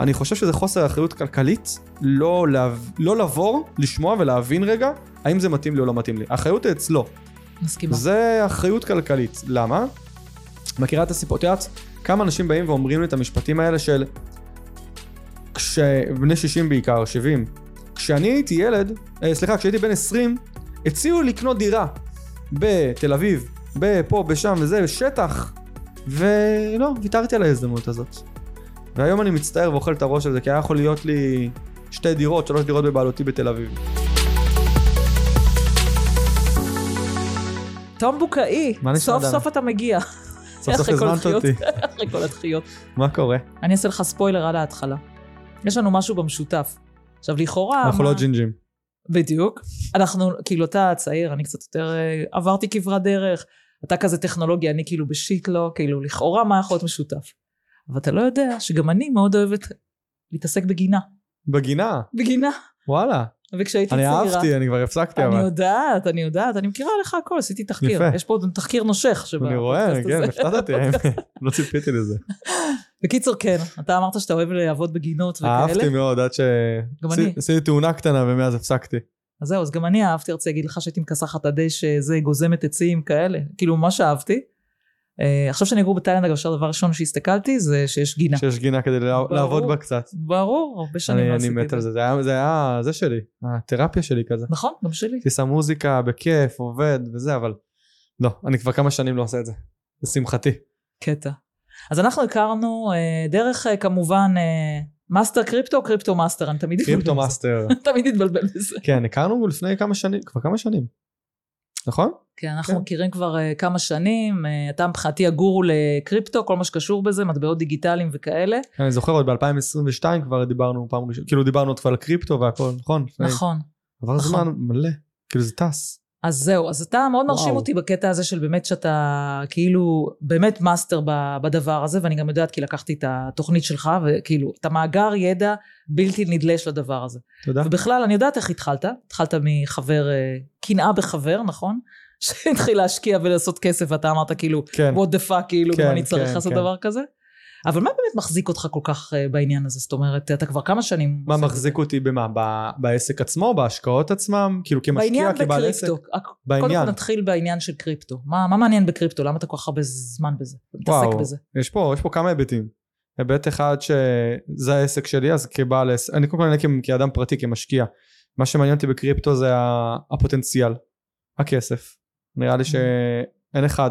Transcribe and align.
אני 0.00 0.14
חושב 0.14 0.36
שזה 0.36 0.52
חוסר 0.52 0.86
אחריות 0.86 1.12
כלכלית 1.12 1.78
לא, 2.00 2.48
להב... 2.48 2.90
לא 2.98 3.16
לבוא, 3.16 3.62
לשמוע 3.78 4.16
ולהבין 4.18 4.64
רגע 4.64 4.90
האם 5.24 5.40
זה 5.40 5.48
מתאים 5.48 5.74
לי 5.74 5.80
או 5.80 5.86
לא 5.86 5.94
מתאים 5.94 6.18
לי. 6.18 6.24
האחריות 6.30 6.66
היא 6.66 6.72
אצלו. 6.72 7.06
מסכימה. 7.62 7.96
זה 7.96 8.42
אחריות 8.46 8.84
כלכלית. 8.84 9.42
למה? 9.46 9.84
מכירה 10.78 11.02
את 11.02 11.10
הסיפור? 11.10 11.36
את 11.36 11.42
יודעת 11.42 11.68
כמה 12.04 12.24
אנשים 12.24 12.48
באים 12.48 12.68
ואומרים 12.68 13.00
לי 13.00 13.06
את 13.06 13.12
המשפטים 13.12 13.60
האלה 13.60 13.78
של 13.78 14.04
כש... 15.54 15.78
בני 16.20 16.36
60 16.36 16.68
בעיקר, 16.68 17.04
70. 17.04 17.44
כשאני 17.94 18.28
הייתי 18.28 18.54
ילד, 18.54 18.98
אה, 19.22 19.34
סליחה, 19.34 19.56
כשהייתי 19.56 19.78
בן 19.78 19.90
20, 19.90 20.36
הציעו 20.86 21.22
לקנות 21.22 21.58
דירה 21.58 21.86
בתל 22.52 23.12
אביב, 23.12 23.50
בפה, 23.76 24.24
בשם 24.28 24.54
וזה, 24.58 24.88
שטח, 24.88 25.52
ולא, 26.06 26.94
ויתרתי 27.02 27.36
על 27.36 27.42
ההזדמנות 27.42 27.88
הזאת. 27.88 28.29
והיום 29.00 29.20
אני 29.20 29.30
מצטער 29.30 29.72
ואוכל 29.72 29.92
את 29.92 30.02
הראש 30.02 30.26
על 30.26 30.32
זה, 30.32 30.40
כי 30.40 30.50
היה 30.50 30.58
יכול 30.58 30.76
להיות 30.76 31.04
לי 31.04 31.50
שתי 31.90 32.14
דירות, 32.14 32.46
שלוש 32.46 32.64
דירות 32.64 32.84
בבעלותי 32.84 33.24
בתל 33.24 33.48
אביב. 33.48 33.78
תום 37.98 38.18
בוקאי, 38.18 38.74
סוף? 38.94 39.24
סוף 39.24 39.46
אתה 39.46 39.60
מגיע. 39.60 40.00
סוף 40.62 40.76
סוף 40.76 40.88
הזמנת. 40.88 41.26
אותי. 41.26 41.52
אחרי 41.84 42.10
כל 42.10 42.22
הדחיות. 42.22 42.64
מה 42.96 43.08
קורה? 43.08 43.36
אני 43.62 43.72
אעשה 43.72 43.88
לך 43.88 44.02
ספוילר 44.02 44.46
על 44.46 44.56
ההתחלה. 44.56 44.96
יש 45.64 45.76
לנו 45.76 45.90
משהו 45.90 46.14
במשותף. 46.14 46.78
עכשיו, 47.18 47.36
לכאורה... 47.36 47.86
אנחנו 47.86 48.04
לא 48.04 48.14
ג'ינג'ים. 48.14 48.52
בדיוק. 49.08 49.60
אנחנו, 49.94 50.30
כאילו, 50.44 50.64
אתה 50.64 50.92
צעיר, 50.96 51.32
אני 51.32 51.44
קצת 51.44 51.58
יותר... 51.62 51.90
אה, 51.90 52.24
עברתי 52.32 52.68
כברת 52.68 53.02
דרך. 53.02 53.44
אתה 53.84 53.96
כזה 53.96 54.18
טכנולוגיה, 54.18 54.70
אני 54.70 54.82
כאילו 54.86 55.08
בשיט 55.08 55.48
לא, 55.48 55.72
כאילו, 55.74 56.00
לכאורה 56.00 56.44
מה 56.44 56.60
יכול 56.60 56.74
להיות 56.74 56.84
משותף. 56.84 57.32
אבל 57.88 57.98
אתה 57.98 58.10
לא 58.10 58.20
יודע 58.20 58.60
שגם 58.60 58.90
אני 58.90 59.10
מאוד 59.10 59.36
אוהבת 59.36 59.68
להתעסק 60.32 60.64
בגינה. 60.64 60.98
בגינה, 61.46 62.00
בגינה. 62.14 62.50
וואלה. 62.88 63.24
וכשהייתי 63.58 63.94
אני 63.94 64.02
צעירה... 64.02 64.34
אהבתי, 64.34 64.56
אני 64.56 64.66
כבר 64.66 64.82
הפסקתי 64.82 65.22
אני 65.22 65.28
אבל. 65.28 65.44
יודעת, 65.44 66.06
אני 66.06 66.22
יודעת, 66.22 66.56
אני 66.56 66.68
מכירה 66.68 66.90
לך 67.00 67.14
הכל, 67.14 67.38
עשיתי 67.38 67.64
תחקיר. 67.64 67.90
יפה. 67.90 68.14
יש 68.14 68.24
פה 68.24 68.38
תחקיר 68.54 68.82
נושך. 68.82 69.26
אני 69.46 69.56
רואה, 69.56 70.02
כן. 70.04 70.22
הפתעת 70.22 70.54
אותי. 70.54 70.72
לא 71.42 71.50
ציפיתי 71.50 71.92
לזה. 71.92 72.16
בקיצור, 73.02 73.34
כן, 73.38 73.56
אתה 73.80 73.98
אמרת 73.98 74.20
שאתה 74.20 74.34
אוהב 74.34 74.52
לעבוד 74.52 74.92
בגינות 74.92 75.36
וכאלה. 75.38 75.60
אהבתי 75.60 75.88
מאוד 75.88 76.18
עד 76.18 76.32
ש... 76.32 76.40
גם 77.02 77.12
אני. 77.12 77.34
עשיתי 77.36 77.60
תאונה 77.60 77.92
קטנה 77.92 78.24
ומאז 78.28 78.54
הפסקתי. 78.54 78.96
אז 79.42 79.48
זהו, 79.48 79.62
אז 79.62 79.70
גם 79.70 79.86
אני 79.86 80.04
אהבתי, 80.04 80.32
רוצה 80.32 80.50
להגיד 80.50 80.64
לך 80.64 80.80
שהייתי 80.80 81.00
מכסחת 81.00 81.46
הדשא, 81.46 82.00
זה 82.00 82.20
גוזמת 82.20 82.64
עצים 82.64 83.02
כאלה, 83.02 83.38
כאילו 83.58 83.76
ממש 83.76 84.00
אהבתי. 84.00 84.40
אה, 85.20 85.46
עכשיו 85.50 85.66
שאני 85.66 85.80
אגור 85.80 85.94
בתאילנד, 85.94 86.24
אגב, 86.24 86.34
הדבר 86.44 86.64
הראשון 86.64 86.92
שהסתכלתי 86.92 87.60
זה 87.60 87.88
שיש 87.88 88.18
גינה. 88.18 88.36
שיש 88.38 88.58
גינה 88.58 88.82
כדי 88.82 89.00
ברור. 89.00 89.34
לעבוד 89.34 89.66
בה 89.68 89.76
קצת. 89.76 90.04
ברור, 90.12 90.84
הרבה 90.86 90.98
שנים 90.98 91.18
אני 91.18 91.28
לא 91.28 91.34
אני 91.34 91.36
עשיתי 91.36 91.54
מת 91.54 91.66
את 91.66 91.72
על 91.72 91.80
זה, 91.80 91.92
זה 91.92 91.98
היה- 91.98 92.22
זה 92.22 92.30
היה 92.30 92.78
זה 92.82 92.92
שלי, 92.92 93.20
התרפיה 93.42 94.02
שלי 94.02 94.22
כזה. 94.28 94.46
נכון, 94.50 94.72
גם 94.84 94.92
שלי. 94.92 95.20
שם 95.30 95.48
מוזיקה 95.48 96.02
בכיף, 96.02 96.60
עובד 96.60 96.98
וזה, 97.14 97.36
אבל 97.36 97.54
לא, 98.20 98.30
אני 98.46 98.58
כבר 98.58 98.72
כמה 98.72 98.90
שנים 98.90 99.16
לא 99.16 99.22
עושה 99.22 99.40
את 99.40 99.46
זה. 99.46 99.52
לשמחתי. 100.02 100.50
קטע. 101.04 101.30
אז 101.90 102.00
אנחנו 102.00 102.22
הכרנו 102.22 102.92
אה, 102.94 103.26
דרך 103.28 103.66
אה, 103.66 103.76
כמובן 103.76 104.34
מאסטר 105.10 105.42
קריפטו 105.42 105.76
או 105.76 105.82
קריפטו 105.82 106.14
מאסטר, 106.14 106.50
אני 106.50 106.58
תמיד 106.58 106.80
קריפטו. 106.86 107.14
מאסטר. 107.14 107.66
תמיד 107.84 108.06
אתבלבל 108.06 108.40
בזה. 108.54 108.76
כן, 108.82 109.04
הכרנו 109.04 109.46
לפני 109.46 109.76
כמה 109.76 109.94
שנים, 109.94 110.20
כבר 110.26 110.40
כמה 110.40 110.58
שנים. 110.58 110.86
נכון? 111.86 112.10
כן, 112.36 112.48
אנחנו 112.48 112.74
כן. 112.74 112.80
מכירים 112.80 113.10
כבר 113.10 113.36
uh, 113.36 113.54
כמה 113.58 113.78
שנים, 113.78 114.44
uh, 114.44 114.74
אתה 114.74 114.86
מבחינתי 114.86 115.26
הגורו 115.26 115.62
לקריפטו, 115.62 116.44
כל 116.46 116.56
מה 116.56 116.64
שקשור 116.64 117.02
בזה, 117.02 117.24
מטבעות 117.24 117.58
דיגיטליים 117.58 118.10
וכאלה. 118.12 118.58
אני 118.80 118.90
זוכר 118.90 119.12
עוד 119.12 119.26
ב-2022 119.26 120.04
כבר 120.24 120.44
דיברנו 120.44 120.86
פעם 120.90 121.08
ראשונה, 121.08 121.26
כאילו 121.26 121.44
דיברנו 121.44 121.70
עוד 121.70 121.80
כבר 121.80 121.90
על 121.90 121.96
קריפטו 121.96 122.40
והכל, 122.40 122.70
נכון? 122.80 123.06
נכון. 123.18 123.58
עבר 124.02 124.16
נכון. 124.16 124.30
זמן 124.30 124.54
מלא, 124.56 124.90
כאילו 125.28 125.44
זה 125.44 125.52
טס. 125.52 125.99
אז 126.22 126.36
זהו, 126.36 126.68
אז 126.68 126.82
אתה 126.82 127.08
מאוד 127.12 127.26
מרשים 127.26 127.46
וואו. 127.46 127.56
אותי 127.56 127.74
בקטע 127.74 128.10
הזה 128.10 128.24
של 128.24 128.38
באמת 128.38 128.64
שאתה 128.64 129.42
כאילו 129.50 130.06
באמת 130.20 130.60
מאסטר 130.60 131.00
בדבר 131.42 131.84
הזה, 131.84 131.98
ואני 132.02 132.14
גם 132.14 132.28
יודעת 132.28 132.50
כי 132.50 132.60
לקחתי 132.60 132.92
את 132.92 133.04
התוכנית 133.08 133.64
שלך, 133.64 133.90
וכאילו, 134.06 134.52
אתה 134.60 134.68
מאגר 134.68 135.14
ידע 135.14 135.54
בלתי 135.88 136.24
נדלש 136.24 136.68
לדבר 136.68 137.04
הזה. 137.04 137.18
תודה. 137.44 137.62
ובכלל, 137.66 138.02
אני 138.02 138.12
יודעת 138.12 138.36
איך 138.36 138.50
התחלת, 138.50 138.84
התחלת 139.06 139.34
מחבר, 139.42 140.10
אה, 140.10 140.36
קנאה 140.60 140.92
בחבר, 140.92 141.42
נכון? 141.42 141.78
שהתחיל 142.20 142.76
להשקיע 142.76 143.18
ולעשות 143.22 143.58
כסף, 143.58 143.86
ואתה 143.88 144.10
אמרת 144.10 144.32
כאילו, 144.38 144.64
כן. 144.72 144.94
what 144.96 145.08
the 145.08 145.28
fuck, 145.28 145.42
כאילו, 145.48 145.76
כן, 145.76 145.86
אני 145.86 146.02
צריך 146.02 146.28
כן, 146.28 146.34
לעשות 146.34 146.52
כן. 146.52 146.58
דבר 146.58 146.76
כזה? 146.76 147.00
אבל 147.66 147.80
מה 147.80 147.90
באמת 147.90 148.16
מחזיק 148.16 148.48
אותך 148.48 148.68
כל 148.70 148.80
כך 148.84 149.12
אה, 149.14 149.28
בעניין 149.28 149.66
הזה? 149.66 149.78
זאת 149.78 149.92
אומרת, 149.92 150.30
אתה 150.30 150.46
כבר 150.46 150.62
כמה 150.62 150.82
שנים... 150.82 151.24
מה 151.26 151.36
מחזיק 151.36 151.78
אותי 151.78 152.00
במה? 152.00 152.28
ב- 152.34 152.70
בעסק 152.78 153.20
עצמו? 153.20 153.54
בהשקעות 153.54 154.10
עצמם? 154.10 154.60
כאילו? 154.64 154.82
כמשקיע, 154.82 155.04
בעניין 155.10 155.36
כבעל 155.36 155.64
עסק? 155.64 155.82
בקריפטו. 155.86 156.02
קודם 156.12 156.34
בעניין. 156.46 156.84
כל 156.84 156.90
נתחיל 156.90 157.20
בעניין 157.22 157.60
של 157.60 157.72
קריפטו. 157.74 158.22
מה, 158.24 158.46
מה 158.46 158.56
מעניין 158.56 158.86
בקריפטו? 158.86 159.24
למה 159.24 159.38
אתה 159.38 159.46
כל 159.46 159.56
כך 159.56 159.68
הרבה 159.68 159.82
זמן 159.82 160.34
בזה? 160.40 160.56
מתעסק 160.74 161.20
בזה. 161.20 161.36
יש 161.60 161.70
פה, 161.70 161.94
יש 161.96 162.00
פה 162.00 162.08
כמה 162.12 162.28
היבטים. 162.28 162.68
היבט 163.18 163.48
אחד 163.48 163.76
שזה 163.80 164.74
העסק 164.74 165.06
שלי, 165.06 165.32
אז 165.32 165.46
כבעל 165.46 165.90
עסק, 165.90 166.14
אני 166.14 166.26
קודם 166.26 166.42
כל 166.42 166.58
כ- 166.58 166.86
כאדם 166.86 167.10
פרטי, 167.10 167.38
כמשקיע. 167.38 167.84
מה 168.38 168.46
שמעניין 168.46 168.74
אותי 168.76 168.86
בקריפטו 168.86 169.34
זה 169.36 169.48
הפוטנציאל, 170.10 170.72
הכסף. 171.38 171.96
נראה 172.36 172.56
לי 172.56 172.64
שאין 172.64 173.64
אחד 173.66 173.90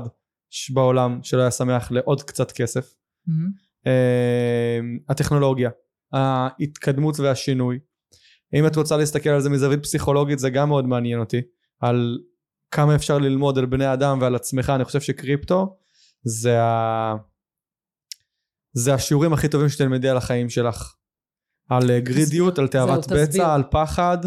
בעולם 0.74 1.20
שלא 1.24 1.42
היה 1.42 1.52
שמח 1.52 1.92
לעוד 1.92 2.24
קצת 2.24 2.52
כסף. 2.52 2.94
מהמם. 3.28 3.50
אה, 3.88 4.80
הטכנולוגיה, 5.10 5.70
ההתקדמות 6.14 7.20
והשינוי. 7.20 7.80
אם 8.54 8.68
את 8.68 8.76
רוצה 8.76 8.98
להסתכל 8.98 9.30
על 9.30 9.42
זה 9.42 9.50
מזווית 9.50 9.84
פסיכולוגית 9.84 10.40
זה 10.40 10.50
גם 10.50 10.68
מאוד 10.70 10.86
מעניין 10.86 11.20
אותי, 11.20 11.42
על 11.80 12.20
כמה 12.72 12.96
אפשר 12.96 13.18
ללמוד 13.18 13.58
על 13.58 13.66
בני 13.66 13.94
אדם 13.94 14.18
ועל 14.22 14.36
עצמך, 14.36 14.70
אני 14.76 14.86
חושב 14.86 15.02
שקריפטו 15.02 15.78
זה, 16.24 16.62
ה... 16.62 17.16
זה 18.74 18.94
השיעורים 18.94 19.34
הכי 19.34 19.48
טובים 19.48 19.70
שתלמדי 19.70 20.10
על 20.10 20.18
החיים 20.18 20.50
שלך. 20.50 20.94
על 21.70 21.92
אה, 21.92 22.00
גרידיות, 22.00 22.60
על 22.60 22.68
תאוות 22.68 23.04
זהו, 23.04 23.18
תסביר. 23.18 23.26
בצע, 23.26 23.54
על 23.54 23.64
פחד, 23.72 24.18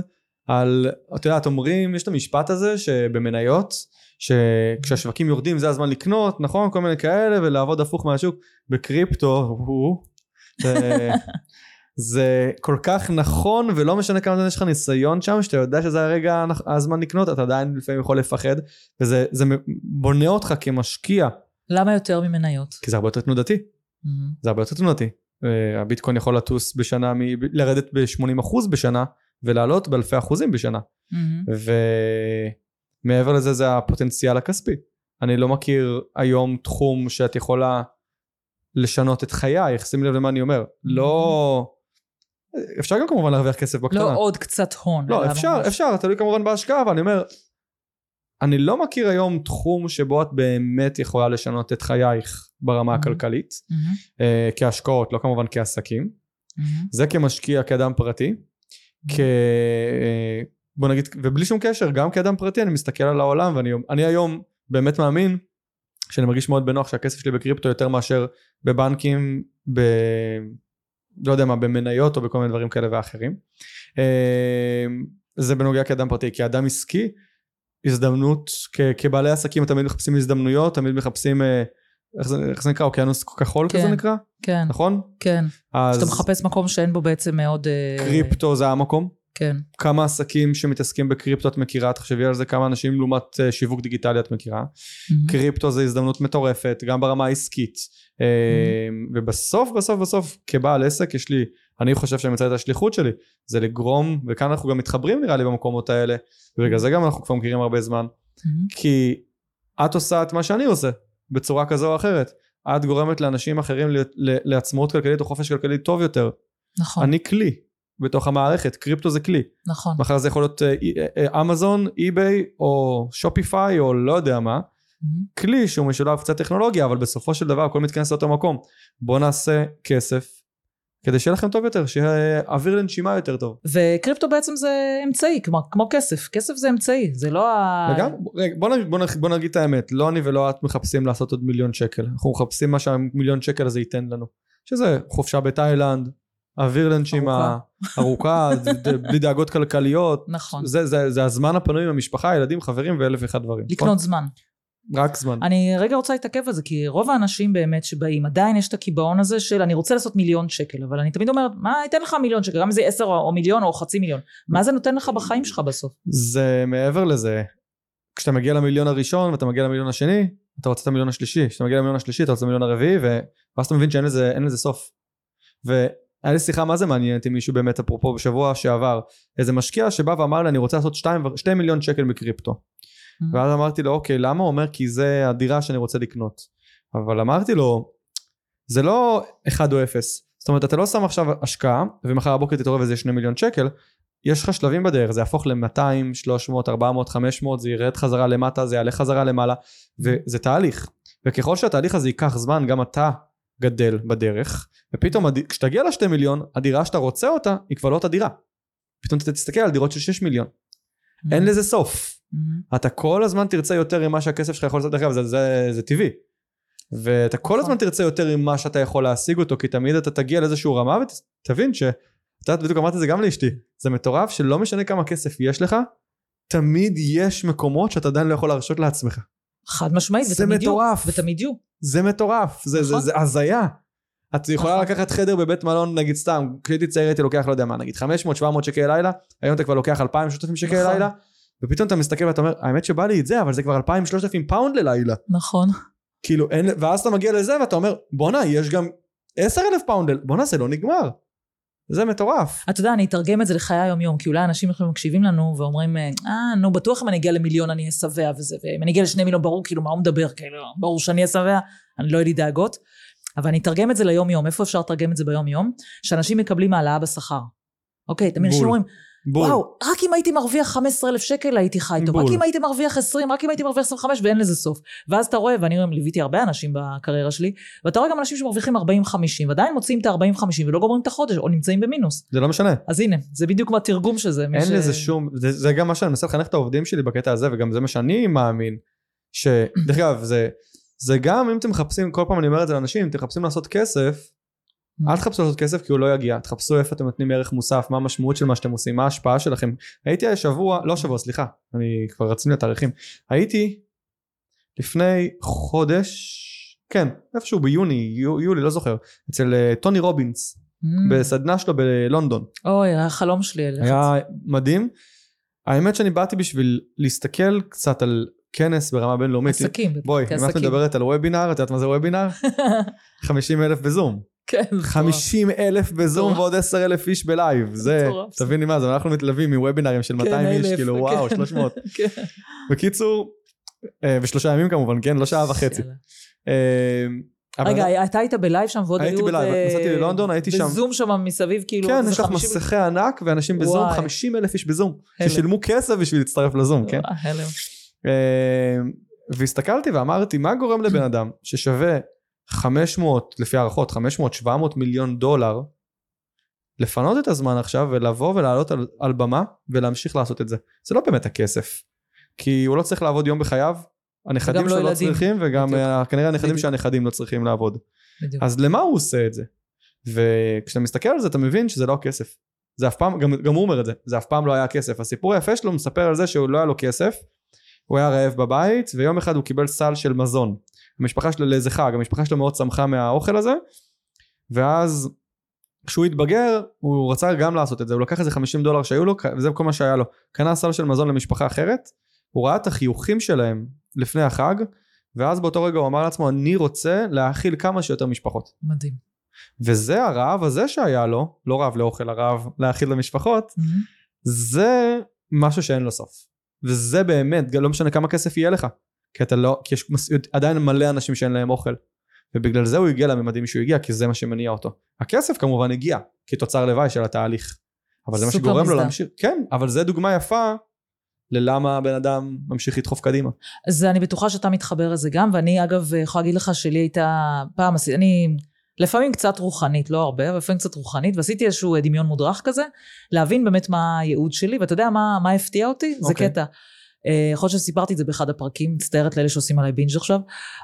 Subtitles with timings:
[0.49, 0.87] על,
[1.17, 3.75] את יודעת, אומרים, יש את המשפט הזה שבמניות,
[4.23, 6.71] שכשהשווקים יורדים זה הזמן לקנות, נכון?
[6.71, 8.37] כל מיני כאלה, ולעבוד הפוך מהשוק.
[8.69, 10.05] בקריפטו, הוא,
[10.63, 11.11] זה,
[12.13, 16.05] זה כל כך נכון, ולא משנה כמה זמן יש לך ניסיון שם, שאתה יודע שזה
[16.05, 18.57] הרגע הזמן לקנות, אתה עדיין לפעמים יכול לפחד,
[19.01, 19.45] וזה זה
[19.83, 21.29] בונה אותך כמשקיע,
[21.71, 22.75] למה יותר ממניות?
[22.83, 23.59] כי זה הרבה יותר תנודתי.
[24.05, 24.33] מהמם.
[24.43, 25.09] זה הרבה יותר תנודתי.
[25.45, 29.05] אה, הביטקוין יכול לטוס בשנה, מ- לרדת ב-80% בשנה,
[29.43, 30.79] ולעלות באלפי אחוזים בשנה.
[31.13, 31.45] מהמם.
[33.05, 34.73] ומעבר לזה זה הפוטנציאל הכספי.
[35.23, 37.83] אני לא מכיר היום תחום שאת יכולה
[38.75, 40.65] לשנות את חייך, שימי לב למה אני אומר.
[40.85, 41.73] לא...
[42.81, 44.01] אפשר גם כמובן להרוויח כסף בקטנה.
[44.01, 45.07] לא עוד קצת הון.
[45.09, 47.23] לא, אפשר, ממש- אפשר, תלוי כמובן בהשקעה, אבל אני אומר,
[48.43, 52.99] אני לא מכיר היום תחום שבו את באמת יכולה לשנות את חייך ברמה Mhm.
[52.99, 53.95] הכלכלית, מהמם.
[54.21, 56.11] אה, כהשקעות, לא כמובן כעסקים.
[56.57, 56.87] מהמם.
[56.93, 58.35] זה כמשקיע, כאדם פרטי.
[59.09, 59.21] כ...
[59.21, 60.43] אה,
[60.77, 64.43] בוא נגיד, ובלי שום קשר, גם כאדם פרטי אני מסתכל על העולם ואני אני היום
[64.71, 65.39] באמת מאמין
[66.11, 68.27] שאני מרגיש מאוד בנוח שהכסף שלי בקריפטו יותר מאשר
[68.65, 69.43] בבנקים,
[69.73, 69.81] ב...
[71.27, 73.37] לא יודע מה, במניות או בכל מיני דברים כאלה ואחרים.
[73.99, 74.87] אה,
[75.37, 77.09] זה בנוגע כאדם פרטי, כאדם עסקי,
[77.87, 78.81] הזדמנות, כ...
[78.99, 81.63] כבעלי עסקים תמיד מחפשים הזדמנויות, תמיד מחפשים, אה,
[82.19, 83.79] איך זה, איך זה נקרא, אוקיינוס כחול כן.
[83.79, 85.01] כזה נקרא, כן, נכון?
[85.21, 85.45] כן.
[85.73, 87.67] אז שאתה מחפש מקום שאין בו בעצם מאוד...
[87.67, 89.57] אה, קריפטו זה המקום, כן.
[89.79, 94.21] כמה עסקים שמתעסקים בקריפטו את מכירה, תחשבי על זה כמה אנשים לעומת אה, שיווק דיגיטלי
[94.21, 94.65] את מכירה.
[95.11, 95.27] מהמם.
[95.29, 97.75] קריפטו זה הזדמנות מטורפת, גם ברמה העסקית.
[98.21, 98.27] אה,
[99.15, 101.45] ובסוף בסוף בסוף כבעל עסק יש לי,
[101.81, 103.11] אני חושב שאני מצא את השליחות שלי,
[103.47, 106.17] זה לגרום, וכאן אנחנו גם מתחברים נראה לי במקומות האלה,
[106.59, 108.07] ובגלל זה גם אנחנו כבר מכירים הרבה זמן,
[108.45, 108.67] מהמם.
[108.69, 109.15] כי
[109.85, 110.91] את עושה את מה שאני עושה,
[111.31, 112.31] בצורה כזו או אחרת.
[112.69, 113.89] את גורמת לאנשים אחרים
[114.45, 116.31] לעצמאות כלכלית או חופש כלכלי טוב יותר.
[116.81, 117.57] נכון, אני כלי
[118.01, 119.43] בתוך המערכת, קריפטו זה כלי.
[119.67, 119.95] נכון.
[119.99, 124.61] מחר זה יכול להיות אה, אה, אה, אמזון, אי-ביי או שופיפיי או לא יודע מה.
[125.03, 125.25] מהמם.
[125.39, 128.59] כלי שהוא משולב קצת טכנולוגיה אבל בסופו של דבר הכל מתכנס לאותו מקום.
[129.01, 130.43] בוא נעשה כסף
[131.07, 133.57] כדי שיהיה לכם טוב יותר, שיהיה אוויר לנשימה יותר טוב.
[133.67, 136.29] וקריפטו בעצם זה אמצעי, כמו, כמו כסף.
[136.29, 137.95] כסף זה אמצעי, זה לא ה...
[137.95, 141.07] וגם, רגע, בוא, נגיד, בוא, נגיד, בוא נגיד את האמת, לא אני ולא את מחפשים
[141.07, 144.27] לעשות עוד מיליון שקל, אנחנו מחפשים מה שהמיליון שקל הזה ייתן לנו.
[144.65, 146.11] שזה חופשה בתאילנד,
[146.59, 147.59] אוויר לנשימה,
[147.99, 148.51] ארוכה,
[149.09, 150.25] בלי דאגות כלכליות.
[150.29, 150.67] נכון.
[150.67, 153.67] זה, זה, זה הזמן הפנוי עם המשפחה, ילדים, חברים ואלף ואחד דברים.
[153.71, 154.25] לקנות זמן.
[154.91, 155.05] נכון?
[155.05, 155.43] רק זמן.
[155.43, 159.21] אני רגע רוצה להתעכב על זה, כי רוב האנשים באמת שבאים, עדיין יש את הקיבעון
[159.21, 162.43] הזה של אני רוצה לעשות מיליון שקל, אבל אני תמיד אומרת, מה ייתן לך מיליון
[162.43, 165.45] שקל, גם אם זה עשר או, מיליון או חצי מיליון, מה זה נותן לך בחיים
[165.45, 165.93] שלך בסוף?
[166.07, 167.43] זה מעבר לזה,
[168.17, 170.29] כשאתה מגיע למיליון הראשון ואתה מגיע למיליון השני,
[170.61, 173.19] אתה רוצה את המיליון השלישי, כשאתה מגיע למיליון השלישי אתה רוצה את המיליון הרביעי, ו...
[173.57, 174.91] ואז אתה מבין שאין לזה, לזה סוף.
[176.25, 179.01] והיה לי שיחה מה זה מעניינת עם מישהו באמת, אפרופו בשבוע שעבר,
[179.39, 182.61] איזה משקיע שבא ואמר לי אני רוצה לעשות שתיים, ו- שתי מיליון שקל מקריפטו.
[183.33, 184.41] ואז אמרתי לו אוקיי למה?
[184.41, 186.41] הוא אומר כי זה הדירה שאני רוצה לקנות.
[186.95, 187.93] אבל אמרתי לו
[188.67, 190.23] זה לא אחד או אפס.
[190.39, 193.69] זאת אומרת אתה לא שם עכשיו השקעה ומחר בבוקר תתעורר וזה יהיה שני מיליון שקל.
[194.25, 198.77] יש לך שלבים בדרך זה יהפוך ל-200, 300, 400, 500 זה ירד חזרה למטה זה
[198.77, 199.55] יעלה חזרה למעלה
[199.99, 200.91] וזה תהליך.
[201.27, 203.11] וככל שהתהליך הזה ייקח זמן גם אתה
[203.61, 205.27] גדל בדרך ופתאום.
[205.49, 208.29] כשתגיע לשתי מיליון הדירה שאתה רוצה אותה היא כבר לא אותה דירה.
[209.03, 210.47] פתאום אתה תסתכל על דירות של 6 מיליון
[211.33, 212.19] אין לזה סוף.
[212.33, 212.61] מהמם.
[212.75, 215.83] אתה כל הזמן תרצה יותר ממה שהכסף שלך יכול לעשות, דרך אגב זה, זה, זה
[215.83, 216.11] טבעי.
[217.03, 217.61] ואתה כל נכון.
[217.61, 220.99] הזמן תרצה יותר ממה שאתה יכול להשיג אותו, כי תמיד אתה תגיע לאיזשהו רמה
[221.45, 221.83] ותבין ש...
[221.83, 225.63] את יודעת, בדיוק אמרתי את זה גם לאשתי, זה מטורף שלא משנה כמה כסף יש
[225.63, 225.77] לך,
[226.49, 229.21] תמיד יש מקומות שאתה עדיין לא יכול להרשות לעצמך.
[229.69, 231.05] חד משמעית, זה ותמיד יהיו, מטורף.
[231.07, 231.53] ותמיד יהיו.
[231.83, 233.05] זה מטורף, זה, זה, נכון.
[233.05, 233.67] זה הזיה.
[234.37, 234.85] את יכולה נכון.
[234.85, 238.03] לקחת חדר בבית מלון, נגיד סתם, כשהייתי צעיר הייתי לוקח, לא יודע מה, נגיד 500-700
[238.63, 239.11] שקל לילה,
[239.43, 240.05] היום אתה כבר לוקח 2,000-3,000
[240.55, 240.93] שקל נכון.
[240.93, 241.09] לילה,
[241.65, 244.77] ופתאום אתה מסתכל ואתה אומר, האמת שבא לי את זה, אבל זה כבר 2,000-3,000 פאונד
[244.77, 245.15] ללילה.
[245.29, 245.69] נכון.
[246.23, 248.89] כאילו אין, ואז אתה מגיע לזה ואתה אומר, בואנה, יש גם
[249.37, 251.11] 10,000 פאונד, בואנה, זה לא נגמר.
[251.89, 252.65] זה מטורף.
[252.71, 255.97] אתה יודע, אני אתרגם את זה לחיי היום-יום, כי אולי אנשים יכולים מקשיבים לנו ואומרים,
[255.97, 259.25] אה, נו, בטוח אם אני אגיע למיליון אני אהיה שבע וזה, ואם אני אגיע לשני
[259.25, 261.59] מיליון, ברור, כאילו, מה הוא מדבר, כאילו, ברור שאני אהיה שבע,
[261.99, 262.77] אני לא יהיה לי דאגות.
[263.37, 265.73] אבל אני אתרגם את זה ליום-יום, איפה אפשר לתרגם את זה ביום-יום?
[266.03, 267.41] שאנשים מקבלים העלאה בשכר.
[268.09, 268.65] אוקיי, תמיד אנשים.
[268.65, 268.83] אומרים,
[269.27, 269.47] בול.
[269.49, 272.27] וואו, רק אם הייתי מרוויח 15,000 שקל הייתי חי טוב, רק.
[272.33, 274.79] אם הייתי מרוויח 20, רק אם הייתי מרוויח 25 ואין לזה סוף.
[275.09, 277.53] ואז אתה רואה, ואני ליוויתי הרבה אנשים בקריירה שלי,
[277.85, 278.81] ואתה רואה גם אנשים שמרוויחים 40-50,
[279.49, 282.25] ועדיין מוציאים את ה-40-50 ולא גומרים את החודש, או נמצאים במינוס.
[282.31, 282.75] זה לא משנה.
[282.89, 284.47] אז הנה, זה בדיוק מה התרגום של זה.
[284.55, 287.33] אין ש- לזה שום, זה, זה גם מה שאני מנסה לחנך את העובדים שלי בקטע
[287.33, 288.77] הזה, וגם זה מה שאני מאמין,
[289.33, 290.49] שדרך אגב, זה,
[290.99, 293.43] זה גם אם אתם מחפשים, כל פעם אני אומר את זה לאנשים, אם אתם מחפשים
[293.45, 294.29] לעשות כסף,
[295.09, 297.97] אל תחפשו לעשות כסף כי הוא לא יגיע, תחפשו איפה אתם נותנים ערך מוסף, מה
[297.97, 299.75] המשמעות של מה שאתם עושים, מה ההשפעה שלכם.
[300.05, 302.91] הייתי השבוע, לא שבוע, סליחה, אני כבר רציתי לתאריכים,
[303.31, 303.81] הייתי
[304.79, 306.39] לפני חודש,
[306.91, 308.97] כן, איפשהו ביוני, יו, יולי, לא זוכר,
[309.31, 310.87] אצל אה, טוני רובינס, Mm.
[311.15, 312.45] בסדנה שלו בלונדון.
[312.65, 313.63] אוי, היה חלום שלי.
[313.83, 314.15] היה
[314.47, 314.89] מדהים.
[315.67, 319.55] האמת שאני באתי בשביל להסתכל קצת על כנס ברמה בינלאומית.
[319.55, 319.93] עסקים.
[320.05, 320.57] בואי, אם את.
[320.57, 322.29] מדברת על וובינר, את יודעת מה זה וובינר?
[323.27, 324.23] 50 אלף בזום.
[324.47, 326.33] כן, זה 50 אלף בזום.
[326.33, 327.75] ועוד 10 אלף איש ב live.
[327.75, 328.09] זה.
[328.37, 331.01] תביני מה זה, אנחנו מתלהבים מוובינרים של 200 איש, אלף, כאילו כן.
[331.01, 331.75] וואו, 300.
[331.97, 332.07] כן.
[332.71, 333.33] בקיצור,
[334.05, 335.17] אה, ושלושה ימים כמובן, כן?
[335.17, 335.83] לא שעה וחצי.
[336.49, 339.27] אה, רגע, אתה היית ב live שם ועוד הייתי היו...
[339.27, 340.65] ב live, אה, נסעתי ללונדון, הייתי שם.
[340.65, 341.89] בזום שם מסביב, כאילו...
[341.89, 343.97] כן, יש לך 50 מסכי ענק ואנשים בזום, וואי.
[343.97, 344.99] 50 אלף איש בזום.
[345.23, 347.01] ששילמו כסף בשביל להצטרף לזום, כן?
[349.37, 351.99] והסתכלתי ואמרתי מה גורם לבן אדם ששווה
[352.49, 355.61] 500 לפי הערכות 500 700 מיליון דולר
[356.79, 361.01] לפנות את הזמן עכשיו ולבוא ולעלות על, על במה ולהמשיך לעשות את זה זה לא
[361.07, 361.83] באמת הכסף
[362.39, 363.77] כי הוא לא צריך לעבוד יום בחייו
[364.27, 365.09] הנכדים לא שלו לא ילדים.
[365.09, 365.81] צריכים וגם בדיוק.
[365.81, 366.61] אה, כנראה הנכדים בדיוק.
[366.61, 367.79] של הנכדים לא צריכים לעבוד
[368.23, 368.43] בדיוק.
[368.43, 369.45] אז למה הוא עושה את זה
[370.07, 372.37] וכשאתה מסתכל על זה אתה מבין שזה לא הכסף
[372.77, 375.01] זה אף פעם גם, גם הוא אומר את זה זה אף פעם לא היה כסף
[375.01, 377.17] הסיפור היפה שלו מספר על זה שהוא לא היה לו כסף
[377.87, 380.57] הוא היה רעב בבית ויום אחד הוא קיבל סל של מזון
[381.03, 383.53] המשפחה שלו לאיזה חג המשפחה שלו מאוד שמחה מהאוכל הזה
[384.51, 385.11] ואז
[385.87, 389.17] כשהוא התבגר, הוא רצה גם לעשות את זה, הוא לקח איזה 50 דולר שהיו לו,
[389.37, 390.05] וזה כל מה שהיה לו.
[390.33, 391.89] קנה סל של מזון למשפחה אחרת,
[392.31, 393.67] הוא ראה את החיוכים שלהם
[393.97, 394.55] לפני החג,
[395.17, 398.49] ואז באותו רגע הוא אמר לעצמו, אני רוצה להאכיל כמה שיותר משפחות.
[398.63, 398.93] מדהים.
[399.61, 403.53] וזה הרעב הזה שהיה לו, לא רעב לאוכל, הרעב להאכיל למשפחות,
[404.23, 404.99] זה
[405.33, 406.27] משהו שאין לו סוף.
[406.65, 408.67] וזה באמת, לא משנה כמה כסף יהיה לך.
[409.15, 409.91] כי אתה לא, כי יש
[410.33, 411.75] עדיין מלא אנשים שאין להם אוכל.
[412.35, 414.71] ובגלל זה הוא הגיע לממדים שהוא הגיע, כי זה מה שמניע אותו.
[415.01, 417.59] הכסף כמובן הגיע כתוצר לוואי של התהליך.
[418.09, 418.75] אבל זה מה שגורם מזדה.
[418.75, 419.09] לו להמשיך.
[419.17, 420.55] כן, אבל זה דוגמה יפה
[421.31, 423.31] ללמה הבן אדם ממשיך לדחוף קדימה.
[423.69, 427.75] אז אני בטוחה שאתה מתחבר לזה גם, ואני אגב יכולה להגיד לך שלי הייתה פעם,
[427.95, 428.37] אני
[428.79, 432.63] לפעמים קצת רוחנית, לא הרבה, אבל לפעמים קצת רוחנית, ועשיתי איזשהו דמיון מודרך כזה,
[433.13, 435.95] להבין באמת מה הייעוד שלי, ואתה יודע מה, מה הפתיע אותי?
[435.97, 436.03] Okay.
[436.05, 436.31] זה אוקיי.
[436.31, 436.45] קטע.
[437.07, 440.21] אה, יכול להיות שסיפרתי את זה באחד הפרקים, מצטערת לאלה שעושים עליי בינג' עכשיו,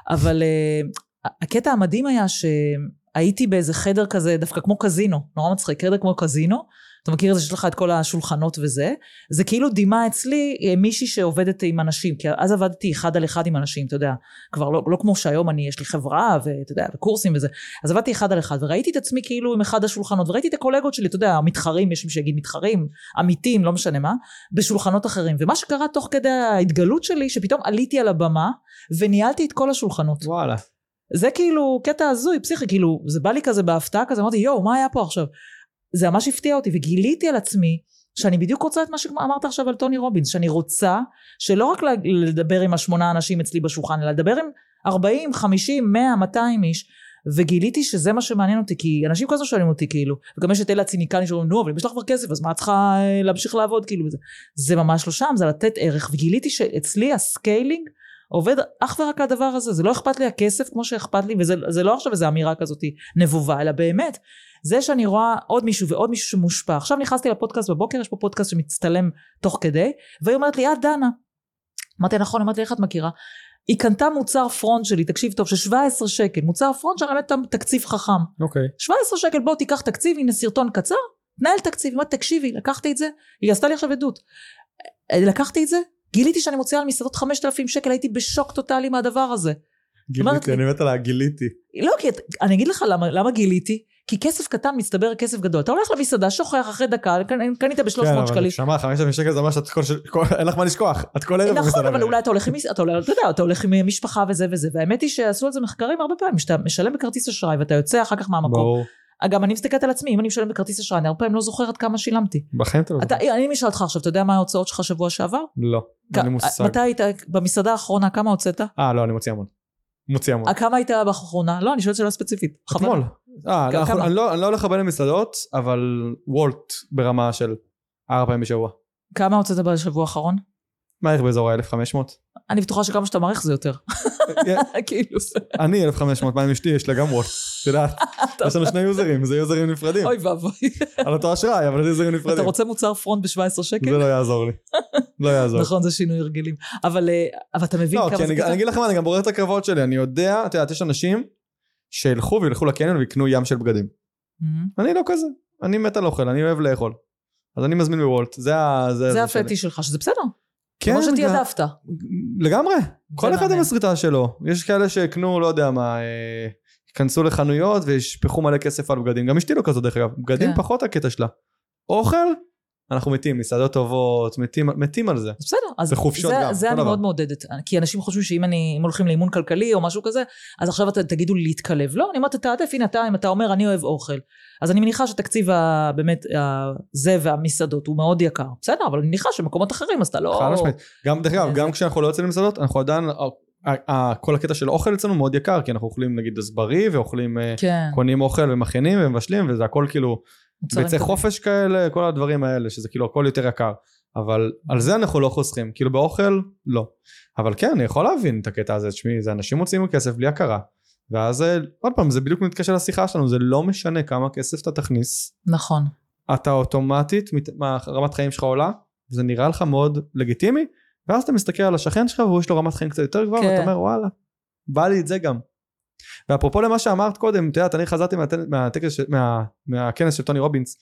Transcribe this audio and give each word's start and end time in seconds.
אבל 0.09 0.43
uh, 0.43 1.29
הקטע 1.41 1.71
המדהים 1.71 2.05
היה 2.05 2.25
שהייתי 2.27 3.47
באיזה 3.47 3.73
חדר 3.73 4.05
כזה, 4.05 4.37
דווקא 4.37 4.61
כמו 4.61 4.77
קזינו, 4.77 5.19
נורא 5.37 5.53
מצחיק, 5.53 5.83
חדר 5.83 5.97
כמו 5.97 6.15
קזינו, 6.15 6.63
אתה 7.03 7.11
מכיר 7.11 7.31
את 7.31 7.35
זה 7.35 7.41
שיש 7.41 7.53
לך 7.53 7.65
את 7.65 7.75
כל 7.75 7.91
השולחנות 7.91 8.57
וזה, 8.59 8.93
זה 9.31 9.43
כאילו 9.43 9.69
דימה 9.69 10.07
אצלי 10.07 10.57
אה, 10.63 10.75
מישהי 10.75 11.07
שעובדת 11.07 11.63
עם 11.63 11.79
אנשים, 11.79 12.15
כי 12.15 12.27
אז 12.37 12.51
עבדתי 12.51 12.91
אחד 12.91 13.17
על 13.17 13.25
אחד 13.25 13.47
עם 13.47 13.55
אנשים, 13.55 13.87
אתה 13.87 13.95
יודע, 13.95 14.11
כבר 14.51 14.69
לא, 14.69 14.81
לא 14.87 14.97
כמו 15.01 15.15
שהיום 15.15 15.49
אני, 15.49 15.67
יש 15.67 15.79
לי 15.79 15.85
חברה 15.85 16.37
ואתה 16.43 16.71
יודע, 16.71 16.85
וקורסים 16.95 17.35
וזה, 17.35 17.47
אז 17.83 17.91
עבדתי 17.91 18.11
אחד 18.11 18.31
על 18.31 18.39
אחד 18.39 18.57
וראיתי 18.61 18.91
את 18.91 18.95
עצמי 18.95 19.21
כאילו 19.23 19.53
עם 19.53 19.61
אחד 19.61 19.83
השולחנות, 19.83 20.29
וראיתי 20.29 20.47
את 20.47 20.53
הקולגות 20.53 20.93
שלי, 20.93 21.07
אתה 21.07 21.15
יודע, 21.15 21.35
המתחרים, 21.35 21.91
יש 21.91 22.05
מי 22.05 22.11
שיגיד 22.11 22.35
מתחרים, 22.35 22.87
עמיתים, 23.17 23.65
לא 23.65 23.71
משנה 23.71 23.99
מה, 23.99 24.13
בשולחנות 24.51 25.05
אחרים, 25.05 25.35
ומה 25.39 25.55
שקרה 25.55 25.87
תוך 25.93 26.07
כדי 26.11 26.29
ההתגלות 26.29 27.03
שלי, 27.03 27.29
שפתאום 27.29 27.61
עליתי 27.63 27.99
על 27.99 28.07
הבמה 28.07 28.49
וניהלתי 28.99 29.45
את 29.45 29.53
כל 29.53 29.69
השולחנות. 29.69 30.25
וואלה. 30.25 30.55
זה 31.13 31.31
כאילו 31.31 31.81
קטע 31.83 32.09
הזוי, 32.09 32.39
פסיכי, 32.39 32.67
כאילו, 32.67 33.03
זה 33.07 33.19
בא 33.19 33.31
לי 33.31 33.41
כזה 33.41 33.63
בהפתעה 33.63 34.03
כזה, 34.07 34.21
אמרתי 34.21 34.37
יואו, 34.37 34.63
מה 34.63 34.75
היה 34.75 34.89
פה 34.89 35.01
עכשיו? 35.01 35.25
זה 35.93 36.09
ממש 36.09 36.27
הפתיע 36.27 36.55
אותי 36.55 36.69
וגיליתי 36.73 37.27
על 37.27 37.35
עצמי 37.35 37.81
שאני 38.15 38.37
בדיוק 38.37 38.63
רוצה 38.63 38.83
את 38.83 38.89
מה 38.89 38.97
שאמרת 38.97 39.45
עכשיו 39.45 39.69
על 39.69 39.75
טוני 39.75 39.97
רובינס 39.97 40.27
שאני 40.27 40.49
רוצה 40.49 40.99
שלא 41.39 41.65
רק 41.65 41.79
לדבר 42.03 42.61
עם 42.61 42.73
השמונה 42.73 43.11
אנשים 43.11 43.39
אצלי 43.39 43.59
בשולחן 43.59 44.01
אלא 44.01 44.11
לדבר 44.11 44.35
עם 44.35 44.45
40, 44.87 45.33
50, 45.33 45.91
100, 45.91 46.15
200 46.15 46.63
איש 46.63 46.89
וגיליתי 47.35 47.83
שזה 47.83 48.13
מה 48.13 48.21
שמעניין 48.21 48.59
אותי 48.59 48.77
כי 48.77 49.03
אנשים 49.07 49.27
כל 49.27 49.33
הזמן 49.33 49.45
שואלים 49.45 49.67
אותי 49.67 49.87
כאילו 49.87 50.15
וגם 50.37 50.51
יש 50.51 50.61
את 50.61 50.69
אלה 50.69 50.81
הציניקנים 50.81 51.27
שאומרים 51.27 51.49
נו 51.49 51.61
אבל 51.61 51.71
אם 51.71 51.77
יש 51.77 51.85
לך 51.85 51.91
כבר 51.91 52.03
כסף 52.03 52.31
אז 52.31 52.41
מה 52.41 52.51
את 52.51 52.55
צריכה 52.55 52.95
אה, 52.97 53.21
להמשיך 53.23 53.55
לעבוד? 53.55 53.85
כאילו 53.85 54.05
וזה 54.05 54.17
זה 54.55 54.75
ממש 54.75 55.07
לא 55.07 55.13
שם 55.13 55.33
זה 55.35 55.45
לתת 55.45 55.73
ערך 55.77 56.09
וגיליתי 56.13 56.49
שאצלי 56.49 57.13
ה 57.13 57.22
scaling 57.22 57.89
עובד 58.27 58.55
אך 58.79 58.99
ורק 58.99 59.21
הדבר 59.21 59.45
הזה 59.45 59.73
זה 59.73 59.83
לא 59.83 59.91
אכפת 59.91 60.19
לי 60.19 60.25
הכסף 60.25 60.69
כמו 60.69 60.83
שאכפת 60.83 61.25
לי 61.25 61.35
וזה 61.39 61.83
לא 61.83 61.93
עכשיו 61.93 62.11
איזה 62.11 62.27
אמירה 62.27 62.55
כזאת 62.55 62.79
נבובה 63.15 63.61
אלא 63.61 63.71
באמת 63.71 64.17
זה 64.63 64.81
שאני 64.81 65.05
רואה 65.05 65.35
עוד 65.47 65.65
מישהו 65.65 65.87
ועוד 65.87 66.09
מישהו 66.09 66.29
שמושפע. 66.29 66.77
עכשיו 66.77 66.97
נכנסתי 66.97 67.29
לפודקאסט 67.29 67.69
בבוקר 67.69 68.01
יש 68.01 68.07
פה 68.07 68.17
פודקאסט 68.19 68.51
שמצטלם 68.51 69.09
תוך 69.41 69.57
כדי 69.61 69.91
והיא 70.21 70.35
אומרת 70.35 70.57
לי 70.57 70.67
את 70.67 70.81
דנה. 70.81 71.09
אמרתי 72.01 72.17
נכון 72.17 72.41
אמרתי 72.41 72.61
איך 72.61 72.71
את 72.71 72.79
מכירה? 72.79 73.09
היא 73.67 73.79
קנתה 73.79 74.09
מוצר 74.09 74.49
front 74.49 74.85
שלי 74.85 75.03
תקשיב 75.03 75.33
טוב 75.33 75.47
של 75.47 75.55
17 75.55 76.07
שקל. 76.07 76.41
מוצר 76.41 76.71
front 76.81 76.99
שאני 76.99 77.09
באמת 77.29 77.51
תקציב 77.51 77.85
חכם. 77.85 78.11
אוקיי. 78.41 78.61
okay. 78.61 78.75
17 78.77 79.19
שקל 79.19 79.39
בוא 79.39 79.55
תיקח 79.55 79.81
תקציב 79.81 80.17
הנה 80.17 80.31
סרטון 80.31 80.69
קצר 80.73 80.95
תנהל 81.39 81.59
תקציב. 81.59 81.93
אמרתי 81.93 82.17
תקשיבי 82.17 82.51
לקחתי 82.51 82.91
את 82.91 82.97
זה. 82.97 83.09
היא 83.41 83.51
עשתה 83.51 83.67
לי 83.67 83.73
עכשיו 83.73 83.91
עדות. 83.91 84.19
לקחתי 85.13 85.63
את 85.63 85.67
זה? 85.67 85.77
גיליתי 86.13 86.41
שאני 86.41 86.55
מוציאה 86.55 86.81
על 86.81 86.87
מסעדות 86.87 87.15
5,000 87.15 87.67
שקל 87.67 87.91
הייתי 87.91 88.09
בשוק 88.09 88.51
טוטאלי 88.51 88.89
מהדבר 88.89 89.19
הזה. 89.19 89.53
גיליתי, 90.11 90.53
אני 90.53 90.65
מת 90.65 90.81
על 90.81 90.87
הגיליתי. 90.87 91.45
לא, 91.81 91.93
כי 91.99 92.07
אני 92.41 92.55
אגיד 92.55 92.67
לך 92.67 92.85
למה, 92.87 93.11
למה 93.11 93.31
גיליתי, 93.31 93.83
כי 94.09 94.19
כסף 94.19 94.47
קטן 94.47 94.75
מצטבר 94.77 95.15
כסף 95.15 95.39
גדול. 95.39 95.61
אתה 95.61 95.71
הולך 95.71 95.87
למסעדה, 95.97 96.29
שוכח 96.29 96.69
אחרי 96.69 96.87
דקה, 96.87 97.17
קנית 97.59 97.79
ב-300 97.79 97.89
שקלים. 97.89 98.25
כן, 98.27 98.33
אבל 98.37 98.49
שמע, 98.49 98.77
5,000 98.77 99.11
שקל 99.11 99.31
זה 99.31 99.39
אומר 99.39 99.49
שאין 99.51 100.47
לך 100.47 100.57
מה 100.57 100.65
לשכוח, 100.65 101.05
את 101.17 101.23
כל 101.23 101.41
ערב. 101.41 101.57
נכון, 101.57 101.85
אבל 101.85 102.03
אולי 102.03 102.19
אתה 102.19 102.29
הולך 102.29 102.47
עם 102.47 102.53
אתה 102.71 102.81
יודע, 102.81 103.29
אתה 103.29 103.41
הולך 103.41 103.63
עם 103.63 103.87
משפחה 103.87 104.23
וזה 104.29 104.47
וזה, 104.51 104.69
והאמת 104.73 105.01
היא 105.01 105.09
שעשו 105.09 105.45
על 105.45 105.51
זה 105.51 105.61
מחקרים 105.61 106.01
הרבה 106.01 106.15
פעמים, 106.19 106.39
שאתה 106.39 106.57
משלם 106.57 106.93
בכרטיס 106.93 107.27
אשראי 107.27 107.57
ואתה 107.57 107.75
יוצא 107.75 108.01
אחר 108.01 108.15
כך 108.15 108.29
מהמקום. 108.29 108.53
ברור. 108.53 108.85
גם 109.29 109.43
אני 109.43 109.53
מסתכלת 109.53 109.83
על 109.83 109.89
עצמי, 109.89 110.11
אם 110.11 110.19
אני 110.19 110.27
משלם 110.27 110.47
בכרטיס 110.47 110.79
אשראי, 110.79 110.99
אני 110.99 111.07
הרבה 111.07 111.19
פעמים 111.19 111.35
לא 111.35 111.41
זוכרת 111.41 111.77
כמה 111.77 111.97
שילמתי. 111.97 112.43
בחיים 112.53 112.83
אתה 112.83 112.93
לא 112.93 112.99
זוכר. 112.99 113.15
אני 113.35 113.53
אשאל 113.53 113.67
אותך 113.67 113.81
עכשיו, 113.81 113.99
אתה 113.99 114.09
יודע 114.09 114.23
מה 114.23 114.35
ההוצאות 114.35 114.67
שלך 114.67 114.83
שבוע 114.83 115.09
שעבר? 115.09 115.41
לא, 115.57 115.85
אין 116.15 116.23
לי 116.23 116.29
מושג. 116.29 116.63
מתי 116.63 116.79
היית 116.79 117.01
במסעדה 117.27 117.71
האחרונה, 117.71 118.09
כמה 118.09 118.29
הוצאת? 118.29 118.61
אה, 118.79 118.93
לא, 118.93 119.03
אני 119.03 119.13
מוציא 119.13 119.31
המון. 119.31 119.58
מוציא 120.09 120.33
המון. 120.33 120.53
כמה 120.53 120.77
היית 120.77 120.91
באחרונה? 121.05 121.59
לא, 121.61 121.73
אני 121.73 121.81
שואלת 121.81 121.97
שאלה 121.97 122.11
ספציפית. 122.11 122.51
אתמול. 122.75 123.03
אה, 123.47 123.69
לא, 123.71 124.05
אני 124.05 124.15
לא, 124.15 124.35
לא 124.35 124.45
הולך 124.45 124.63
הרבה 124.63 124.77
למסעדות, 124.77 125.35
אבל 125.53 125.79
וולט 126.27 126.73
ברמה 126.91 127.33
של 127.33 127.55
ארבע 128.11 128.25
פעמים 128.25 128.41
בשבוע. 128.41 128.69
כמה 129.15 129.37
הוצאת 129.37 129.65
בשבוע 129.65 130.03
האחרון? 130.03 130.35
מעריך 131.01 131.21
באזור 131.21 131.51
ה-1500. 131.51 131.97
אני 132.49 132.61
בטוחה 132.61 132.83
שכמה 132.83 133.05
שאתה 133.05 133.19
מעריך 133.19 133.43
זה 133.43 133.53
יותר. 133.53 133.73
כאילו. 134.87 135.19
אני 135.59 135.85
1500, 135.85 136.35
מה 136.35 136.43
עם 136.43 136.49
אשתי? 136.49 136.69
יש 136.69 136.89
לה 136.89 136.93
גם 136.93 137.13
וולט. 137.13 137.27
את 137.61 137.67
יודעת, 137.67 137.99
יש 138.47 138.55
לנו 138.55 138.65
שני 138.65 138.79
יוזרים, 138.79 139.25
זה 139.25 139.37
יוזרים 139.37 139.71
נפרדים. 139.71 140.05
אוי 140.05 140.17
ואבוי. 140.17 140.51
על 141.05 141.13
אותו 141.13 141.33
אשראי, 141.33 141.67
אבל 141.67 141.83
זה 141.83 141.89
יוזרים 141.89 142.15
נפרדים. 142.15 142.33
אתה 142.33 142.41
רוצה 142.41 142.63
מוצר 142.63 142.93
פרונט 142.93 143.23
ב-17 143.23 143.63
שקל? 143.63 143.91
זה 143.91 143.97
לא 143.97 144.05
יעזור 144.05 144.45
לי. 144.45 144.51
לא 145.19 145.29
יעזור. 145.29 145.61
נכון, 145.61 145.83
זה 145.83 145.91
שינוי 145.91 146.19
הרגלים. 146.19 146.55
אבל 146.83 147.09
אה, 147.09 147.63
אתה 147.65 147.77
מבין 147.77 147.99
כמה 147.99 148.17
זה... 148.17 148.35
לא, 148.35 148.45
אני 148.45 148.53
אגיד 148.53 148.67
לכם 148.67 148.83
אני 148.83 148.93
גם 148.93 149.03
בורר 149.03 149.19
את 149.19 149.27
הקרבות 149.27 149.65
שלי. 149.65 149.83
אני 149.83 149.95
יודע, 149.95 150.45
את 150.45 150.53
יודעת, 150.53 150.71
יש 150.71 150.81
אנשים 150.81 151.23
שילכו 151.89 152.39
וילכו 152.41 152.65
לקניון 152.65 152.97
ויקנו 152.97 153.27
ים 153.27 153.45
של 153.45 153.55
בגדים. 153.55 153.87
אני 154.79 154.93
לא 154.93 155.01
כזה. 155.05 155.27
אני 155.63 155.77
מת 155.77 155.97
על 155.97 156.05
אוכל, 156.05 156.29
אני 156.29 156.43
אוהב 156.43 156.59
לאכול. 156.59 156.93
אז 157.57 157.63
אני 157.63 157.75
מזמין 157.75 157.99
בוולט, 157.99 158.33
זה 158.33 158.55
ה... 158.55 158.87
זה 158.93 159.23
הפטיש 159.23 159.61
שלך, 159.61 159.83
שזה 159.83 159.97
בסדר. 159.97 160.21
כן, 160.79 160.91
כמו 160.93 161.03
שתיעדפת. 161.03 161.59
לגמרי, 162.39 162.75
כל 163.15 163.33
אחד 163.33 163.51
עם 163.51 163.59
הסריטה 163.59 163.95
שלו. 163.95 164.37
יש 164.45 164.63
כאלה 164.63 164.89
שיקנו, 164.89 165.39
לא 165.39 165.47
יודע 165.47 165.71
מה, 165.71 165.99
אה, 165.99 166.47
ייכנסו 166.89 167.23
לחנויות 167.23 167.83
וישפכו 167.85 168.41
מלא 168.41 168.57
כסף 168.57 168.91
על 168.91 168.99
בגדים. 168.99 169.25
גם 169.25 169.37
אשתי 169.37 169.53
לא 169.53 169.61
כזאת 169.65 169.83
דרך 169.83 169.97
אגב, 169.97 170.09
בגדים 170.17 170.49
כן. 170.49 170.55
פחות 170.55 170.83
הקטע 170.83 171.09
שלה. 171.09 171.27
אוכל, 171.89 172.27
אנחנו 172.91 173.11
מתים, 173.11 173.37
מסעדות 173.37 173.73
טובות, 173.73 174.37
מתים, 174.37 174.69
מתים 174.75 175.09
על 175.09 175.17
זה. 175.17 175.31
בסדר, 175.39 175.59
אז 175.77 175.91
בחופשות 175.91 176.31
זה, 176.31 176.37
גם, 176.41 176.53
זה 176.53 176.67
אני 176.67 176.75
דבר. 176.75 176.83
מאוד 176.83 177.01
מעודדת, 177.01 177.45
כי 177.65 177.77
אנשים 177.77 178.01
חושבים 178.01 178.23
שאם 178.23 178.43
אני, 178.43 178.75
אם 178.77 178.83
הולכים 178.83 179.07
לאימון 179.07 179.29
כלכלי 179.29 179.73
או 179.73 179.81
משהו 179.81 180.01
כזה, 180.03 180.23
אז 180.59 180.69
עכשיו 180.69 180.89
את, 180.89 180.97
תגידו 180.97 181.35
לי 181.35 181.43
להתקלב. 181.43 181.91
לא, 181.95 182.07
אני 182.09 182.17
אומרת, 182.17 182.35
תעדף, 182.35 182.69
הנה 182.73 182.85
אתה, 182.85 183.07
אם 183.07 183.15
אתה 183.15 183.27
אומר 183.27 183.53
אני 183.53 183.67
אוהב 183.67 183.83
אוכל, 183.83 184.17
אז 184.61 184.71
אני 184.71 184.79
מניחה 184.79 185.07
שתקציב 185.07 185.49
ה, 185.49 185.91
באמת, 185.95 186.25
ה, 186.35 186.71
זה 186.93 187.17
והמסעדות 187.21 187.87
הוא 187.87 187.97
מאוד 187.97 188.21
יקר. 188.21 188.47
בסדר, 188.61 188.87
אבל 188.87 188.99
אני 188.99 189.07
מניחה 189.07 189.29
שמקומות 189.31 189.71
אחרים, 189.71 190.01
אז 190.01 190.07
אתה 190.07 190.19
לא... 190.19 190.39
חד 190.39 190.49
משמעית. 190.53 190.75
גם, 191.05 191.21
דרך 191.21 191.33
אגב, 191.33 191.53
גם 191.53 191.71
כשאנחנו 191.71 192.01
לא 192.01 192.07
יוצאים 192.07 192.25
למסעדות, 192.25 192.59
אנחנו 192.59 192.79
עדיין, 192.79 193.09
כל 194.21 194.35
הקטע 194.35 194.53
של 194.53 194.69
אוכל 194.69 194.93
אצלנו 194.93 195.15
מאוד 195.15 195.35
יקר, 195.35 195.61
כי 195.61 195.71
אנחנו 195.71 195.87
אוכלים 195.87 196.19
נגיד 196.19 196.37
אז 196.37 196.51
בריא, 196.55 196.89
ואוכלים, 196.91 197.37
אה, 197.37 197.55
כן. 197.57 197.89
קונים 197.93 198.21
אוכל 198.21 198.51
ומכינים 198.51 198.99
ומבשלים, 199.01 199.49
וזה 199.49 199.65
הכל 199.65 199.85
כאילו... 199.89 200.21
ביצי 200.75 200.99
חופש 200.99 201.39
כאלה, 201.39 201.89
כל 201.89 202.03
הדברים 202.03 202.43
האלה, 202.43 202.69
שזה 202.69 202.89
כאילו 202.89 203.05
הכל 203.05 203.23
יותר 203.25 203.47
יקר. 203.47 203.71
אבל 204.15 204.51
על 204.69 204.79
זה 204.79 204.95
אנחנו 204.95 205.19
לא 205.19 205.29
חוסכים, 205.29 205.71
כאילו 205.75 205.91
באוכל, 205.91 206.39
לא. 206.65 206.87
אבל 207.37 207.53
כן, 207.57 207.71
אני 207.75 207.83
יכול 207.83 208.03
להבין 208.03 208.39
את 208.41 208.47
הקטע 208.47 208.75
הזה, 208.75 208.89
תשמעי, 208.89 209.21
זה 209.21 209.31
אנשים 209.31 209.57
מוציאים 209.57 209.87
כסף 209.87 210.15
בלי 210.15 210.27
הכרה. 210.27 210.59
ואז 211.11 211.41
אה, 211.41 211.57
עוד 211.79 211.93
פעם, 211.95 212.11
זה 212.11 212.21
בדיוק 212.21 212.41
מתקשר 212.41 212.73
לשיחה 212.73 213.07
שלנו, 213.07 213.27
זה 213.27 213.37
לא 213.39 213.63
משנה 213.63 214.03
כמה 214.03 214.29
כסף 214.29 214.61
אתה 214.61 214.71
תכניס. 214.71 215.33
נכון. 215.45 215.83
אתה 216.33 216.51
אוטומטית, 216.51 217.29
רמת 217.87 218.13
חיים 218.13 218.31
שלך 218.31 218.43
עולה, 218.43 218.71
זה 219.09 219.23
נראה 219.23 219.49
לך 219.49 219.61
מאוד 219.61 219.99
לגיטימי, 220.15 220.65
ואז 221.07 221.23
אתה 221.23 221.31
מסתכל 221.31 221.63
על 221.63 221.75
השכן 221.75 222.07
שלך 222.07 222.19
והוא 222.19 222.39
יש 222.39 222.49
לו 222.49 222.57
רמת 222.57 222.73
חיים 222.73 222.89
קצת 222.89 223.01
יותר 223.01 223.25
גבוהה, 223.25 223.41
כן. 223.41 223.47
ואתה 223.47 223.61
אומר 223.61 223.79
וואלה, 223.79 224.07
בא 224.67 224.87
לי 224.87 224.99
את 224.99 225.07
זה 225.07 225.17
גם. 225.17 225.39
ואפרופו 226.29 226.61
למה 226.61 226.79
שאמרת 226.79 227.17
קודם, 227.17 227.49
את 227.49 227.57
יודעת, 227.57 227.75
אני 227.75 227.85
חזרתי 227.85 228.15
מהטקס, 228.49 228.99
מה, 229.09 229.43
מהכנס 229.67 230.13
של 230.13 230.23
טוני 230.23 230.39
רובינס, 230.39 230.77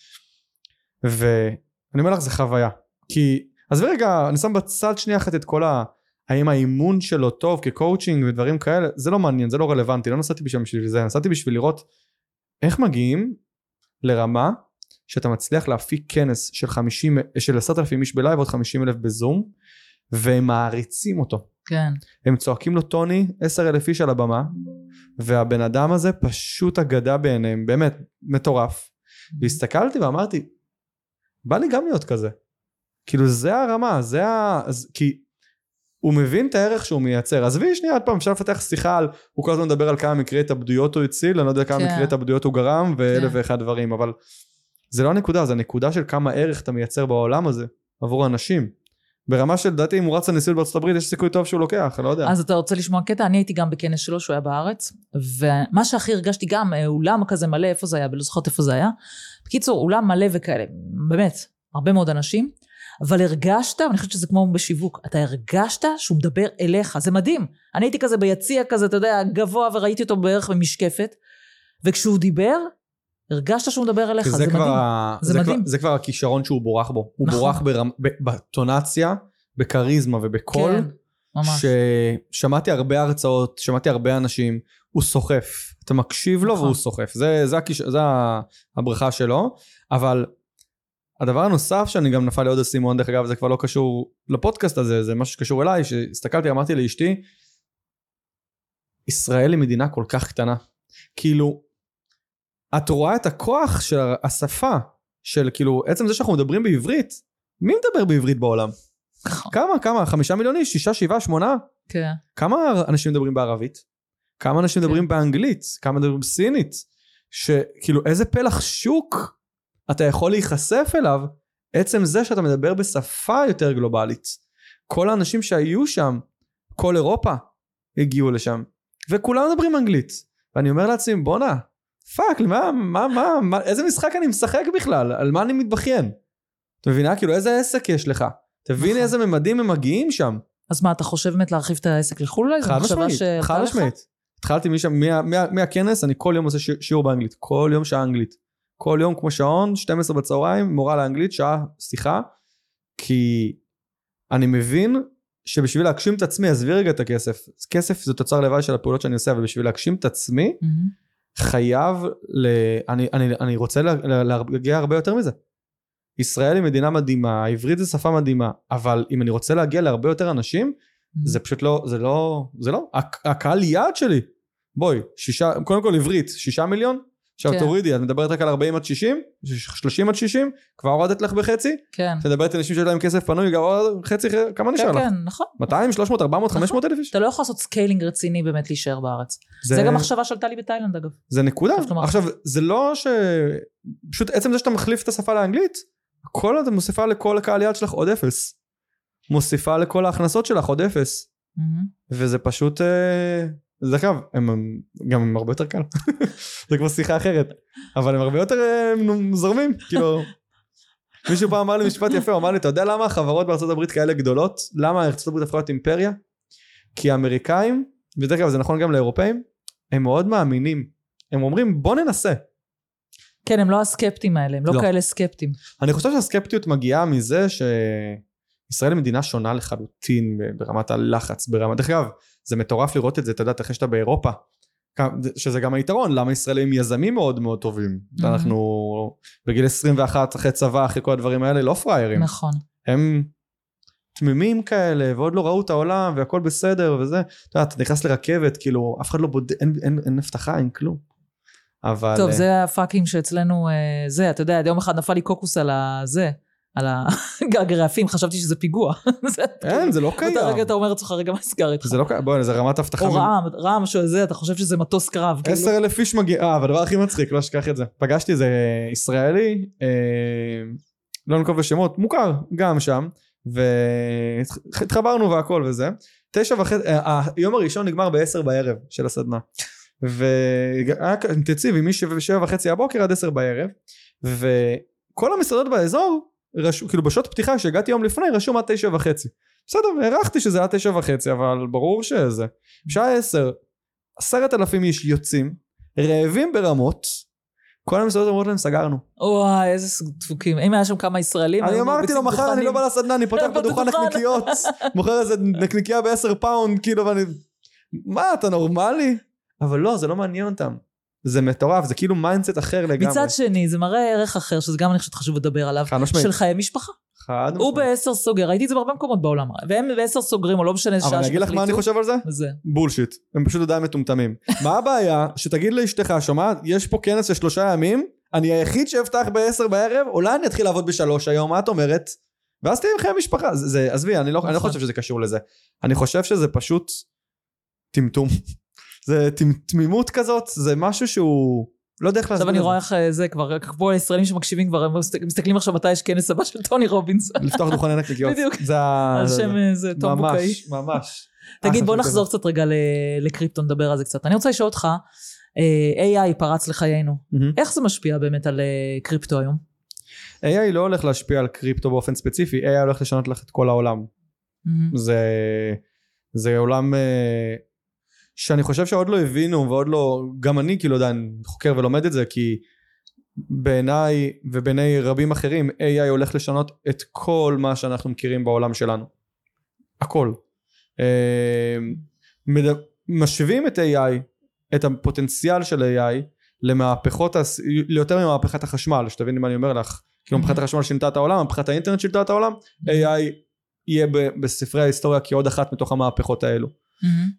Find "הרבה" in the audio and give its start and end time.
61.76-61.94, 82.72-83.02, 83.90-84.18, 164.78-164.96, 205.38-205.52, 208.22-208.40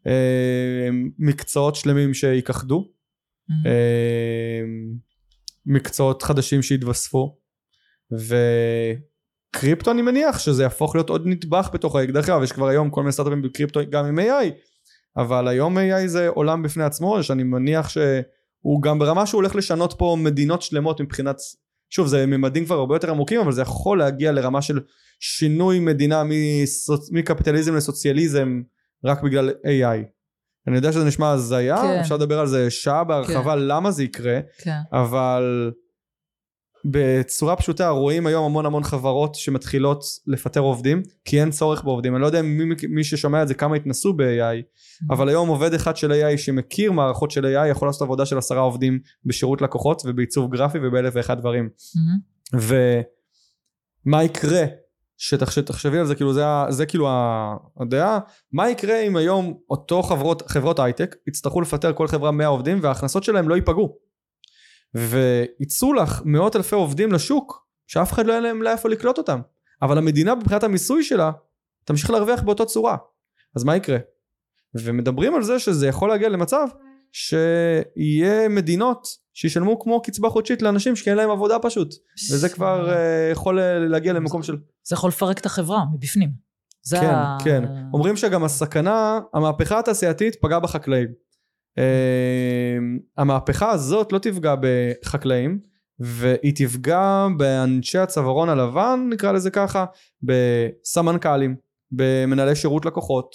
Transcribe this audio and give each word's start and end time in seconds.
אה, 0.06 0.88
מקצועות 1.18 1.76
שלמים 1.76 2.14
שייכחדו, 2.14 2.88
מהמם. 3.48 3.66
אה, 3.66 4.62
מקצועות 5.66 6.22
חדשים 6.22 6.62
שיתווספו, 6.62 7.38
וקריפטו 8.12 9.90
אני 9.90 10.02
מניח 10.02 10.38
שזה 10.38 10.62
יהפוך 10.62 10.94
להיות 10.94 11.10
עוד 11.10 11.26
נדבך 11.26 11.70
בתוך 11.72 11.96
ה... 11.96 12.06
דרך 12.06 12.28
אגב 12.28 12.42
יש 12.42 12.52
כבר 12.52 12.68
היום 12.68 12.90
כל 12.90 13.00
מיני 13.00 13.12
סטארט-אפים 13.12 13.42
בקריפטו 13.42 13.80
גם 13.90 14.04
עם 14.04 14.18
AI, 14.18 14.50
אבל 15.16 15.48
היום 15.48 15.78
AI 15.78 16.06
זה 16.06 16.28
עולם 16.28 16.62
בפני 16.62 16.84
עצמו 16.84 17.22
שאני 17.22 17.42
מניח 17.42 17.88
שהוא 17.88 18.82
גם 18.82 18.98
ברמה 18.98 19.26
שהוא 19.26 19.38
הולך 19.38 19.56
לשנות 19.56 19.94
פה 19.98 20.16
מדינות 20.20 20.62
שלמות 20.62 21.00
מבחינת 21.00 21.36
שוב 21.90 22.06
זה 22.06 22.26
ממדים 22.26 22.64
כבר 22.64 22.74
הרבה 22.74 22.94
יותר 22.94 23.10
עמוקים 23.10 23.40
אבל 23.40 23.52
זה 23.52 23.62
יכול 23.62 23.98
להגיע 23.98 24.32
לרמה 24.32 24.62
של 24.62 24.80
שינוי 25.20 25.80
מדינה 25.80 26.22
מסוצ... 26.24 27.10
מקפיטליזם 27.12 27.76
לסוציאליזם 27.76 28.62
רק 29.04 29.22
בגלל 29.22 29.50
AI. 29.50 30.04
אני 30.66 30.76
יודע 30.76 30.92
שזה 30.92 31.04
נשמע 31.04 31.30
הזיה, 31.30 31.76
כן. 31.76 32.00
אפשר 32.00 32.16
לדבר 32.16 32.38
על 32.38 32.46
זה 32.46 32.70
שעה 32.70 33.04
בהרחבה 33.04 33.56
למה 33.56 33.90
זה 33.90 34.04
יקרה, 34.04 34.40
כן. 34.58 34.78
אבל 34.92 35.70
בצורה 36.84 37.56
פשוטה 37.56 37.88
רואים 37.88 38.26
היום 38.26 38.44
המון 38.44 38.66
המון 38.66 38.82
חברות 38.82 39.34
שמתחילות 39.34 40.04
לפטר 40.26 40.60
עובדים 40.60 41.02
כי 41.24 41.40
אין 41.40 41.50
צורך 41.50 41.84
בעובדים 41.84 42.14
אני 42.14 42.22
לא 42.22 42.26
יודע 42.26 42.42
מי, 42.42 42.74
מי 42.88 43.04
ששומע 43.04 43.42
את 43.42 43.48
זה 43.48 43.54
כמה 43.54 43.76
התנסו 43.76 44.12
ב-AI 44.12 44.62
אבל 45.10 45.28
היום 45.28 45.48
עובד 45.48 45.74
אחד 45.74 45.96
של 45.96 46.12
AI 46.12 46.38
שמכיר 46.38 46.92
מערכות 46.92 47.30
של 47.30 47.44
AI 47.44 47.66
יכול 47.66 47.88
לעשות 47.88 48.02
עבודה 48.02 48.26
של 48.26 48.38
עשרה 48.38 48.60
עובדים 48.60 48.98
בשירות 49.24 49.62
לקוחות 49.62 50.02
ובעיצוב 50.06 50.52
גרפי 50.52 50.78
ובאלף 50.82 51.12
ואחד 51.16 51.38
דברים 51.38 51.68
מהמם. 51.94 52.68
ומה 54.06 54.24
יקרה 54.24 54.64
שתחש, 55.18 55.58
תחשבי 55.58 55.98
על 55.98 56.06
זה 56.06 56.14
כאילו 56.14 56.32
זה, 56.32 56.42
זה 56.68 56.86
כאילו 56.86 57.08
הדעה. 57.80 58.18
מה 58.52 58.70
יקרה 58.70 59.00
אם 59.00 59.16
היום 59.16 59.58
אותו 59.70 60.02
חברות 60.02 60.42
חברות 60.46 60.78
הייטק 60.78 61.16
יצטרכו 61.28 61.60
לפטר 61.60 61.92
כל 61.92 62.06
חברה 62.06 62.30
100 62.30 62.46
עובדים 62.46 62.78
וההכנסות 62.82 63.24
שלהם 63.24 63.48
לא 63.48 63.54
ייפגעו? 63.54 63.98
וייצאו 64.94 65.92
לך 65.92 66.22
מאות 66.24 66.56
אלפי 66.56 66.74
עובדים 66.74 67.12
לשוק 67.12 67.66
שאף 67.86 68.12
אחד 68.12 68.26
לא 68.26 68.32
יהיה 68.32 68.40
להם 68.40 68.62
לאיפה 68.62 68.88
לקלוט 68.88 69.18
אותם. 69.18 69.40
אבל 69.82 69.98
המדינה 69.98 70.34
מבחינת 70.34 70.62
המיסוי 70.62 71.04
שלה 71.04 71.30
תמשיך 71.84 72.10
להרוויח 72.10 72.42
באותה 72.42 72.64
צורה. 72.64 72.96
אז 73.56 73.64
מה 73.64 73.76
יקרה? 73.76 73.98
ומדברים 74.74 75.34
על 75.34 75.42
זה 75.42 75.58
שזה 75.58 75.86
יכול 75.86 76.08
להגיע 76.08 76.28
למצב 76.28 76.66
שיהיה 77.18 78.48
מדינות 78.48 79.06
שישלמו 79.34 79.78
כמו 79.78 80.02
קצבה 80.02 80.28
חודשית 80.30 80.62
לאנשים 80.62 80.96
שאין 80.96 81.16
להם 81.16 81.30
עבודה 81.30 81.58
פשוט. 81.58 81.94
וזה 82.32 82.48
כבר 82.48 82.90
אה, 82.90 83.28
יכול 83.32 83.58
אה, 83.60 83.78
להגיע 83.78 84.12
למקום 84.12 84.42
של 84.42 84.56
זה 84.88 84.94
יכול 84.94 85.08
לפרק 85.08 85.38
את 85.38 85.46
החברה 85.46 85.84
מבפנים. 85.94 86.30
זה 86.82 86.96
כן 87.00 87.06
ה- 87.06 87.36
כן. 87.44 87.64
אומרים 87.92 88.16
שגם 88.16 88.44
הסכנה 88.44 89.20
המהפכה 89.34 89.78
התעשייתית 89.78 90.36
פגעה 90.42 90.60
בחקלאים. 90.60 91.08
אה, 91.78 92.76
המהפכה 93.18 93.70
הזאת 93.70 94.12
לא 94.12 94.18
תפגע 94.18 94.54
בחקלאים 94.60 95.60
והיא 96.00 96.52
תפגע 96.56 97.26
באנשי 97.36 97.98
הצווארון 97.98 98.48
הלבן 98.48 99.00
נקרא 99.12 99.32
לזה 99.32 99.50
ככה 99.50 99.84
בסמנכ"לים 100.22 101.56
במנהלי 101.92 102.54
שירות 102.56 102.84
לקוחות 102.86 103.30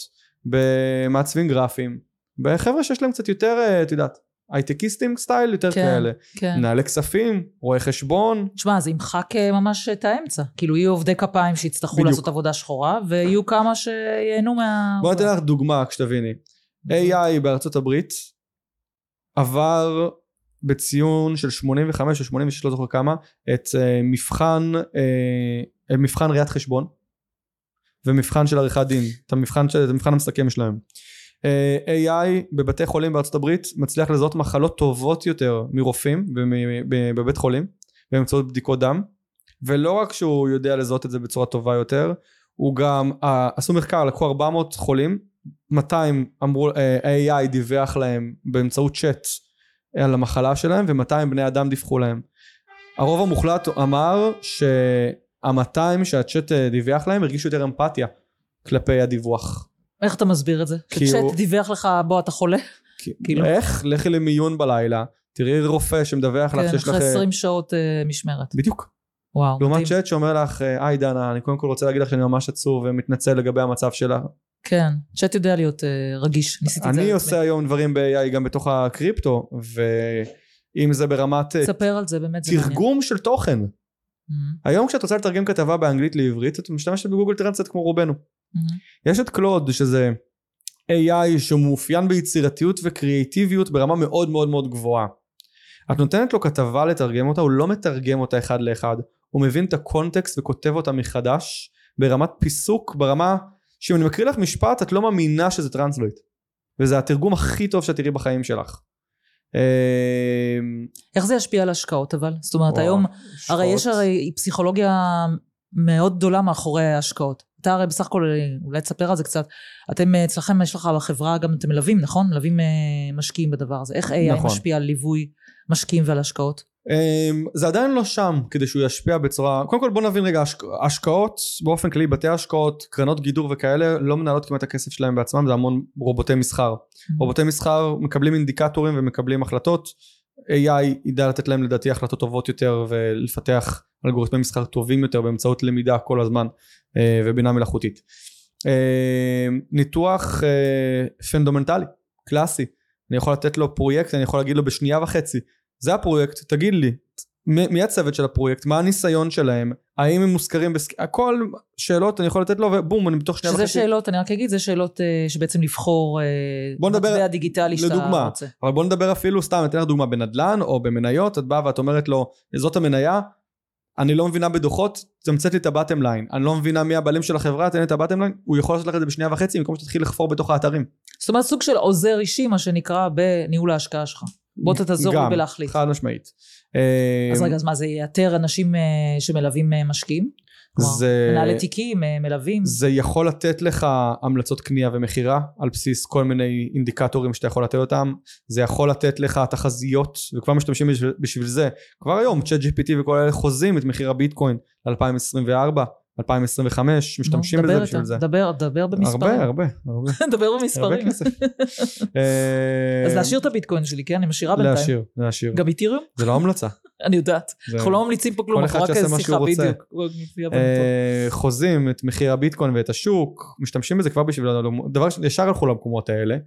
במעצבים 0.46 1.48
גרפיים 1.48 2.00
בחבר'ה 2.40 2.84
שיש 2.84 3.02
להם 3.02 3.12
קצת 3.12 3.30
יותר 3.30 3.58
אה, 3.58 3.84
את 3.84 3.92
יודעת 3.92 4.18
הייטקיסטים 4.52 5.18
סטייל 5.18 5.52
יותר 5.52 5.72
כן. 5.72 5.82
כאלה 5.82 6.12
כן. 6.38 6.56
מנהלי 6.58 6.84
כספים 6.84 7.44
רואי 7.62 7.80
חשבון 7.80 8.48
תשמע, 8.56 8.80
זה 8.80 8.90
ימחק 8.90 9.36
אה, 9.36 9.52
ממש 9.52 9.90
את 9.90 10.06
האמצע. 10.06 10.44
כאילו, 10.58 10.78
יהיו 10.78 10.92
עובדי 10.92 11.16
כפיים 11.16 11.56
שיצטרכו 11.56 11.96
בדיוק. 11.96 12.10
לעשות 12.10 12.28
עבודה 12.28 12.54
שחורה, 12.54 13.00
ויהיו 13.08 13.46
כמה 13.46 13.76
שייהנו 13.76 14.56
מה... 14.56 15.00
בוא 15.02 15.12
ניתן 15.12 15.26
לך 15.26 15.40
דוגמה 15.40 15.86
כשתביני 15.86 16.34
AI 16.90 17.40
בארצות 17.42 17.76
הברית 17.76 18.14
עבר 19.36 20.10
בציון 20.64 21.36
של 21.36 21.50
85 21.50 22.20
או 22.20 22.26
86 22.26 22.66
לא 22.66 22.72
זוכר 22.72 22.88
כמה 22.88 23.16
את 23.54 23.70
אה, 23.76 24.02
מבחן 24.04 24.72
אה, 24.96 25.98
מבחן 25.98 26.32
ראיית 26.32 26.50
חשבון 26.50 26.88
ומבחן 28.06 28.48
של 28.48 28.58
עריכת 28.58 28.86
דין 28.88 29.04
את 29.28 29.34
המבחן, 29.34 29.70
של, 29.70 29.84
את 29.84 29.90
המבחן 29.90 30.14
המסכם 30.14 30.50
שלהם 30.50 30.78
AI 31.86 32.44
בבתי 32.52 32.86
חולים 32.86 33.14
בארצות 33.14 33.36
הברית 33.36 33.68
מצליח 33.78 34.10
לזהות 34.10 34.36
מחלות 34.36 34.78
טובות 34.78 35.26
יותר 35.26 35.66
מרופאים 35.72 36.26
בבית 37.16 37.38
חולים 37.38 37.66
באמצעות 38.12 38.48
בדיקות 38.48 38.80
דם. 38.80 39.02
ולא 39.64 39.92
רק 39.92 40.14
שהוא 40.14 40.50
יודע 40.50 40.76
לזהות 40.76 41.06
את 41.06 41.12
זה 41.12 41.20
בצורה 41.20 41.46
טובה 41.46 41.76
יותר 41.76 42.14
הוא 42.56 42.76
גם 42.76 43.12
אה, 43.24 43.50
עשו 43.56 43.74
מחקר 43.74 44.06
לקחו 44.06 44.26
400 44.26 44.74
חולים 44.74 45.20
200 45.72 46.26
אמרו 46.44 46.70
אה, 46.70 47.44
AI 47.44 47.48
דיווח 47.48 47.98
להם 47.98 48.34
באמצעות 48.46 48.96
צ'אט 48.96 49.28
על 49.98 50.14
המחלה 50.14 50.56
שלהם 50.56 50.86
ו200 50.86 51.26
בני 51.30 51.48
אדם 51.48 51.70
דיווחו 51.70 52.00
להם. 52.00 52.22
הרוב 52.98 53.22
המוחלט 53.22 53.68
אמר 53.78 54.32
שהמאתיים 54.42 56.06
שהצ'אט 56.06 56.52
אה, 56.52 56.70
דיווח 56.70 57.08
להם 57.08 57.24
הרגישו 57.24 57.48
יותר 57.48 57.64
אמפתיה 57.64 58.08
כלפי 58.68 59.02
הדיווח 59.02 59.70
איך 60.04 60.16
אתה 60.16 60.26
מסביר 60.26 60.62
את 60.62 60.68
זה? 60.68 60.78
כי 60.90 61.08
שצ'אט 61.08 61.22
הוא- 61.22 61.36
דיווח 61.36 61.70
לך, 61.70 61.88
בוא, 62.08 62.20
אתה 62.20 62.32
חולה? 62.32 62.58
כי- 62.98 63.14
כאילו- 63.24 63.46
איך? 63.46 63.82
לכי 63.86 64.10
למיון 64.10 64.58
בלילה 64.58 65.04
תראי 65.34 65.66
רופא 65.66 66.04
שמדווח 66.04 66.54
לך 66.54 66.62
כן, 66.62 66.72
שיש 66.72 66.84
לך 66.84 66.90
אחרי 66.90 67.02
אה, 67.06 67.10
20 67.10 67.32
שעות 67.32 67.74
אה, 67.74 68.04
משמרת. 68.06 68.56
בדיוק 68.56 68.90
וואו, 69.36 69.58
לעומת. 69.62 69.86
צ'אט 69.88 70.06
שאומר 70.06 70.44
לך 70.44 70.62
אה, 70.62 70.88
היי 70.88 70.98
דנה 70.98 71.32
אני 71.32 71.42
קודם 71.42 71.58
כל 71.58 71.68
רוצה 71.68 71.86
להגיד 71.86 72.02
לך 72.02 72.10
שאני 72.10 72.22
ממש 72.22 72.50
עצוב 72.50 72.84
ומתנצל 72.88 73.34
לגבי 73.34 73.62
המצב 73.62 73.92
שלה 73.92 74.20
כן, 74.64 74.90
צ'אט 75.16 75.36
יודע 75.36 75.56
להיות 75.56 75.84
אה, 75.84 75.90
רגיש. 76.20 76.64
ניסיתי 76.64 76.90
את 76.90 76.94
זה. 76.94 77.02
אני 77.02 77.12
עושה. 77.12 77.40
היום 77.40 77.66
דברים 77.66 77.94
ב-AI 77.94 78.30
גם 78.30 78.44
בתוך 78.44 78.68
הקריפטו 78.68 79.50
ואם 80.76 80.94
זה 80.94 81.08
ברמת 81.08 81.56
אה, 81.56 81.62
תספר 81.64 81.98
על 81.98 82.08
זה, 82.08 82.20
באמת 82.20 82.44
זה 82.44 82.52
מעניין. 82.52 82.70
תרגום 82.70 83.02
של 83.02 83.18
תוכן 83.18 83.60
מהמם, 83.60 84.56
היום 84.66 84.88
כשאת 84.88 85.02
רוצה 85.04 85.18
לתרגם 85.18 85.46
כתבה 85.46 85.78
באנגלית 85.78 86.16
לעברית 86.16 86.60
את 86.60 86.70
משתמשת 86.70 87.10
בגוגל 87.10 87.34
טרנסט 87.36 87.68
כמו 87.68 87.82
רובנו 87.82 88.14
יש 89.06 89.20
את 89.20 89.30
קלוד 89.30 89.72
שזה 89.72 90.12
AI 90.92 91.40
שמאופיין 91.40 92.08
ביצירתיות 92.08 92.80
וקריאטיביות 92.84 93.72
ברמה 93.72 93.96
מאוד 93.96 94.30
מאוד 94.30 94.50
מאוד 94.50 94.70
גבוהה 94.70 95.08
את 95.92 95.98
נותנת 95.98 96.34
לו 96.34 96.40
כתבה 96.40 96.86
לתרגם 96.86 97.28
אותה 97.28 97.42
הוא 97.42 97.52
לא 97.52 97.68
מתרגם 97.68 98.20
אותה 98.20 98.38
אחד 98.38 98.62
לאחד 98.62 98.98
הוא 99.30 99.42
מבין 99.42 99.66
את 99.66 99.74
הקונטקסט 99.74 100.40
וכותב 100.40 100.76
אותה 100.76 100.92
מחדש 100.92 101.72
ברמת 101.98 102.30
פיסוק 102.40 102.96
ברמה 102.96 103.38
שאם 103.80 103.96
אני 103.96 104.06
מקריא 104.06 104.28
לך 104.28 104.38
משפט 104.38 104.82
את 104.82 104.92
לא 104.92 105.02
מאמינה 105.02 105.52
שזה 105.52 105.70
טרנסלויט 105.70 106.20
וזה 106.80 106.98
התרגום 106.98 107.34
הכי 107.34 107.68
טוב 107.68 107.84
שאת 107.84 107.96
תראי 107.96 108.12
בחיים 108.12 108.44
שלך 108.44 108.80
אה, 109.56 110.60
איך 111.16 111.26
זה 111.26 111.36
ישפיע 111.36 111.62
על 111.62 111.70
השקעות 111.70 112.14
אבל? 112.14 112.34
זאת 112.42 112.54
אומרת 112.54 112.74
וואו, 112.74 112.84
היום, 112.84 113.06
הרי 113.50 113.66
יש. 113.66 113.88
הרי 113.88 114.32
פסיכולוגיה 114.36 115.26
מאוד 115.74 116.18
גדולה 116.18 116.42
מאחורי 116.42 116.84
ההשקעות. 116.84 117.44
אתה 117.64 117.74
הרי 117.74 117.88
בסך 117.88 118.06
הכל, 118.06 118.24
אולי 118.66 118.82
תספר 118.82 119.10
על 119.10 119.16
זה 119.16 119.24
קצת, 119.24 119.48
אתם 119.92 120.16
אה, 120.16 120.26
אצלכם 120.26 120.62
יש 120.62 120.76
לך 120.76 120.90
בחברה 120.96 121.38
גם 121.38 121.54
אתם 121.54 121.70
מלווים, 121.70 122.00
נכון? 122.00 122.28
מלווים 122.30 122.60
אה, 122.60 122.66
משקיעים 123.14 123.52
בדבר 123.52 123.82
הזה. 123.82 123.94
איך 123.94 124.12
AI 124.12 124.34
נכון. 124.34 124.46
משפיע 124.46 124.76
על 124.76 124.84
ליווי 124.84 125.30
משקיעים 125.70 126.04
ועל 126.08 126.20
השקעות? 126.20 126.64
אמ, 126.90 127.46
זה 127.54 127.68
עדיין 127.68 127.92
לא 127.92 128.04
שם 128.04 128.42
כדי 128.52 128.68
שהוא 128.68 128.84
ישפיע 128.84 129.18
בצורה 129.18 129.64
קודם 129.68 129.82
כל 129.82 129.90
בוא 129.90 130.02
נבין 130.02 130.26
רגע 130.26 130.42
השק... 130.42 130.64
השקעות 130.86 131.40
באופן 131.64 131.90
כללי 131.90 132.08
בתי 132.08 132.28
השקעות 132.28 132.84
קרנות 132.90 133.22
גידור 133.22 133.52
וכאלה 133.52 134.00
לא 134.00 134.18
מנהלות 134.18 134.46
כמעט 134.46 134.64
הכסף 134.64 134.92
שלהם 134.92 135.16
בעצמם 135.16 135.48
זה 135.48 135.54
המון 135.54 135.82
רובוטי 136.00 136.36
מסחר 136.36 136.76
רובוטי 137.20 137.44
מסחר 137.44 137.96
מקבלים 137.96 138.34
אינדיקטורים 138.34 138.98
ומקבלים 138.98 139.42
החלטות 139.44 139.88
AI 140.40 140.98
ידע 141.06 141.28
לתת 141.28 141.48
להם 141.48 141.64
לדעתי 141.64 141.92
החלטות 141.92 142.20
טובות 142.20 142.48
יותר 142.48 142.86
ולפתח 142.90 143.84
אלגוריתמי 144.06 144.40
מסחר 144.40 144.66
טובים 144.66 145.04
יותר 145.04 145.22
באמצעות 145.22 145.64
למידה 145.64 145.98
כל 145.98 146.22
הזמן 146.22 146.48
אה, 146.98 147.22
ובינה 147.26 147.52
מלאכותית. 147.52 148.02
אה, 148.68 149.48
ניתוח 149.72 150.44
אה, 150.44 151.06
פונדמנטלי 151.32 151.86
קלאסי 152.30 152.66
אני 153.12 153.18
יכול 153.18 153.34
לתת 153.34 153.58
לו 153.58 153.76
פרויקט 153.76 154.14
אני 154.14 154.24
יכול 154.24 154.40
להגיד 154.40 154.56
לו 154.58 154.66
בשנייה 154.66 155.00
וחצי 155.00 155.40
זה 155.80 155.94
הפרויקט 155.94 156.40
תגיד 156.50 156.74
לי 156.74 156.92
מ- 157.48 157.74
מי 157.74 157.84
הצוות 157.84 158.14
של 158.16 158.26
הפרויקט 158.26 158.66
מה 158.66 158.80
הניסיון 158.80 159.32
שלהם 159.32 159.72
האם 159.98 160.22
הם 160.22 160.30
מוזכרים 160.30 160.74
בסק... 160.74 160.94
הכל 161.00 161.40
שאלות 161.78 162.20
אני 162.20 162.28
יכול 162.28 162.42
לתת 162.42 162.60
לו 162.60 162.72
ובום 162.74 163.08
אני 163.08 163.18
בתוך 163.18 163.38
שנייה 163.40 163.54
שזה 163.54 163.64
וחצי 163.64 163.74
שאלות, 163.74 164.10
אני 164.10 164.18
רק 164.18 164.32
אגיד, 164.32 164.50
זה 164.50 164.60
שאלות 164.60 165.02
אה, 165.02 165.26
שבעצם 165.30 165.62
לבחור 165.62 166.20
בוא 166.80 166.90
נדבר- 166.90 167.10
מטבע 167.14 167.28
דיגיטלי 167.28 167.78
שאתה 167.78 167.96
לדוגמה. 167.96 168.26
רוצה. 168.26 168.46
אבל 168.64 168.72
בוא 168.72 168.84
נדבר 168.84 169.12
אפילו 169.12 169.42
סתם 169.42 169.58
אני 169.58 169.66
אתן 169.66 169.78
לך 169.78 169.86
דוגמה 169.86 170.06
בנדל"ן 170.06 170.60
או 170.62 170.80
במניות 170.80 171.38
את 171.38 171.44
באה 171.44 171.66
ואת 171.66 171.78
אומרת 171.78 172.08
לו 172.08 172.32
זאת 172.56 172.76
המניה 172.76 173.22
אני 174.00 174.16
לא 174.16 174.28
מבינה 174.28 174.50
בדוחות 174.50 175.06
תמצאת 175.24 175.54
לי 175.54 175.60
את 175.60 175.66
ה 175.66 175.71
bottom 175.71 176.02
line 176.02 176.28
אני 176.34 176.44
לא 176.44 176.56
מבינה 176.56 176.84
מי 176.84 176.96
הבעלים 176.96 177.24
של 177.24 177.36
החברה 177.36 177.70
תן 177.70 177.78
לי 177.78 177.84
את 177.84 177.92
ה 177.92 177.96
bottom 177.96 178.20
line 178.20 178.34
הוא 178.46 178.58
יכול 178.58 178.76
לעשות 178.76 178.88
לך 178.88 178.96
את 178.96 179.00
זה 179.00 179.06
בשנייה 179.06 179.34
וחצי 179.34 179.58
במקום 179.58 179.76
שתתחיל 179.76 180.02
לחפור 180.02 180.28
בתוך 180.28 180.50
האתרים 180.50 180.86
זאת 181.20 181.30
אומרת 181.30 181.46
סוג 181.46 181.62
של 181.62 181.78
עוזר 181.78 182.20
אישי, 182.20 182.48
מה 182.48 182.58
שנקרא, 182.58 183.10
בניהול 183.10 183.72
ההשקעה 183.72 184.06
שלך. 184.06 184.24
בוא 184.58 184.74
תעזור 184.74 185.14
לי 185.14 185.30
בלהחליט. 185.30 185.70
חד 185.70 185.88
משמעית 185.88 186.34
אז 187.34 187.42
אה, 187.42 187.46
רגע, 187.46 187.56
אז 187.56 187.64
מה, 187.64 187.76
זה 187.76 187.86
יאתר 187.86 188.36
אנשים 188.36 188.76
אה, 188.76 188.82
שמלווים 189.20 189.74
אה, 189.74 189.84
משקיעים? 189.84 190.30
זה 190.80 191.30
מנהלי 191.32 191.58
תיקים, 191.58 192.04
אה, 192.04 192.20
מלווים? 192.20 192.66
זה 192.66 192.90
יכול 192.90 193.28
לתת 193.28 193.62
לך 193.62 193.88
המלצות 194.24 194.62
קנייה 194.62 194.90
ומכירה 194.94 195.40
על 195.60 195.70
בסיס 195.70 196.06
כל 196.06 196.24
מיני 196.24 196.70
אינדיקטורים 196.76 197.34
שאתה 197.34 197.48
יכול 197.48 197.64
לתת 197.64 197.76
אותם. 197.76 198.14
זה 198.48 198.62
יכול 198.62 198.90
לתת 198.90 199.20
לך 199.20 199.42
תחזיות 199.50 200.18
וכבר 200.38 200.54
משתמשים 200.54 200.88
בשביל, 200.88 201.14
בשביל 201.20 201.46
זה. 201.46 201.70
כבר 202.02 202.18
היום 202.18 202.42
צ'אט 202.42 202.60
GPT 202.62 203.00
וכל 203.00 203.18
אלה 203.18 203.32
חוזים 203.32 203.78
את 203.78 203.86
מחיר 203.86 204.10
הביטקוין 204.10 204.58
ל-2024 204.86 205.84
2025 206.20 207.20
משתמשים 207.20 207.62
בזה 207.62 207.80
בשביל 207.80 208.06
זה 208.06 208.18
דבר, 208.18 208.52
דבר 208.52 208.88
במספרים. 208.88 209.42
הרבה 209.42 209.44
הרבה 209.44 209.64
הרבה 209.88 210.12
דבר 210.32 210.46
הרבה 210.46 210.60
במספרים. 210.62 211.08
כסף 211.10 211.26
אה, 212.16 213.04
אז 213.08 213.16
להשאיר 213.16 213.40
את 213.40 213.46
הביטקוין 213.46 213.86
שלי, 213.86 214.04
כן? 214.06 214.16
אני 214.16 214.26
משאירה 214.26 214.56
בינתיים. 214.56 214.76
להשאיר 214.76 215.04
להשאיר 215.18 215.54
גם 215.54 215.68
איתיריום? 215.68 216.04
זה 216.18 216.26
לא 216.26 216.36
המלצה 216.36 216.68
אני 217.06 217.16
יודעת. 217.16 217.52
אנחנו 217.74 217.92
לא 217.92 218.06
ממליצים 218.06 218.34
פה 218.34 218.44
כלום, 218.44 218.58
כל 218.58 218.62
אנחנו 218.64 218.84
רק 218.84 218.90
מה 219.12 219.20
שיחה. 219.20 219.40
בדיוק. 219.40 219.84
אה, 220.54 221.26
חוזים 221.30 221.90
את 221.90 222.04
מחיר 222.04 222.32
הביטקוין 222.34 222.76
ואת 222.76 222.90
השוק 222.90 223.56
משתמשים 223.60 223.98
בזה 223.98 224.10
כבר 224.10 224.24
בשביל 224.24 224.48
דבר 224.92 225.10
ש- 225.10 225.20
ישר 225.24 225.44
הלכו 225.44 225.66
למקומות 225.68 226.10
האלה 226.10 226.38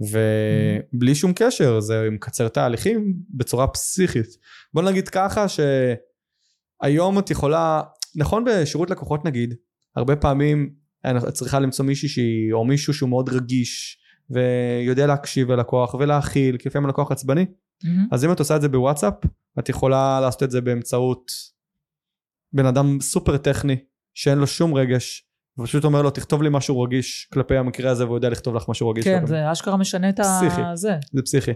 ובלי 0.00 1.14
שום 1.14 1.32
קשר 1.36 1.80
זה 1.80 2.08
מקצר 2.10 2.48
תהליכים 2.48 3.14
בצורה 3.30 3.66
פסיכית 3.66 4.26
בוא 4.74 4.82
נגיד 4.82 5.08
ככה 5.08 5.46
שהיום 5.48 7.18
את 7.18 7.30
יכולה 7.30 7.80
נכון 8.18 8.44
בשירות 8.44 8.90
לקוחות 8.90 9.24
נגיד 9.24 9.54
הרבה 9.96 10.16
פעמים 10.16 10.70
את 11.06 11.32
צריכה 11.32 11.60
למצוא 11.60 11.84
מישהי 11.84 12.08
שהיא 12.08 12.52
או 12.52 12.64
מישהו 12.64 12.94
שהוא 12.94 13.08
מאוד 13.08 13.28
רגיש 13.28 13.98
ויודע 14.30 15.06
להקשיב 15.06 15.52
ללקוח 15.52 15.94
ולהכיל 15.94 16.56
כי 16.56 16.68
לפעמים 16.68 16.86
הלקוח 16.86 17.12
עצבני 17.12 17.46
מהמם. 17.84 18.08
אז 18.12 18.24
אם 18.24 18.32
את 18.32 18.38
עושה 18.38 18.56
את 18.56 18.60
זה 18.60 18.68
בוואטסאפ 18.68 19.14
את 19.58 19.68
יכולה 19.68 20.20
לעשות 20.20 20.42
את 20.42 20.50
זה 20.50 20.60
באמצעות 20.60 21.32
בן 22.52 22.66
אדם 22.66 23.00
סופר 23.00 23.36
טכני 23.36 23.76
שאין 24.14 24.38
לו 24.38 24.46
שום 24.46 24.74
רגש 24.74 25.27
ופשוט 25.58 25.84
אומר 25.84 26.02
לו 26.02 26.10
תכתוב 26.10 26.42
לי 26.42 26.48
משהו 26.52 26.82
רגיש 26.82 27.28
כלפי 27.32 27.56
המקרה 27.56 27.90
הזה 27.90 28.04
והוא 28.04 28.16
יודע 28.16 28.28
לכתוב 28.28 28.54
לך 28.54 28.68
משהו 28.68 28.88
רגיש 28.88 29.04
כן, 29.04 29.26
זה 29.26 29.52
אשכרה 29.52 29.76
משנה 29.76 30.08
את 30.08 30.20
פסיכי. 30.20 30.60
הזה. 30.60 30.96
זה 31.12 31.22
פסיכי 31.22 31.50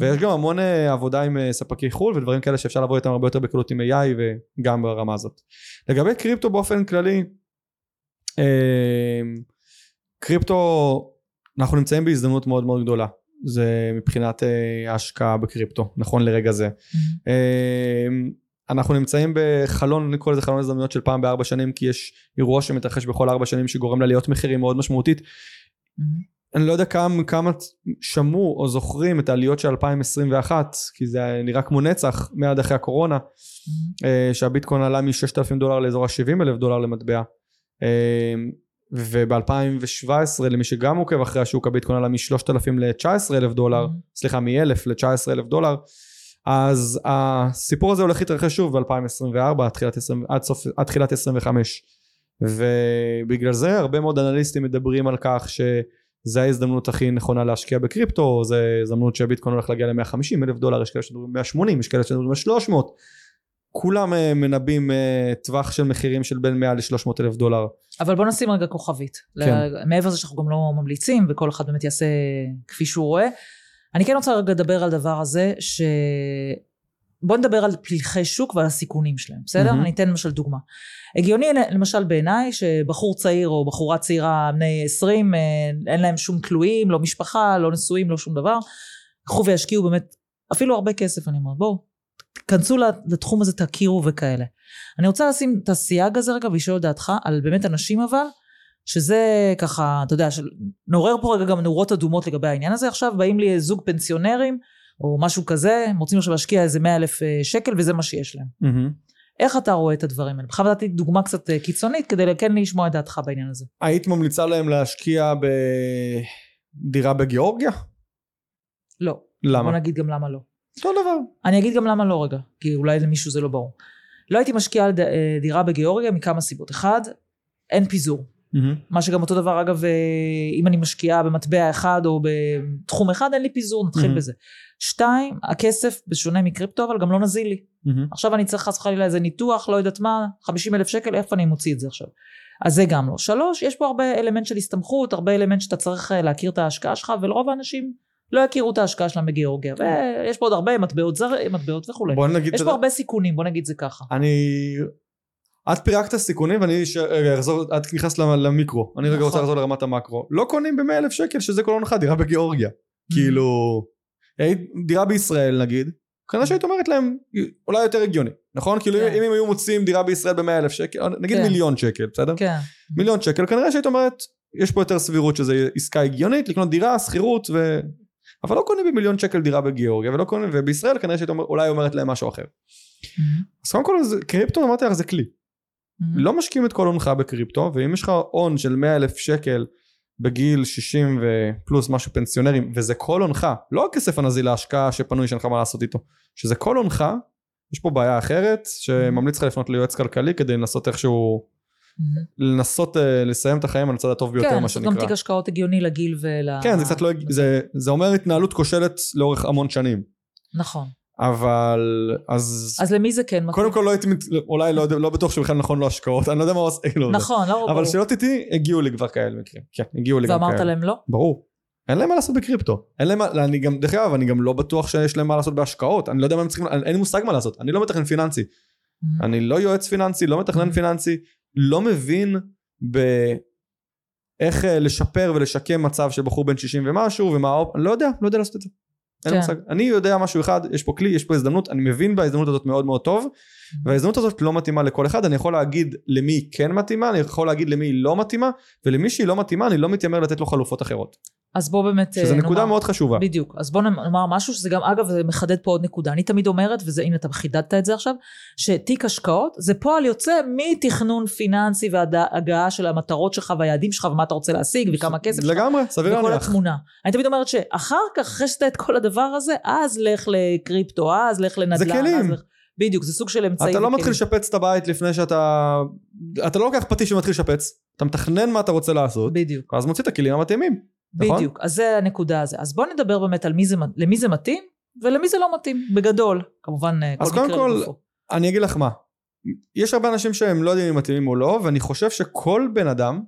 ויש 0.00 0.16
גם 0.16 0.30
המון 0.30 0.58
אה, 0.58 0.92
עבודה 0.92 1.22
עם 1.22 1.38
אה, 1.38 1.52
ספקי 1.52 1.90
חו"ל 1.90 2.16
ודברים 2.16 2.40
כאלה 2.40 2.58
שאפשר 2.58 2.80
לעבוד 2.80 2.96
איתם 2.96 3.10
הרבה 3.10 3.26
יותר 3.26 3.38
בקלות 3.38 3.70
עם 3.70 3.80
AI 3.80 4.08
וגם 4.58 4.82
ברמה 4.82 5.14
הזאת 5.14 5.40
לגבי 5.88 6.14
קריפטו 6.14 6.50
באופן 6.50 6.84
כללי 6.84 7.24
אה, 8.38 9.20
קריפטו 10.18 11.10
אנחנו 11.58 11.76
נמצאים 11.76 12.04
בהזדמנות 12.04 12.46
מאוד 12.46 12.64
מאוד 12.64 12.82
גדולה 12.82 13.06
זה 13.44 13.90
מבחינת 13.94 14.42
ההשקעה 14.88 15.36
בקריפטו 15.36 15.94
נכון 15.96 16.22
לרגע 16.24 16.52
זה. 16.52 16.68
אה, 17.28 18.06
אנחנו 18.70 18.94
נמצאים 18.94 19.34
בחלון, 19.34 20.08
אני 20.08 20.18
קורא 20.18 20.34
לזה 20.34 20.42
חלון 20.42 20.58
הזדמנויות 20.58 20.92
של 20.92 21.00
פעם 21.00 21.20
בארבע 21.20 21.44
שנים 21.44 21.72
כי 21.72 21.86
יש 21.86 22.12
אירוע 22.38 22.62
שמתרחש 22.62 23.06
בכל 23.06 23.28
ארבע 23.28 23.46
שנים 23.46 23.68
שגורם 23.68 24.00
לעליות 24.00 24.28
מחירים 24.28 24.60
מאוד 24.60 24.76
משמעותית. 24.76 25.20
מהמם. 25.98 26.38
אני 26.54 26.66
לא 26.66 26.72
יודע 26.72 26.84
כמה, 26.84 27.24
כמה 27.24 27.50
שמעו 28.00 28.56
או 28.58 28.68
זוכרים 28.68 29.20
את 29.20 29.28
העליות 29.28 29.58
של 29.58 29.68
2021 29.68 30.76
כי 30.94 31.06
זה 31.06 31.40
נראה 31.44 31.62
כמו 31.62 31.80
נצח 31.80 32.30
מיד 32.34 32.58
אחרי 32.58 32.74
הקורונה 32.74 33.18
מהמם. 33.18 33.92
אה, 34.04 34.34
שהביטקוין 34.34 34.82
עלה 34.82 35.00
מ-6,000 35.00 35.58
דולר 35.58 35.78
לאזור 35.78 36.04
ה-70 36.04 36.42
אלף 36.42 36.56
דולר 36.56 36.78
למטבע. 36.78 37.22
אה, 37.82 38.34
וב-2017 38.92 40.44
למי 40.50 40.64
שגם 40.64 40.96
עוקב 40.96 41.20
אחרי 41.20 41.42
השוק 41.42 41.66
הביטקוין 41.66 41.98
עלה 41.98 42.08
מ-3,000 42.08 42.70
ל-19 42.78 43.34
אלף 43.34 43.52
דולר 43.52 43.86
מהמם. 43.86 43.98
סליחה 44.16 44.40
מ-1,000 44.40 44.82
ל-19 44.86 45.32
אלף 45.32 45.46
דולר 45.46 45.76
אז 46.50 47.00
הסיפור 47.04 47.92
הזה 47.92 48.02
הולך 48.02 48.20
להתרחש 48.20 48.56
שוב 48.56 48.78
ב-2024 48.78 49.62
עד 49.62 49.70
תחילת, 49.70 49.96
20 49.96 50.24
עד, 50.76 50.86
תחילת 50.86 51.12
25 51.12 51.82
ובגלל 52.40 53.52
זה 53.52 53.78
הרבה 53.78 54.00
מאוד 54.00 54.18
אנליסטים 54.18 54.62
מדברים 54.62 55.06
על 55.06 55.16
כך 55.20 55.46
שזה 55.48 56.42
ההזדמנות 56.42 56.88
הכי 56.88 57.10
נכונה 57.10 57.44
להשקיע 57.44 57.78
בקריפטו 57.78 58.44
זה 58.44 58.80
הזדמנות 58.82 59.16
שהביטקוין 59.16 59.54
הולך 59.54 59.70
להגיע 59.70 59.86
ל-150 59.86 60.44
אלף 60.44 60.56
דולר 60.56 60.82
יש 60.82 60.90
כאלה 60.90 61.02
שמדברים 61.02 61.32
180 61.32 61.80
יש 61.80 61.88
כאלה 61.88 62.02
שמדברים 62.02 62.28
על 62.28 62.34
300 62.34 62.90
כולם 63.72 64.14
אה, 64.14 64.34
מנבאים 64.34 64.90
אה, 64.90 65.32
טווח 65.44 65.72
של 65.72 65.82
מחירים 65.82 66.24
של 66.24 66.38
בין 66.38 66.54
100 66.54 66.74
ל-300 66.74 67.12
אלף 67.20 67.36
דולר 67.36 67.66
אבל 68.00 68.14
בוא 68.14 68.26
נשים 68.26 68.50
רגע 68.50 68.66
כוכבית. 68.66 69.18
כן. 69.38 69.56
מעבר 69.86 70.08
לזה 70.08 70.18
שאנחנו 70.18 70.36
גם 70.36 70.50
לא 70.50 70.72
ממליצים, 70.76 71.26
וכל 71.28 71.48
אחד 71.50 71.66
באמת 71.66 71.84
יעשה 71.84 72.06
כפי 72.68 72.86
שהוא 72.86 73.06
רואה. 73.06 73.28
אני 73.94 74.04
כן 74.04 74.16
רוצה 74.16 74.34
רגע 74.34 74.52
לדבר 74.52 74.84
על 74.84 74.90
דבר 74.90 75.20
הזה, 75.20 75.52
ש... 75.60 75.82
בוא 77.22 77.36
נדבר 77.36 77.64
על 77.64 77.76
פלחי 77.82 78.24
שוק 78.24 78.54
ועל 78.54 78.66
הסיכונים 78.66 79.18
שלהם, 79.18 79.40
בסדר? 79.46 79.64
מהמם. 79.64 79.80
אני 79.80 79.90
אתן 79.90 80.08
למשל 80.08 80.30
דוגמה. 80.30 80.58
הגיוני 81.16 81.46
למשל 81.70 82.04
בעיניי 82.04 82.52
שבחור 82.52 83.14
צעיר 83.14 83.48
או 83.48 83.64
בחורה 83.64 83.98
צעירה 83.98 84.50
בני 84.54 84.82
20 84.84 85.34
אה, 85.34 85.40
אין 85.86 86.00
להם 86.00 86.16
שום 86.16 86.38
תלויים, 86.38 86.90
לא 86.90 86.98
משפחה, 86.98 87.58
לא 87.58 87.72
נשואים, 87.72 88.10
לא 88.10 88.16
שום 88.16 88.34
דבר. 88.34 88.58
קחו 89.24 89.44
וישקיעו 89.44 89.82
באמת 89.82 90.16
אפילו 90.52 90.74
הרבה 90.74 90.92
כסף 90.92 91.28
אני 91.28 91.38
אומרת 91.38 91.56
בואו 91.56 91.84
כנסו 92.48 92.76
לתחום 93.06 93.42
הזה 93.42 93.52
תכירו 93.52 94.04
וכאלה. 94.04 94.44
אני 94.98 95.06
רוצה 95.06 95.28
לשים 95.28 95.60
את 95.64 95.68
הסייג 95.68 96.18
הזה 96.18 96.32
רגע 96.32 96.48
ולשאול 96.48 96.76
את 96.76 96.82
דעתך 96.82 97.12
על 97.24 97.40
באמת 97.40 97.64
אנשים 97.64 98.00
אבל 98.00 98.24
שזה 98.88 99.54
ככה 99.58 100.02
אתה 100.06 100.14
יודע. 100.14 100.28
נעורר 100.88 101.14
פה 101.22 101.34
רגע 101.34 101.44
גם 101.44 101.60
נורות 101.60 101.92
אדומות 101.92 102.26
לגבי 102.26 102.48
העניין 102.48 102.72
הזה 102.72 102.88
עכשיו 102.88 103.12
באים 103.16 103.40
לי 103.40 103.60
זוג 103.60 103.82
פנסיונרים 103.84 104.58
או 105.00 105.18
משהו 105.20 105.46
כזה 105.46 105.84
הם 105.88 105.98
רוצים 105.98 106.18
עכשיו 106.18 106.32
להשקיע 106.32 106.62
איזה 106.62 106.80
100 106.80 106.96
אלף 106.96 107.22
אה, 107.22 107.40
שקל 107.42 107.72
וזה 107.76 107.92
מה 107.92 108.02
שיש 108.02 108.36
להם. 108.36 108.46
מהמם. 108.60 108.92
איך 109.40 109.56
אתה 109.56 109.72
רואה 109.72 109.94
את 109.94 110.04
הדברים 110.04 110.36
האלה? 110.36 110.48
בכלל 110.48 110.70
נתתי 110.70 110.88
דוגמה 110.88 111.22
קצת 111.22 111.50
אה, 111.50 111.58
קיצונית 111.58 112.06
כדי 112.06 112.24
כן 112.38 112.54
לשמוע 112.54 112.86
את 112.86 112.92
דעתך 112.92 113.20
בעניין 113.26 113.48
הזה. 113.50 113.64
היית 113.80 114.06
ממליצה 114.06 114.46
להם 114.46 114.68
להשקיע 114.68 115.34
בדירה 116.74 117.14
בגיאורגיה? 117.14 117.70
לא. 119.00 119.12
בוא 119.12 119.50
למה? 119.52 119.72
נגיד 119.72 119.94
גם 119.94 120.08
למה 120.08 120.28
לא. 120.28 120.38
אותו 120.76 120.92
דבר. 121.02 121.16
אני 121.44 121.58
אגיד 121.58 121.74
גם 121.74 121.86
למה 121.86 122.04
לא 122.04 122.24
רגע, 122.24 122.38
כי 122.60 122.74
אולי 122.74 123.00
למישהו 123.00 123.30
זה 123.30 123.40
לא 123.40 123.48
ברור. 123.48 123.76
לא 124.30 124.38
הייתי 124.38 124.52
משקיעה 124.52 124.86
על 124.86 124.92
אה, 124.98 125.38
דירה 125.40 125.62
בגיאורגיה 125.62 126.10
מכמה 126.10 126.40
סיבות. 126.40 126.70
אחד, 126.70 127.00
אין 127.70 127.84
פיזור. 127.84 128.37
מהמם. 128.52 128.74
מה 128.90 129.02
שגם 129.02 129.22
אותו 129.22 129.34
דבר 129.34 129.60
אגב, 129.60 129.84
אה, 129.84 129.90
אם 130.60 130.66
אני 130.66 130.76
משקיעה 130.76 131.22
במטבע 131.22 131.70
אחד 131.70 132.02
או 132.04 132.22
בתחום 132.22 133.10
אחד, 133.10 133.30
אין 133.32 133.42
לי 133.42 133.52
פיזור, 133.52 133.86
נתחיל 133.86 134.02
מהמם. 134.02 134.16
בזה. 134.16 134.32
שתיים, 134.78 135.38
הכסף, 135.42 136.00
בשונה 136.06 136.42
מקריפטו, 136.42 136.84
אבל 136.84 136.98
גם 136.98 137.12
לא 137.12 137.20
נזיל 137.20 137.48
לי. 137.48 137.60
מהמם. 137.84 138.06
עכשיו 138.12 138.34
אני 138.34 138.44
צריך 138.44 138.62
חס 138.62 138.78
וחלילה 138.78 139.04
איזה 139.04 139.20
ניתוח, 139.20 139.68
לא 139.68 139.76
יודעת 139.76 140.00
מה, 140.00 140.26
50 140.42 140.74
אלף 140.74 140.88
שקל, 140.88 141.14
איפה 141.14 141.36
אני 141.36 141.46
מוציא 141.46 141.74
את 141.74 141.80
זה 141.80 141.86
עכשיו? 141.86 142.06
אז 142.64 142.74
זה 142.74 142.84
גם 142.88 143.08
לא. 143.08 143.18
שלוש, 143.18 143.62
יש 143.62 143.76
פה 143.76 143.86
הרבה 143.86 144.14
אלמנט 144.14 144.46
של 144.46 144.56
הסתמכות, 144.56 145.12
הרבה 145.12 145.34
אלמנט 145.34 145.60
שאתה 145.60 145.76
צריך 145.76 146.12
אה, 146.12 146.22
להכיר 146.22 146.50
את 146.50 146.58
ההשקעה 146.58 146.96
שלך, 146.96 147.12
ולרוב 147.22 147.48
האנשים 147.48 147.92
לא 148.32 148.40
יכירו 148.40 148.70
את 148.70 148.78
ההשקעה 148.78 149.08
שלהם 149.08 149.26
בגיאורגיה. 149.26 149.74
ויש 149.78 150.36
פה 150.36 150.46
עוד 150.46 150.52
הרבה 150.52 150.78
מטבעות 150.78 151.16
זר, 151.16 151.30
מטבעות 151.50 151.90
וכולי. 151.90 152.14
בוא 152.14 152.28
נגיד... 152.28 152.54
יש 152.54 152.62
פה 152.62 152.70
הרבה 152.70 152.88
סיכונים, 152.88 153.36
בוא 153.36 153.44
נגיד 153.44 153.64
זה 153.64 153.74
ככה. 153.74 154.04
אני... 154.10 154.36
את 155.72 155.78
פירקת 155.84 156.16
סיכונים 156.16 156.60
ואני 156.60 156.86
ש... 156.86 156.96
רגע, 156.96 157.34
אחזור, 157.34 157.76
את 157.76 157.94
נכנסת 157.94 158.18
למ- 158.18 158.42
למיקרו, 158.42 158.94
אני 158.98 159.08
רגע 159.08 159.16
נכון. 159.16 159.26
רוצה 159.26 159.38
לחזור 159.38 159.54
לרמת 159.56 159.82
המקרו. 159.82 160.28
לא 160.30 160.46
קונים 160.48 160.76
ב 160.76 160.80
אלף 160.90 161.12
שקל 161.12 161.40
שזה 161.40 161.62
כל 161.62 161.72
הונחה 161.72 161.96
דירה 161.98 162.14
בגיאורגיה. 162.14 162.68
כאילו, 163.12 163.46
היית- 164.38 164.60
דירה 164.86 165.04
בישראל 165.04 165.62
נגיד, 165.62 165.90
כנראה 166.30 166.46
שהיית 166.46 166.64
אומרת 166.64 166.88
להם 166.88 167.16
אולי 167.68 167.82
יותר 167.82 168.02
הגיוני, 168.02 168.30
נכון? 168.54 168.80
כאילו 168.80 168.98
כן. 168.98 169.12
אם 169.14 169.22
הם 169.22 169.32
היו 169.32 169.46
מוצאים 169.46 169.84
דירה 169.84 170.02
בישראל 170.02 170.34
ב 170.34 170.48
אלף 170.48 170.72
שקל, 170.72 171.08
נגיד 171.20 171.36
כן. 171.36 171.42
מיליון 171.42 171.76
שקל, 171.76 172.06
בסדר? 172.12 172.34
כן. 172.36 172.56
מיליון 172.96 173.20
שקל, 173.20 173.46
כנראה 173.46 173.72
שהיית 173.72 173.86
אומרת, 173.86 174.22
יש 174.62 174.70
פה 174.72 174.80
יותר 174.80 174.98
סבירות 174.98 175.36
שזה 175.36 175.68
עסקה 175.76 176.00
הגיונית, 176.00 176.48
לקנות 176.48 176.70
דירה, 176.70 176.98
שכירות 176.98 177.50
ו... 177.50 177.80
אבל 178.44 178.56
לא 178.56 178.64
קונים 178.66 178.86
במיליון 178.86 179.18
שקל 179.18 179.40
דירה 179.40 179.60
בגיאורגיה, 179.60 180.10
ולא 180.12 180.24
קונים, 180.24 180.50
ובישראל 180.52 180.98
כנראה 180.98 181.18
שהיית 181.18 181.30
אולי 181.30 181.68
אומרת 181.68 181.94
להם 181.94 182.06
משהו 182.06 182.28
אחר. 182.28 182.42
אז 183.66 183.72
קודם 183.72 183.84
כל, 183.84 183.96
קריפטו 184.26 184.64
אמרתי 184.64 184.84
לך 184.84 184.92
זה 184.92 185.04
כלי. 185.04 185.24
לא 186.00 186.38
משקיעים 186.38 186.66
את 186.66 186.72
כל 186.72 186.86
הונך 186.86 187.10
בקריפטו, 187.18 187.70
ואם 187.74 187.94
יש 187.94 188.02
לך 188.02 188.12
הון 188.30 188.58
של 188.58 188.76
100 188.76 188.96
אלף 188.96 189.16
שקל 189.16 189.66
בגיל 190.20 190.64
60 190.64 191.20
ופלוס 191.22 191.88
משהו 191.88 192.12
פנסיונרים, 192.12 192.72
וזה 192.74 192.94
כל 192.94 193.22
הונך, 193.22 193.46
לא 193.72 193.86
הכסף 193.86 194.18
הנזיל 194.18 194.44
להשקעה 194.44 194.92
שפנוי 194.92 195.28
שאין 195.28 195.38
לך 195.38 195.44
מה 195.44 195.58
לעשות 195.58 195.82
איתו, 195.82 195.98
שזה 196.34 196.54
כל 196.54 196.76
הונך, 196.76 197.04
יש 197.72 197.78
פה 197.78 197.90
בעיה 197.90 198.18
אחרת, 198.18 198.68
שממליץ 198.78 199.36
לך 199.36 199.42
לפנות 199.42 199.70
ליועץ 199.70 199.94
כלכלי 199.94 200.34
כדי 200.34 200.56
לנסות 200.56 200.88
איכשהו, 200.88 201.46
לנסות 202.38 202.96
אה, 202.96 203.24
לסיים 203.24 203.58
את 203.58 203.64
החיים 203.64 203.88
על 203.88 203.94
הצד 203.94 204.08
הטוב 204.08 204.32
ביותר, 204.32 204.48
כן, 204.48 204.62
מה 204.62 204.68
זה 204.68 204.80
גם 204.80 204.84
שנקרא. 204.84 205.00
תיק 205.00 205.10
השקעות 205.10 205.48
הגיוני 205.48 205.80
לגיל 205.80 206.14
ול... 206.20 206.48
כן, 206.62 206.78
זה 206.78 206.84
קצת 206.84 207.00
לא, 207.00 207.10
זה, 207.28 207.60
זה 207.74 207.90
אומר 207.90 208.12
התנהלות 208.12 208.52
כושלת 208.52 209.00
לאורך 209.14 209.44
המון 209.44 209.70
שנים, 209.70 210.02
נכון. 210.54 210.88
אבל, 211.20 212.10
אז, 212.28 212.76
אז 212.80 212.92
למי 212.92 213.12
זה 213.12 213.24
כן 213.24 213.36
מתאים? 213.36 213.52
קודם 213.52 213.72
כל 213.72 213.80
לא 213.80 213.90
הייתי, 213.90 214.06
אולי 214.48 214.72
לא, 214.72 214.86
לא 214.88 215.10
בטוח 215.10 215.32
שבכלל 215.32 215.56
נכון 215.56 215.78
לא 215.78 215.86
השקעות, 215.86 216.28
אני 216.28 216.38
לא 216.38 216.44
יודע 216.44 216.52
מה 216.52 216.60
עושה, 216.60 216.90
כאילו, 216.90 217.10
נכון, 217.10 217.48
לא 217.48 217.54
ברור. 217.54 217.70
אבל 217.70 217.84
שלא 217.84 218.04
תטעי, 218.04 218.48
הגיעו 218.52 218.80
לי 218.80 218.90
כבר 218.90 219.08
כאלה 219.08 219.40
מקרים. 219.40 219.62
כן, 219.72 219.82
הגיעו 219.94 220.20
לי 220.20 220.28
גם 220.28 220.38
כאלה. 220.38 220.50
ואמרת 220.50 220.66
להם 220.66 220.82
לא? 220.82 220.94
ברור. 221.08 221.48
אין 221.88 221.98
להם 221.98 222.08
מה 222.08 222.14
לעשות 222.14 222.36
בקריפטו. 222.36 222.86
אין 222.98 223.08
להם 223.08 223.18
מה, 223.18 223.26
אני 223.44 223.58
גם, 223.58 223.78
דרך 223.78 223.94
אגב, 223.94 224.14
אני 224.14 224.24
גם 224.24 224.42
לא 224.42 224.52
בטוח 224.52 224.88
שיש 224.88 225.16
להם 225.16 225.26
מה 225.26 225.36
לעשות 225.36 225.54
בהשקעות. 225.54 226.08
אני 226.08 226.20
לא 226.20 226.26
יודע 226.26 226.36
מה 226.36 226.42
הם 226.42 226.48
צריכים, 226.48 226.66
אין 226.66 226.92
לי 226.92 226.96
מושג 226.96 227.22
מה 227.24 227.32
לעשות. 227.32 227.60
אני 227.60 227.72
לא 227.72 227.82
מתכנן 227.82 228.04
פיננסי. 228.04 228.44
אני 229.22 229.40
לא 229.40 229.60
יועץ 229.60 229.88
פיננסי, 229.88 230.26
לא 230.26 230.40
מתכנן 230.40 230.70
פיננסי, 230.70 231.16
לא 231.56 231.80
מבין 231.80 232.36
באיך 232.80 234.64
אה, 234.64 234.78
לשפר 234.78 235.32
ולשקם 235.34 235.82
מצב 235.82 236.10
של 236.10 236.22
בחור 236.22 236.44
בן 236.44 236.56
60 236.56 236.84
ומשהו, 236.86 237.32
ומה, 237.32 237.62
אני 237.74 237.84
לא 237.84 237.90
יודע, 237.90 238.08
לא 238.20 238.28
יודע 238.28 238.38
לעשות 238.38 238.56
את 238.56 238.60
זה. 238.60 238.68
אין 239.26 239.34
לי 239.34 239.40
כן. 239.42 239.46
מושג. 239.52 239.54
אני 239.70 239.82
יודע 239.82 240.18
משהו 240.18 240.40
אחד, 240.40 240.60
יש 240.72 240.82
פה 240.82 240.92
כלי, 240.98 241.08
יש 241.08 241.24
פה 241.24 241.34
הזדמנות, 241.34 241.68
אני 241.68 241.90
מבין 241.90 242.16
בהזדמנות 242.16 242.48
הזאת 242.48 242.66
מאוד 242.66 242.86
מאוד 242.86 243.00
טוב, 243.00 243.28
וההזדמנות 243.84 244.16
הזאת 244.16 244.42
לא 244.42 244.52
מתאימה 244.52 244.82
לכל 244.82 245.06
אחד, 245.06 245.24
אני 245.24 245.34
יכול 245.34 245.52
להגיד 245.52 245.94
למי 246.06 246.32
היא 246.32 246.48
כן 246.52 246.72
מתאימה, 246.72 247.10
אני 247.10 247.18
יכול 247.18 247.46
להגיד 247.46 247.70
למי 247.70 247.86
היא 247.86 248.04
לא 248.04 248.16
מתאימה, 248.16 248.50
ולמי 248.86 249.10
שהיא 249.10 249.26
לא 249.26 249.36
מתאימה, 249.36 249.66
אני 249.66 249.76
לא 249.76 249.88
מתיימר 249.88 250.20
לתת 250.20 250.40
לו 250.40 250.46
חלופות 250.46 250.82
אחרות. 250.82 251.16
אז 251.58 251.70
בוא 251.70 251.82
באמת 251.84 252.12
שזו 252.12 252.32
אה, 252.32 252.38
נקודה 252.38 252.54
נאמר- 252.54 252.66
מאוד 252.66 252.84
חשובה. 252.84 253.18
בדיוק. 253.18 253.54
אז 253.58 253.70
בוא 253.70 253.82
נאמר 253.82 254.26
משהו 254.26 254.54
שזה 254.54 254.68
גם, 254.68 254.82
אגב, 254.82 255.08
זה 255.08 255.24
מחדד 255.24 255.56
פה 255.62 255.70
עוד 255.70 255.84
נקודה. 255.84 256.12
אני 256.12 256.22
תמיד 256.22 256.46
אומרת, 256.46 256.82
וזה, 256.86 257.02
הנה 257.02 257.16
אתה 257.16 257.28
חידדת 257.32 257.74
את 257.74 257.84
זה 257.84 257.94
עכשיו, 257.94 258.14
שתיק 258.56 259.04
השקעות 259.04 259.56
זה 259.58 259.74
פועל 259.74 260.04
יוצא 260.04 260.32
מתכנון 260.56 261.26
פיננסי 261.26 261.88
והגעה 261.92 262.70
של 262.70 262.86
המטרות 262.86 263.34
שלך 263.34 263.52
והיעדים 263.58 263.92
שלך 263.92 264.04
ומה 264.12 264.22
אתה 264.22 264.34
רוצה 264.34 264.52
להשיג 264.52 264.90
וכמה 264.94 265.18
כסף 265.18 265.42
שלך. 265.42 265.50
לגמרי, 265.50 265.82
סביר 265.90 266.18
וכל 266.18 266.28
להניח. 266.28 266.48
התמונה. 266.48 266.76
אני 267.04 267.12
תמיד 267.12 267.26
אומרת 267.26 267.48
שאחר 267.48 267.96
כך, 268.16 268.26
אחרי 268.26 268.48
שאתה 268.48 268.66
את 268.66 268.76
כל 268.76 268.96
הדבר 268.96 269.20
הזה, 269.20 269.54
אז 269.64 269.98
לך 269.98 270.28
לקריפטו, 270.28 271.14
אז 271.14 271.40
לך 271.40 271.58
לנדל"ן. 271.58 271.78
זה 271.78 271.92
כלים. 271.92 272.32
לך... 272.32 272.40
בדיוק, 272.78 273.04
זה 273.04 273.12
סוג 273.12 273.28
של 273.28 273.44
אמצעי. 273.44 273.70
אתה 273.70 273.80
לא. 273.80 273.90
מתחיל 273.90 274.10
לשפץ 274.10 274.48
את 274.48 274.54
הבית 274.54 274.88
לפני 274.88 275.14
שאתה... 275.14 275.76
אתה 276.46 276.58
לא 276.58 276.64
לוקח 276.64 276.84
פטיש 276.88 277.12
ומתחיל 277.12 277.30
לשפץ, 277.30 277.72
אתה 277.96 278.04
מתכנן 278.04 278.50
מה 278.50 278.60
אתה 278.60 278.72
רוצה 278.72 278.92
לעשות, 278.92 279.32
בדיוק, 279.32 279.72
ואז 279.72 279.86
מוציא 279.86 280.02
את 280.02 280.08
הכלים 280.08 280.34
המתאימים. 280.34 280.80
נכון? 281.14 281.36
בדיוק. 281.36 281.58
אז 281.60 281.74
זה 281.74 281.98
הנקודה 281.98 282.40
הזו. 282.40 282.56
אז 282.60 282.74
בוא 282.74 282.86
נדבר 282.94 283.18
באמת 283.18 283.44
על 283.44 283.52
מי 283.52 283.66
זה, 283.66 283.76
למי 283.96 284.16
זה 284.16 284.28
מתאים 284.28 284.64
ולמי 285.02 285.28
זה 285.28 285.38
לא 285.38 285.54
מתאים, 285.54 285.88
בגדול. 285.94 286.42
כמובן, 286.62 287.00
אה, 287.02 287.14
כל 287.16 287.24
אז 287.24 287.32
מקרה 287.32 287.46
קודם 287.46 287.58
כל, 287.58 287.74
לגופו. 287.76 287.98
אני 288.30 288.48
אגיד 288.48 288.62
לך 288.62 288.76
מה, 288.76 288.88
יש 289.76 289.94
הרבה 289.94 290.12
אנשים 290.12 290.34
שהם 290.34 290.62
לא 290.62 290.70
יודעים 290.70 290.88
אם 290.88 290.96
מתאימים 290.96 291.28
או 291.28 291.36
לא, 291.36 291.60
ואני 291.64 291.80
חושב 291.80 292.10
שכל 292.10 292.68
בן 292.74 292.86
אדם, 292.86 293.22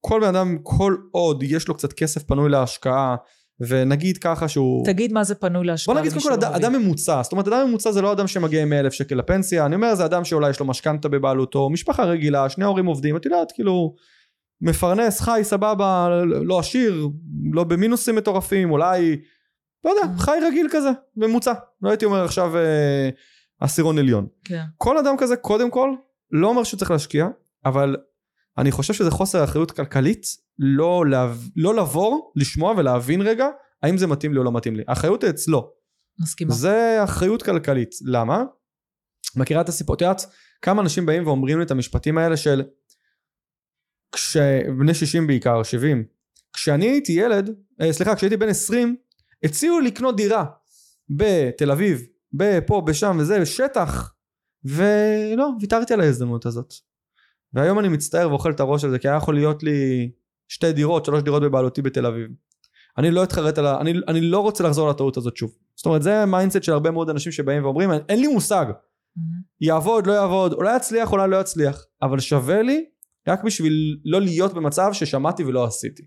כל 0.00 0.20
בן 0.20 0.26
אדם, 0.26 0.58
כל 0.62 0.96
עוד 1.10 1.42
יש 1.42 1.68
לו 1.68 1.74
קצת 1.74 1.92
כסף 1.92 2.22
פנוי 2.22 2.50
להשקעה, 2.50 3.16
ונגיד 3.60 4.18
ככה 4.18 4.48
שהוא... 4.48 4.86
תגיד 4.86 5.12
מה 5.12 5.24
זה 5.24 5.34
פנוי 5.34 5.66
להשקעה. 5.66 5.94
בוא 5.94 6.00
נגיד 6.00 6.12
קודם 6.12 6.24
כל 6.24 6.46
שלא 6.46 6.56
אדם, 6.56 6.72
ממוצע, 6.72 7.22
זאת 7.22 7.32
אומרת 7.32 7.48
אדם 7.48 7.68
ממוצע 7.68 7.92
זה 7.92 8.02
לא 8.02 8.12
אדם 8.12 8.26
שמגיע 8.26 8.62
עם 8.62 8.68
100 8.70 8.80
אלף 8.80 8.92
שקל 8.92 9.14
לפנסיה, 9.14 9.66
אני 9.66 9.74
אומר 9.74 9.94
זה 9.94 10.04
אדם 10.04 10.24
שאולי 10.24 10.50
יש 10.50 10.60
לו 10.60 10.66
משכנתה 10.66 11.08
בבעלותו, 11.08 11.70
משפחה 11.70 12.04
רגילה, 12.04 12.48
שני 12.48 12.64
הורים 12.64 12.86
עובדים, 12.86 13.16
את 13.16 13.24
יודעת 13.24 13.52
כאילו 13.52 13.94
מפרנס, 14.60 15.20
חי, 15.20 15.40
סבבה, 15.42 16.08
לא 16.24 16.58
עשיר, 16.58 17.08
לא 17.52 17.64
במינוסים 17.64 18.16
מטורפים, 18.16 18.70
אולי, 18.70 19.20
לא 19.84 19.90
יודע. 19.90 20.18
חי 20.18 20.38
רגיל 20.42 20.68
כזה, 20.70 20.90
ממוצע, 21.16 21.52
לא 21.82 21.90
הייתי 21.90 22.04
אומר 22.04 22.24
עכשיו 22.24 22.56
אה, 22.56 23.08
עשירון 23.60 23.98
עליון. 23.98 24.26
כן. 24.44 24.62
כל 24.76 24.98
אדם 24.98 25.14
כזה 25.18 25.36
קודם 25.36 25.70
כל 25.70 25.90
לא 26.30 26.48
אומר 26.48 26.64
שהוא 26.64 26.78
צריך 26.78 26.90
להשקיע 26.90 27.28
אבל 27.64 27.96
אני 28.58 28.72
חושב 28.72 28.94
שזה 28.94 29.10
חוסר 29.10 29.44
אחריות 29.44 29.70
כלכלית 29.70 30.26
לא, 30.58 31.06
להב... 31.06 31.48
לא 31.56 31.74
לבוא 31.74 32.20
לשמוע 32.36 32.74
ולהבין 32.76 33.22
רגע 33.22 33.48
האם 33.82 33.98
זה 33.98 34.06
מתאים 34.06 34.32
לי 34.32 34.38
או 34.38 34.44
לא 34.44 34.52
מתאים 34.52 34.76
לי 34.76 34.82
האחריות 34.88 35.24
אצלו 35.24 35.70
מסכימה. 36.20 36.54
זה 36.54 37.00
אחריות 37.04 37.42
כלכלית 37.42 37.94
למה? 38.04 38.44
מכירה 39.36 39.60
את 39.60 39.68
הסיפור 39.68 39.96
את 39.96 40.00
יודעת 40.00 40.26
כמה 40.62 40.82
אנשים 40.82 41.06
באים 41.06 41.26
ואומרים 41.26 41.58
לי 41.58 41.64
את 41.64 41.70
המשפטים 41.70 42.18
האלה 42.18 42.36
של 42.36 42.62
כשבני 44.14 44.94
60 44.94 45.26
בעיקר 45.26 45.62
70 45.62 46.04
כשאני 46.52 46.86
הייתי 46.86 47.12
ילד 47.12 47.50
אה, 47.80 47.92
סליחה 47.92 48.14
כשהייתי 48.14 48.36
בן 48.36 48.48
20 48.48 48.96
הציעו 49.44 49.80
לקנות 49.80 50.16
דירה 50.16 50.44
בתל 51.10 51.70
אביב 51.70 52.06
בפה 52.32 52.80
ושם 52.80 53.16
וזה 53.20 53.46
שטח 53.46 54.14
ולא 54.64 55.48
ויתרתי 55.60 55.94
על 55.94 56.00
ההזדמנות 56.00 56.46
הזאת. 56.46 56.74
והיום 57.52 57.78
אני 57.78 57.88
מצטער 57.88 58.30
ואוכל 58.30 58.50
את 58.50 58.60
הראש 58.60 58.84
על 58.84 58.90
זה 58.90 58.98
כי 58.98 59.08
היה 59.08 59.16
יכול 59.16 59.34
להיות 59.34 59.62
לי 59.62 60.10
שתי 60.48 60.72
דירות 60.72 61.04
שלוש 61.04 61.22
דירות 61.22 61.42
בבעלותי 61.42 61.82
בתל 61.82 62.06
אביב. 62.06 62.30
אני 62.98 63.10
לא 63.10 63.24
אתחרט 63.24 63.58
על 63.58 63.66
ה... 63.66 63.80
אני, 63.80 63.92
אני 64.08 64.20
לא 64.20 64.40
רוצה 64.40 64.64
לחזור 64.64 64.90
לטעות 64.90 65.16
הזאת 65.16 65.36
שוב. 65.36 65.54
זאת 65.76 65.86
אומרת 65.86 66.02
זה 66.02 66.22
ה 66.22 66.27
mindset 66.27 66.62
של 66.62 66.72
הרבה 66.72 66.90
מאוד 66.90 67.10
אנשים 67.10 67.32
שבאים 67.32 67.64
ואומרים 67.64 67.90
אין 68.08 68.20
לי 68.20 68.26
מושג. 68.26 68.66
מהמם. 69.16 69.40
יעבוד 69.60 70.06
לא 70.06 70.12
יעבוד 70.12 70.52
אולי 70.52 70.76
יצליח 70.76 71.12
אולי 71.12 71.30
לא 71.30 71.40
יצליח 71.40 71.84
אבל 72.02 72.20
שווה 72.20 72.62
לי 72.62 72.84
רק 73.28 73.44
בשביל 73.44 74.00
לא 74.04 74.20
להיות 74.20 74.54
במצב 74.54 74.92
ששמעתי 74.92 75.44
ולא 75.44 75.64
עשיתי 75.64 76.02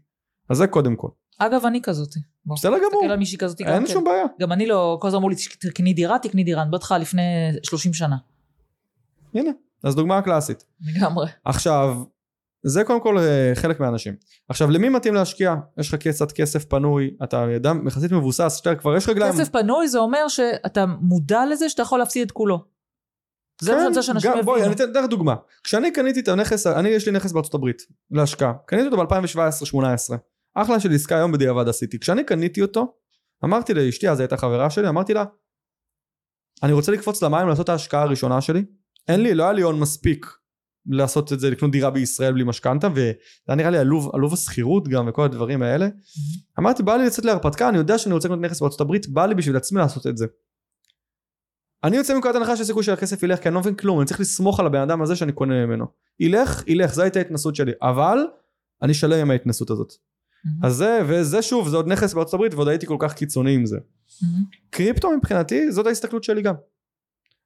אז 0.49 0.57
זה 0.57 0.67
קודם 0.67 0.95
כל 0.95 1.07
אגב, 1.37 1.65
אני 1.65 1.81
כזאתי. 1.81 2.19
בסדר 2.45 2.77
גמור 2.77 2.89
תסתכל 2.91 3.11
על 3.11 3.17
מישהי 3.19 3.37
כזאתי 3.37 3.65
אין 3.65 3.85
כן. 3.85 3.93
שום 3.93 4.03
בעיה 4.03 4.25
גם 4.39 4.51
אני 4.51 4.67
לא, 4.67 4.97
כל 5.01 5.07
הזמן 5.07 5.17
אמרו 5.17 5.29
לי, 5.29 5.35
תקני 5.59 5.93
דירה, 5.93 6.19
תקני 6.19 6.43
דירה. 6.43 6.61
אני 6.61 6.71
איתך 6.73 6.95
לפני 6.99 7.21
30 7.63 7.93
שנה. 7.93 8.17
הנה 9.33 9.51
אז 9.83 9.95
דוגמה 9.95 10.21
קלאסית 10.21 10.63
לגמרי. 10.95 11.27
עכשיו 11.45 12.03
זה 12.63 12.83
קודם 12.83 13.01
כל 13.01 13.17
אה, 13.17 13.51
חלק 13.55 13.79
מהאנשים 13.79 14.15
עכשיו 14.49 14.69
למי 14.69 14.89
מתאים 14.89 15.13
להשקיע 15.13 15.55
יש 15.77 15.93
לך 15.93 16.07
קצת 16.07 16.31
כסף 16.31 16.65
פנוי 16.65 17.11
אתה 17.23 17.45
אדם 17.55 17.87
יחסית 17.87 18.11
מבוסס 18.11 18.55
שאתה 18.55 18.75
כבר 18.75 18.97
יש 18.97 19.09
רגליים 19.09 19.33
כסף 19.33 19.49
פנוי 19.49 19.87
זה 19.87 19.99
אומר 19.99 20.27
שאתה 20.27 20.85
מודע 20.85 21.45
לזה 21.45 21.69
שאתה 21.69 21.81
יכול 21.81 21.99
להפסיד 21.99 22.25
את 22.25 22.31
כולו. 22.31 22.76
זה 23.61 23.71
שאני 23.71 23.87
רוצה 23.87 24.03
שאנשים 24.03 24.31
כן, 24.31 24.37
גם- 24.39 24.45
בואי 24.45 24.63
אני 24.63 24.71
יבינו. 24.73 24.91
אתן 24.91 24.99
לך 25.03 25.09
דוגמה. 25.09 25.35
כשאני 25.63 25.91
קניתי 25.91 26.19
את 26.19 26.27
הנכס 26.27 26.67
אני 26.67 26.89
יש 26.89 27.05
לי 27.05 27.11
נכס 27.11 27.31
בארצות 27.31 27.53
הברית 27.53 27.81
להשקעה. 28.11 28.53
קניתי 28.67 28.85
אותו 28.87 28.97
ב-2017-2018 28.97 30.15
אחלה 30.55 30.79
של 30.79 30.91
עסקה 30.91 31.15
היום 31.17 31.31
בדיעבד 31.31 31.67
עשיתי. 31.67 31.99
כשאני 31.99 32.23
קניתי 32.23 32.61
אותו 32.61 32.93
אמרתי 33.45 33.73
לאשתי 33.73 34.09
אז 34.09 34.19
הייתה 34.19 34.37
חברה 34.37 34.69
שלי 34.69 34.89
אמרתי 34.89 35.13
לה 35.13 35.25
אני 36.63 36.73
רוצה 36.73 36.91
לקפוץ 36.91 37.23
למים 37.23 37.47
לעשות 37.47 37.63
את 37.63 37.69
ההשקעה 37.69 38.01
הראשונה 38.01 38.41
שלי. 38.41 38.63
אין 39.07 39.21
לי 39.23 39.35
לא 39.35 39.43
היה 39.43 39.53
לי 39.53 39.61
הון 39.61 39.79
מספיק 39.79 40.25
לעשות 40.89 41.33
את 41.33 41.39
זה 41.39 41.49
לקנות 41.49 41.71
דירה 41.71 41.89
בישראל 41.89 42.33
בלי 42.33 42.43
משכנתה 42.43 42.87
וזה 42.91 43.11
היה 43.47 43.55
נראה 43.55 43.69
לי 43.69 43.77
עלוב 43.77 44.09
עלוב 44.13 44.33
השכירות 44.33 44.87
גם 44.87 45.07
וכל 45.09 45.23
הדברים 45.25 45.61
האלה. 45.61 45.87
אמרתי 46.59 46.83
בא 46.83 46.95
לי 46.95 47.05
לצאת 47.05 47.25
להרפתקה 47.25 47.69
אני 47.69 47.77
יודע 47.77 47.97
שאני 47.97 48.13
רוצה 48.13 48.27
לקנות 48.27 48.41
נכס 48.41 48.61
בארצות 48.61 48.81
הברית 48.81 49.07
בא 49.09 49.25
לי 49.25 49.35
בשביל 49.35 49.57
עצמי 49.57 49.79
לעשות 49.79 50.07
את 50.07 50.17
זה 50.17 50.25
אני 51.83 51.97
יוצא 51.97 52.13
מנקודת 52.13 52.35
הנחה 52.35 52.55
שיש 52.55 52.67
סיכוי 52.67 52.83
שהכסף 52.83 53.23
ילך 53.23 53.39
כי 53.39 53.47
אני 53.47 53.55
לא 53.55 53.59
מבין 53.61 53.75
כלום 53.75 53.99
אני 53.99 54.05
צריך 54.07 54.19
לסמוך 54.19 54.59
על 54.59 54.65
הבן 54.65 54.79
אדם 54.81 55.01
הזה 55.01 55.15
שאני 55.15 55.31
קונה 55.31 55.65
ממנו 55.65 55.85
ילך 56.19 56.63
ילך 56.67 56.93
זו 56.93 57.01
הייתה 57.01 57.19
ההתנסות 57.19 57.55
שלי 57.55 57.71
אבל 57.81 58.17
אני 58.81 58.93
שלם 58.93 59.19
עם 59.19 59.31
ההתנסות 59.31 59.69
הזאת. 59.69 59.93
אז 60.63 60.73
זה 60.75 60.99
וזה 61.07 61.41
שוב 61.41 61.69
זה 61.69 61.75
עוד 61.75 61.87
נכס 61.87 62.13
בארצות 62.13 62.33
הברית 62.33 62.53
ועוד 62.53 62.67
הייתי 62.67 62.85
כל 62.85 62.95
כך 62.99 63.13
קיצוני 63.13 63.55
עם 63.55 63.65
זה. 63.65 63.77
קריפטו 64.69 65.11
מבחינתי 65.17 65.71
זאת 65.71 65.87
ההסתכלות 65.87 66.23
שלי 66.23 66.41
גם 66.41 66.53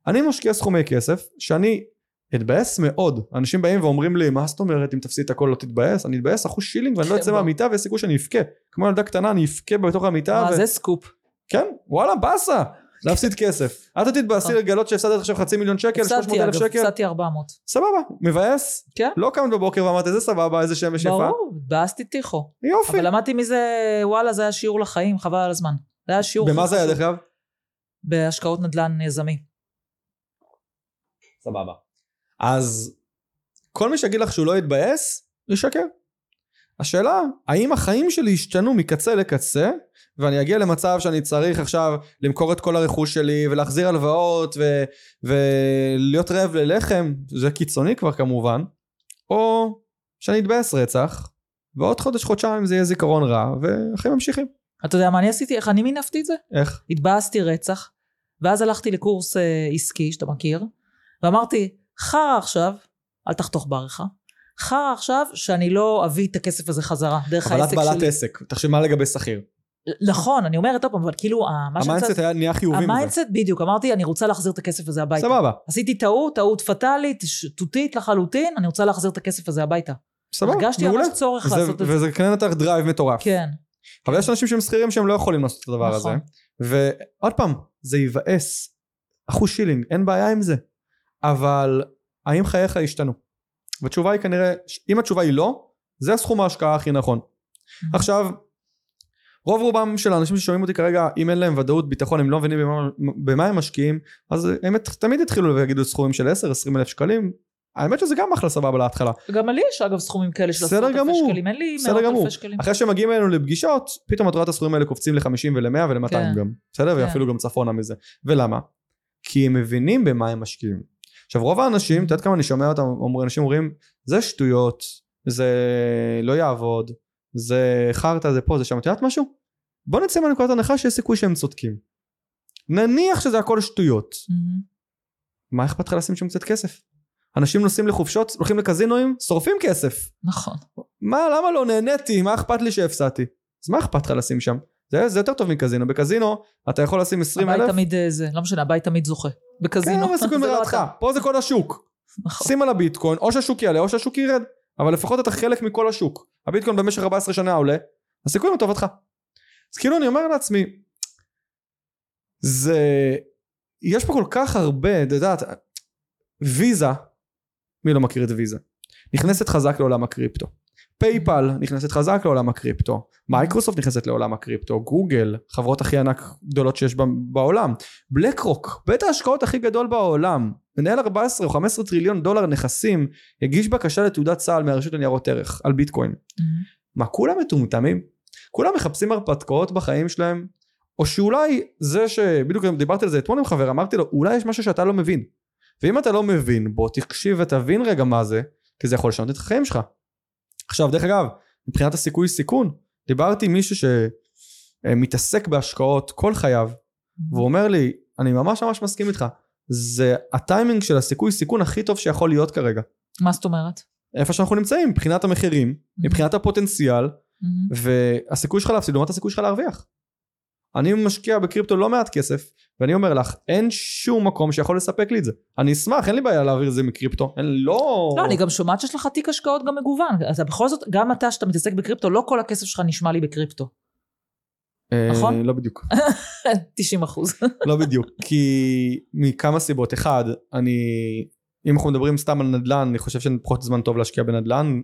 אני 0.07 0.21
משקיע 0.21 0.53
סכומי 0.53 0.83
כסף 0.83 1.27
שאני 1.39 1.83
אתבאס 2.35 2.79
מאוד. 2.79 3.25
אנשים 3.35 3.61
באים 3.61 3.81
ואומרים 3.81 4.15
לי, 4.15 4.29
מה 4.29 4.47
זאת 4.47 4.59
אומרת 4.59 4.93
אם 4.93 4.99
תפסיד 4.99 5.25
את 5.25 5.29
הכל 5.29 5.47
לא 5.51 5.55
תתבאס? 5.55 6.05
אני 6.05 6.17
אתבאס 6.17 6.45
אחוז 6.45 6.63
שילינג 6.63 6.97
ואני 6.97 7.09
לא 7.09 7.13
כן, 7.15 7.19
אצא 7.21 7.31
ברור. 7.31 7.41
מהמיטה 7.41 7.67
ויש 7.71 7.81
סיכוי 7.81 7.99
שאני 7.99 8.15
אבכה. 8.15 8.39
כמו 8.71 8.87
ילדה 8.87 9.03
קטנה 9.03 9.31
אני 9.31 9.45
אבכה 9.45 9.77
בתוך 9.77 10.03
המיטה. 10.03 10.43
מה 10.43 10.49
ו- 10.51 10.55
זה 10.55 10.65
סקופ? 10.65 11.11
כן, 11.47 11.65
וואלה, 11.87 12.15
באסה. 12.15 12.63
להפסיד 13.05 13.33
כסף. 13.33 13.89
אל 13.97 14.11
תתבאסי 14.11 14.47
נכון. 14.47 14.57
לגלות 14.61 14.87
שהפסדת 14.87 15.19
עכשיו 15.19 15.35
חצי 15.35 15.57
מיליון 15.57 15.77
שקל, 15.77 16.03
300 16.03 16.19
הפסדתי 16.19 16.43
אלף 16.43 16.55
שקל. 16.55 16.79
הפסדתי 16.79 17.05
400. 17.05 17.51
סבבה, 17.67 17.87
מבאס. 18.21 18.89
כן. 18.95 19.09
לא 19.17 19.31
קמת 19.33 19.51
בבוקר 19.51 19.85
ואמרת 19.85 20.07
איזה 20.07 20.19
סבבה, 20.19 20.61
איזה 20.61 20.75
שמש 20.75 21.05
יפה. 21.05 21.17
ברור, 21.17 21.53
התבאסתי 21.57 22.05
טיחו. 22.05 22.51
יופי. 22.63 22.91
אבל 22.91 23.07
למדתי 23.07 23.33
מזה, 23.33 23.61
וואלה, 24.03 24.33
זה 24.33 24.41
היה 24.41 24.51
שיעור 24.51 24.79
לחיים, 24.79 25.19
חבל 25.19 25.37
על 25.37 25.51
הזמן. 25.51 25.73
זה 26.07 26.13
היה 26.13 26.23
שיעור 26.23 26.49
במה 26.49 26.67
זה 26.67 26.75
היה. 26.75 26.87
דרך 26.87 26.97
אגב? 26.99 27.15
בהשקעות 28.03 28.59
נדל"ן 28.59 29.01
יזמי. 29.01 29.43
סבבה. 31.43 31.73
אז 32.39 32.95
כל 33.71 33.89
מי 33.89 33.97
שיגיד 33.97 34.19
לך 34.19 34.33
שהוא 34.33 34.45
לא 34.45 34.57
יתבאס, 34.57 35.27
ישקר. 35.49 35.83
השאלה, 36.81 37.21
האם 37.47 37.71
החיים 37.71 38.11
שלי 38.11 38.31
ישתנו 38.31 38.73
מקצה 38.73 39.15
לקצה, 39.15 39.71
ואני 40.17 40.41
אגיע 40.41 40.57
למצב 40.57 40.99
שאני 40.99 41.21
צריך 41.21 41.59
עכשיו 41.59 41.99
למכור 42.21 42.53
את 42.53 42.59
כל 42.59 42.75
הרכוש 42.75 43.13
שלי, 43.13 43.47
ולהחזיר 43.47 43.87
הלוואות, 43.87 44.55
ו- 44.59 44.83
ולהיות 45.23 46.31
רעב 46.31 46.55
ללחם, 46.55 47.13
זה 47.27 47.51
קיצוני 47.51 47.95
כבר 47.95 48.11
כמובן, 48.11 48.63
או 49.29 49.75
שאני 50.19 50.39
אתבאס 50.39 50.73
רצח, 50.73 51.29
ועוד 51.75 51.99
חודש 51.99 52.23
חודשיים 52.23 52.65
זה 52.65 52.75
יהיה 52.75 52.83
זיכרון 52.83 53.23
רע, 53.23 53.55
והחיים 53.61 54.13
ממשיכים. 54.13 54.47
אתה 54.85 54.97
יודע 54.97 55.09
מה 55.09 55.19
אני 55.19 55.29
עשיתי? 55.29 55.55
איך 55.55 55.69
אני 55.69 55.83
מינפתי 55.83 56.19
את 56.19 56.25
זה? 56.25 56.33
איך? 56.53 56.83
התבאסתי 56.89 57.41
רצח, 57.41 57.91
ואז 58.41 58.61
הלכתי 58.61 58.91
לקורס 58.91 59.37
אה, 59.37 59.69
עסקי, 59.73 60.11
שאתה 60.11 60.25
מכיר, 60.25 60.63
ואמרתי, 61.23 61.75
חרא 61.99 62.37
עכשיו, 62.37 62.73
אל 63.27 63.33
תחתוך 63.33 63.67
בעריכה, 63.69 64.03
חרא 64.59 64.93
עכשיו 64.93 65.25
שאני 65.33 65.69
לא 65.69 66.05
אביא 66.05 66.27
את 66.31 66.35
הכסף 66.35 66.69
הזה 66.69 66.81
חזרה, 66.81 67.19
דרך 67.29 67.47
אבל 67.47 67.55
את 67.55 67.61
העסק 67.61 67.75
בעלת 67.77 67.99
שלי. 67.99 68.07
עסק, 68.07 68.37
תחשבי 68.47 68.71
מה 68.71 68.81
לגבי 68.81 69.05
שכיר. 69.05 69.41
נכון, 70.07 70.45
אני 70.45 70.57
אומרת 70.57 70.83
עוד 70.83 70.91
פעם, 70.91 71.03
אבל 71.03 71.11
כאילו, 71.17 71.47
ה- 71.47 71.69
מה 71.73 71.83
שאני 71.83 71.93
ה 71.93 71.96
mindset 71.97 72.19
היה 72.19 72.33
נהיה 72.33 72.53
חיובי. 72.53 72.77
ה 72.77 72.82
mindset, 72.82 73.21
בדיוק, 73.31 73.61
אמרתי, 73.61 73.93
אני 73.93 74.03
רוצה 74.03 74.27
להחזיר 74.27 74.51
את 74.51 74.57
הכסף 74.57 74.87
הזה 74.87 75.01
הביתה. 75.01 75.27
סבבה, 75.27 75.51
עשיתי 75.67 75.97
טעות, 75.97 76.35
טעות 76.35 76.61
פטאלית, 76.61 77.21
שטותית 77.25 77.95
לחלוטין, 77.95 78.53
אני 78.57 78.67
רוצה 78.67 78.85
להחזיר 78.85 79.11
את 79.11 79.17
הכסף 79.17 79.49
הזה 79.49 79.63
הביתה. 79.63 79.93
סבבה, 80.35 80.53
הרגשתי 80.53 80.87
מעולה. 80.87 81.03
ממש 81.03 81.13
צורך 81.13 81.47
זה- 81.47 81.55
לעשות 81.57 81.81
את 81.81 81.87
זה. 81.87 81.95
וזה 81.95 82.11
נתן 82.11 82.31
לך 82.33 82.47
דרייב 82.53 82.85
מטורף. 82.85 83.21
כן, 83.23 83.47
אבל 84.07 84.19
יש 84.19 84.29
אנשים 84.29 84.47
שהם 84.47 84.61
שכירים 84.61 84.91
שהם 84.91 85.07
לא 85.07 85.13
יכולים 85.13 85.43
לעשות 85.43 85.59
את 85.63 85.67
הדבר 85.67 85.93
הזה. 85.95 86.09
נכון. 86.09 86.19
ועוד 86.59 87.33
פעם, 87.33 87.53
זה 87.81 87.97
יבאס. 87.97 88.69
אחוז 89.27 89.49
שילינג, 89.49 89.85
אין 89.91 90.05
בעיה 90.05 90.31
עם 90.31 90.41
זה. 90.41 90.55
אבל 91.23 91.83
האם 92.25 92.45
חייך 92.45 92.77
השתנו? 92.77 93.13
והתשובה 93.81 94.11
היא 94.11 94.21
כנראה, 94.21 94.53
אם 94.89 94.99
התשובה 94.99 95.21
היא 95.21 95.33
לא, 95.33 95.67
זה 95.99 96.13
הסכום 96.13 96.41
ההשקעה 96.41 96.75
הכי 96.75 96.91
נכון. 96.91 97.19
עכשיו, 97.93 98.29
רוב 99.45 99.61
רובם 99.61 99.97
של 99.97 100.13
האנשים 100.13 100.37
ששומעים 100.37 100.61
אותי 100.61 100.73
כרגע, 100.73 101.07
אם 101.17 101.29
אין 101.29 101.37
להם 101.37 101.57
ודאות, 101.57 101.89
ביטחון, 101.89 102.19
הם 102.19 102.29
לא 102.29 102.39
מבינים 102.39 102.59
במה, 102.59 102.89
במה 103.23 103.45
הם 103.45 103.55
משקיעים, 103.55 103.99
אז 104.29 104.49
הם 104.63 104.77
תמיד 104.77 105.19
יתחילו 105.19 105.55
ויגידו 105.55 105.85
סכומים 105.85 106.13
של 106.13 106.27
10-20 106.27 106.77
אלף 106.77 106.87
שקלים. 106.87 107.31
האמת 107.75 107.99
שזה 107.99 108.15
גם 108.15 108.33
אחלה 108.33 108.49
סבבה 108.49 108.77
להתחלה. 108.77 109.11
גם 109.31 109.49
לי 109.49 109.61
יש 109.69 109.81
אגב 109.81 109.97
סכומים 109.97 110.31
כאלה 110.31 110.53
של 110.53 110.65
בסדר 110.65 110.77
עשרות 110.77 110.91
אלפי 110.95 110.99
גמור. 110.99 111.27
שקלים, 111.29 111.47
אין 111.47 111.55
לי 111.55 111.75
בסדר 111.75 111.93
מאות 111.93 112.05
גמור. 112.05 112.21
אלפי 112.21 112.31
שקלים. 112.31 112.59
אחרי 112.59 112.73
שמגיעים 112.73 113.11
אלינו 113.11 113.27
לפגישות, 113.27 113.89
פתאום 114.07 114.29
את 114.29 114.33
רואה 114.33 114.43
את 114.43 114.49
הסכומים 114.49 114.73
האלה 114.73 114.85
קופצים 114.85 115.15
ל-50 115.15 115.55
ול-100 115.55 115.89
ול-200 115.89 116.09
כן. 116.09 116.33
גם. 116.35 116.51
בסדר? 116.73 116.95
כן. 116.95 117.01
ואפילו 117.01 117.27
גם 117.27 117.37
צפונה 117.37 117.71
מזה. 117.71 117.95
ולמה? 118.25 118.59
כי 119.23 119.45
הם 119.45 119.53
מבינים 119.53 120.03
במה 120.03 120.29
הם 120.29 120.39
משקיעים. 120.39 120.90
עכשיו 121.31 121.43
רוב 121.43 121.59
האנשים, 121.59 121.97
את 121.97 122.11
יודעת 122.11 122.21
כמה 122.21 122.33
אני 122.33 122.43
שומע 122.43 122.67
אותם, 122.67 122.81
אומרים, 122.81 123.23
אנשים 123.23 123.43
אומרים, 123.43 123.71
זה 124.05 124.21
שטויות, 124.21 124.83
זה 125.27 125.49
לא 126.23 126.33
יעבוד, 126.33 126.91
זה 127.33 127.89
חרטא, 127.93 128.33
זה 128.33 128.41
פה, 128.41 128.57
זה 128.57 128.63
שם. 128.63 128.77
את 128.77 128.85
יודעת 128.85 129.01
משהו? 129.01 129.25
בוא 129.85 130.01
נצא 130.01 130.19
מנקודת 130.19 130.49
הנחה 130.49 130.77
שיש 130.77 130.93
סיכוי 130.93 131.17
שהם 131.17 131.33
צודקים. 131.33 131.77
נניח 132.69 133.21
שזה 133.21 133.39
הכל 133.39 133.61
שטויות. 133.61 134.15
מהמם. 134.29 134.61
מה 135.51 135.65
אכפת 135.65 135.87
לך 135.87 135.93
לשים 135.93 136.15
שם 136.15 136.27
קצת 136.27 136.43
כסף? 136.43 136.81
אנשים 137.37 137.61
נוסעים 137.61 137.87
לחופשות, 137.87 138.31
הולכים 138.37 138.57
לקזינואים, 138.57 139.15
שורפים 139.27 139.57
כסף. 139.61 140.09
נכון. 140.23 140.57
מה, 141.01 141.19
למה 141.37 141.51
לא 141.51 141.65
נהניתי? 141.65 142.21
מה 142.21 142.33
אכפת 142.33 142.61
לי 142.61 142.71
שהפסדתי? 142.71 143.25
אז 143.65 143.69
מה 143.69 143.79
אכפת 143.79 144.05
לך 144.05 144.11
לשים 144.11 144.39
שם? 144.39 144.57
זה, 144.89 145.09
זה 145.09 145.19
יותר 145.19 145.33
טוב 145.33 145.49
מקזינו. 145.49 145.87
בקזינו 145.87 146.43
אתה 146.69 146.81
יכול 146.81 147.01
לשים 147.01 147.21
20 147.21 147.49
הבית 147.49 147.61
אלף. 147.61 147.71
תמיד 147.71 147.95
אה, 147.95 148.09
זה, 148.09 148.29
לא 148.33 148.41
משנה, 148.41 148.61
הבית 148.61 148.83
תמיד 148.83 149.05
זוכה. 149.05 149.29
כן, 149.61 149.65
בקזינו. 149.65 150.05
אבל 150.05 150.17
סיכוי 150.17 150.39
זה 150.39 150.47
לא. 150.47 150.63
פה 150.99 151.13
זה 151.13 151.19
כל 151.19 151.35
השוק. 151.35 151.91
נכון. 152.25 152.47
שים 152.47 152.61
על 152.61 152.69
הביטקוין, 152.69 153.17
או 153.17 153.31
שהשוק 153.31 153.61
יעלה 153.61 153.79
או 153.79 153.89
שהשוק 153.89 154.17
ירד. 154.17 154.41
אבל 154.79 154.93
לפחות 154.93 155.19
אתה 155.19 155.31
חלק 155.31 155.61
מכל 155.61 155.87
השוק. 155.87 156.27
הביטקוין 156.47 156.75
במשך 156.75 157.03
14 157.03 157.33
שנה 157.33 157.53
עולה, 157.53 157.77
הסיכוי 158.25 158.49
לטובתך. 158.53 158.85
אז 159.73 159.77
כאילו 159.77 159.97
אני 159.97 160.07
אומר 160.07 160.27
לעצמי, 160.27 160.65
זה... 162.39 162.79
יש 163.81 164.05
פה 164.05 164.13
כל 164.13 164.25
כך 164.31 164.55
הרבה, 164.55 165.03
את 165.03 165.11
יודעת, 165.11 165.43
ויזה, 166.41 166.85
מי 167.83 167.93
לא 167.93 167.99
מכיר 167.99 168.23
את 168.23 168.29
ויזה? 168.37 168.57
נכנסת 169.13 169.49
חזק 169.49 169.79
לעולם 169.79 170.03
הקריפטו. 170.03 170.47
פייפל 171.01 171.51
נכנסת 171.59 171.91
חזק 171.91 172.21
לעולם 172.25 172.49
הקריפטו. 172.49 173.07
מייקרוסופט 173.29 173.79
נכנסת 173.79 174.07
לעולם 174.07 174.33
הקריפטו. 174.33 174.79
גוגל, 174.79 175.37
חברות 175.51 175.81
הכי 175.81 175.97
ענק 175.97 176.21
גדולות 176.49 176.75
שיש 176.75 176.95
בעולם. 177.31 177.73
בלק 178.09 178.39
רוק, 178.39 178.83
בית 178.87 179.03
ההשקעות 179.03 179.43
הכי 179.43 179.59
גדול 179.59 179.87
בעולם. 179.87 180.51
מנהל 180.77 180.99
14 180.99 181.47
או 181.47 181.51
15 181.51 181.85
טריליון 181.85 182.23
דולר 182.23 182.45
נכסים, 182.45 183.07
הגיש 183.41 183.67
בקשה 183.67 184.03
לתעודת 184.03 184.37
סל 184.37 184.63
מהרשות 184.63 184.93
לניירות 184.93 185.27
ערך 185.27 185.61
על 185.63 185.73
ביטקוין. 185.73 186.11
מהמם. 186.39 186.51
מה 186.95 187.05
כולם 187.05 187.35
מטומטמים? 187.39 188.01
כולם 188.51 188.71
מחפשים 188.75 189.11
הרפתקאות 189.11 189.71
בחיים 189.71 190.09
שלהם? 190.09 190.47
או 190.99 191.05
שאולי 191.05 191.61
זה 191.79 192.07
שבדיוק 192.07 192.65
דיברתי 192.65 193.05
על 193.05 193.11
זה 193.11 193.19
אתמול 193.19 193.39
עם 193.39 193.45
חבר 193.45 193.69
אמרתי 193.69 193.97
לו 193.97 194.09
אולי 194.13 194.35
יש 194.35 194.45
משהו 194.45 194.63
שאתה 194.63 194.85
לא 194.85 194.93
מבין 194.93 195.23
ואם 195.83 195.97
אתה 195.97 196.11
לא 196.11 196.23
מבין 196.23 196.75
בוא 196.75 196.89
תקשיב 196.93 197.37
ותבין 197.39 197.81
רגע 197.81 198.03
מה 198.03 198.23
זה 198.23 198.41
כי 198.79 198.87
זה 198.87 198.95
יכול 198.95 199.09
לשנות 199.09 199.29
את 199.29 199.35
החיים 199.37 199.65
שלך. 199.65 199.79
עכשיו 200.69 200.91
דרך 200.91 201.03
אגב 201.03 201.25
מבחינת 201.67 201.93
הסיכוי 201.93 202.27
סיכון 202.27 202.71
דיברתי 203.07 203.45
עם 203.45 203.53
מישהו 203.53 203.75
שמתעסק 203.75 205.47
בהשקעות 205.47 206.11
כל 206.11 206.35
חייו 206.35 206.71
והוא 207.31 207.45
אומר 207.45 207.67
לי 207.67 207.93
אני 208.19 208.33
ממש 208.33 208.63
ממש 208.63 208.81
מסכים 208.81 209.07
איתך 209.07 209.25
זה 209.69 210.15
הטיימינג 210.33 210.81
של 210.81 210.97
הסיכוי 210.97 211.31
סיכון 211.31 211.61
הכי 211.61 211.83
טוב 211.83 211.97
שיכול 211.97 212.29
להיות 212.29 212.51
כרגע 212.51 212.81
מה 213.21 213.31
זאת 213.31 213.45
אומרת? 213.45 213.81
איפה 214.15 214.33
שאנחנו 214.33 214.55
נמצאים 214.55 214.89
מבחינת 214.89 215.23
המחירים 215.23 215.75
מבחינת 215.97 216.33
הפוטנציאל 216.33 217.03
מהמם. 217.03 217.67
והסיכוי 218.29 218.61
שלך 218.61 218.71
להפסיד 218.71 218.93
לעומת 218.95 219.09
הסיכוי 219.09 219.31
שלך 219.31 219.39
להרוויח. 219.39 219.85
אני 220.75 220.93
משקיע 220.93 221.39
בקריפטו 221.39 221.77
לא 221.77 221.89
מעט 221.89 222.09
כסף 222.09 222.51
ואני 222.79 222.93
אומר 222.93 223.13
לך 223.13 223.35
אין 223.47 223.71
שום 223.71 224.27
מקום 224.27 224.51
שיכול 224.51 224.77
לספק 224.77 225.11
לי 225.11 225.19
את 225.19 225.23
זה 225.23 225.31
אני 225.57 225.73
אשמח 225.73 226.07
אין 226.07 226.15
לי 226.15 226.21
בעיה 226.21 226.43
להעביר 226.43 226.67
את 226.67 226.73
זה 226.73 226.83
מקריפטו 226.83 227.33
אין 227.37 227.45
לא 227.45 228.11
לא, 228.17 228.25
אני 228.25 228.37
גם 228.37 228.49
שומעת 228.49 228.81
שיש 228.81 228.95
לך 228.95 229.07
תיק 229.13 229.29
השקעות 229.29 229.61
גם 229.65 229.75
מגוון. 229.75 230.31
אתה 230.31 230.43
בכל 230.43 230.69
זאת, 230.69 230.79
גם 230.89 231.11
אתה 231.11 231.31
שאתה 231.31 231.45
מתעסק 231.45 231.73
בקריפטו, 231.73 232.09
לא 232.09 232.23
כל 232.27 232.39
הכסף 232.39 232.65
שלך 232.65 232.81
נשמע 232.85 233.11
לי 233.11 233.21
בקריפטו. 233.21 233.69
אה, 234.93 235.09
נכון? 235.11 235.41
לא 235.41 235.53
בדיוק 235.53 235.85
90 236.77 237.03
אחוז. 237.03 237.33
לא 237.69 237.75
בדיוק 237.75 238.07
כי 238.25 238.99
מכמה 239.13 239.59
סיבות 239.59 239.93
אחד 239.93 240.23
אני 240.53 240.77
אם 241.65 241.75
אנחנו 241.75 241.89
מדברים 241.89 242.17
סתם 242.17 242.41
על 242.41 242.47
נדל"ן 242.47 242.87
אני 242.89 242.97
חושב 242.97 243.19
שאין 243.19 243.39
פחות 243.43 243.61
זמן 243.61 243.81
טוב 243.81 243.97
להשקיע 243.97 244.23
בנדל"ן 244.23 244.81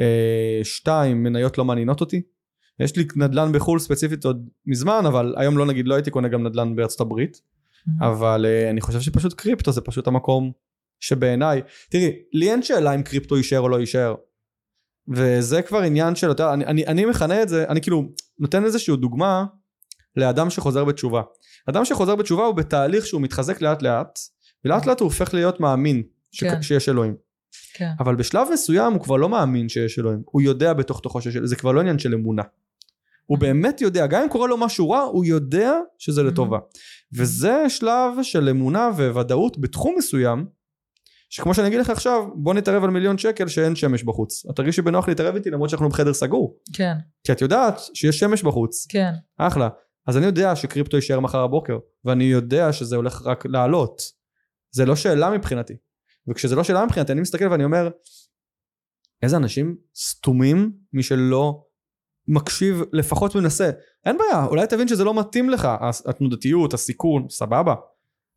אה, 0.00 0.60
שתיים 0.64 1.22
מניות 1.22 1.58
לא 1.58 1.64
מעניינות 1.64 2.00
אותי 2.00 2.22
יש 2.80 2.96
לי 2.96 3.06
נדל"ן 3.16 3.52
בחו"ל 3.52 3.78
ספציפית 3.78 4.24
עוד 4.24 4.48
מזמן 4.66 5.06
אבל 5.06 5.34
היום 5.36 5.58
לא 5.58 5.66
נגיד 5.66 5.88
לא 5.88 5.94
הייתי 5.94 6.10
קונה 6.10 6.28
גם 6.28 6.46
נדל"ן 6.46 6.76
בארצות 6.76 7.00
הברית 7.00 7.40
אבל 8.00 8.46
uh, 8.46 8.70
אני 8.70 8.80
חושב 8.80 9.00
שפשוט 9.00 9.32
קריפטו 9.32 9.72
זה 9.72 9.80
פשוט 9.80 10.06
המקום 10.06 10.52
שבעיניי 11.00 11.62
תראי 11.90 12.12
לי 12.32 12.50
אין 12.50 12.62
שאלה 12.62 12.94
אם 12.94 13.02
קריפטו 13.02 13.36
יישאר 13.36 13.60
או 13.60 13.68
לא 13.68 13.80
יישאר 13.80 14.14
וזה 15.08 15.62
כבר 15.62 15.78
עניין 15.78 16.14
של 16.14 16.26
יותר 16.26 16.54
אני, 16.54 16.66
אני, 16.66 16.86
אני 16.86 17.04
מכנה 17.04 17.42
את 17.42 17.48
זה 17.48 17.64
אני 17.68 17.80
כאילו 17.80 18.08
נותן 18.38 18.64
איזושהי 18.64 18.96
דוגמה 18.96 19.44
לאדם 20.16 20.50
שחוזר 20.50 20.84
בתשובה 20.84 21.22
אדם 21.68 21.84
שחוזר 21.84 22.16
בתשובה 22.16 22.44
הוא 22.44 22.54
בתהליך 22.54 23.06
שהוא 23.06 23.20
מתחזק 23.20 23.60
לאט 23.60 23.82
לאט 23.82 24.18
ולאט 24.64 24.86
לאט 24.86 25.00
הוא 25.00 25.06
הופך 25.06 25.34
להיות 25.34 25.60
מאמין 25.60 26.02
ש... 26.32 26.44
כן. 26.44 26.62
שיש 26.62 26.88
אלוהים 26.88 27.14
כן. 27.74 27.90
אבל 28.00 28.14
בשלב 28.14 28.48
מסוים 28.52 28.92
הוא 28.92 29.02
כבר 29.02 29.16
לא 29.16 29.28
מאמין 29.28 29.68
שיש 29.68 29.98
אלוהים 29.98 30.22
הוא 30.24 30.42
יודע 30.42 30.72
בתוך 30.72 31.00
תוכו 31.00 31.20
שיש 31.20 31.34
אלוהים 31.34 31.46
זה 31.46 31.56
כבר 31.56 31.72
לא 31.72 31.80
עניין 31.80 31.98
של 31.98 32.14
אמונה 32.14 32.42
הוא 33.26 33.38
באמת 33.38 33.80
יודע 33.80 34.06
גם 34.06 34.22
אם 34.22 34.28
קורה 34.28 34.48
לו 34.48 34.56
משהו 34.56 34.90
רע 34.90 35.00
הוא 35.00 35.24
יודע 35.24 35.72
שזה 35.98 36.22
לטובה. 36.22 36.58
וזה 37.16 37.68
שלב 37.68 38.12
של 38.22 38.48
אמונה 38.48 38.90
וודאות 38.96 39.58
בתחום 39.58 39.94
מסוים 39.98 40.46
שכמו 41.30 41.54
שאני 41.54 41.68
אגיד 41.68 41.80
לך 41.80 41.90
עכשיו 41.90 42.24
בוא 42.34 42.54
נתערב 42.54 42.84
על 42.84 42.90
מיליון 42.90 43.18
שקל 43.18 43.48
שאין 43.48 43.76
שמש 43.76 44.02
בחוץ. 44.02 44.46
את 44.50 44.56
תרגישי 44.56 44.82
בנוח 44.82 45.08
להתערב 45.08 45.34
איתי 45.34 45.50
למרות 45.50 45.70
שאנחנו 45.70 45.88
בחדר 45.88 46.14
סגור. 46.14 46.58
כן, 46.72 46.94
כי 47.24 47.32
את 47.32 47.40
יודעת 47.40 47.80
שיש 47.94 48.18
שמש 48.18 48.42
בחוץ. 48.42 48.86
כן. 48.88 49.12
אחלה. 49.38 49.68
אז 50.06 50.16
אני 50.16 50.26
יודע 50.26 50.56
שקריפטו 50.56 50.96
יישאר 50.96 51.20
מחר 51.20 51.40
הבוקר 51.40 51.78
ואני 52.04 52.24
יודע 52.24 52.72
שזה 52.72 52.96
הולך 52.96 53.22
רק 53.24 53.46
לעלות. 53.46 54.02
זה 54.70 54.86
לא 54.86 54.96
שאלה 54.96 55.30
מבחינתי. 55.30 55.74
וכשזה 56.28 56.56
לא 56.56 56.64
שאלה 56.64 56.84
מבחינתי, 56.84 57.12
אני 57.12 57.20
מסתכל 57.20 57.48
ואני 57.48 57.64
אומר, 57.64 57.88
איזה 59.22 59.36
אנשים 59.36 59.76
סתומים, 59.96 60.72
מי 60.92 61.02
שלא 61.02 61.64
מקשיב, 62.28 62.82
לפחות 62.92 63.34
מנסה. 63.34 63.70
אין 64.06 64.18
בעיה, 64.18 64.44
אולי 64.44 64.66
תבין 64.66 64.88
שזה 64.88 65.04
לא 65.04 65.14
מתאים 65.14 65.50
לך, 65.50 65.68
התנודתיות, 66.06 66.74
הסיכון, 66.74 67.26
סבבה. 67.30 67.74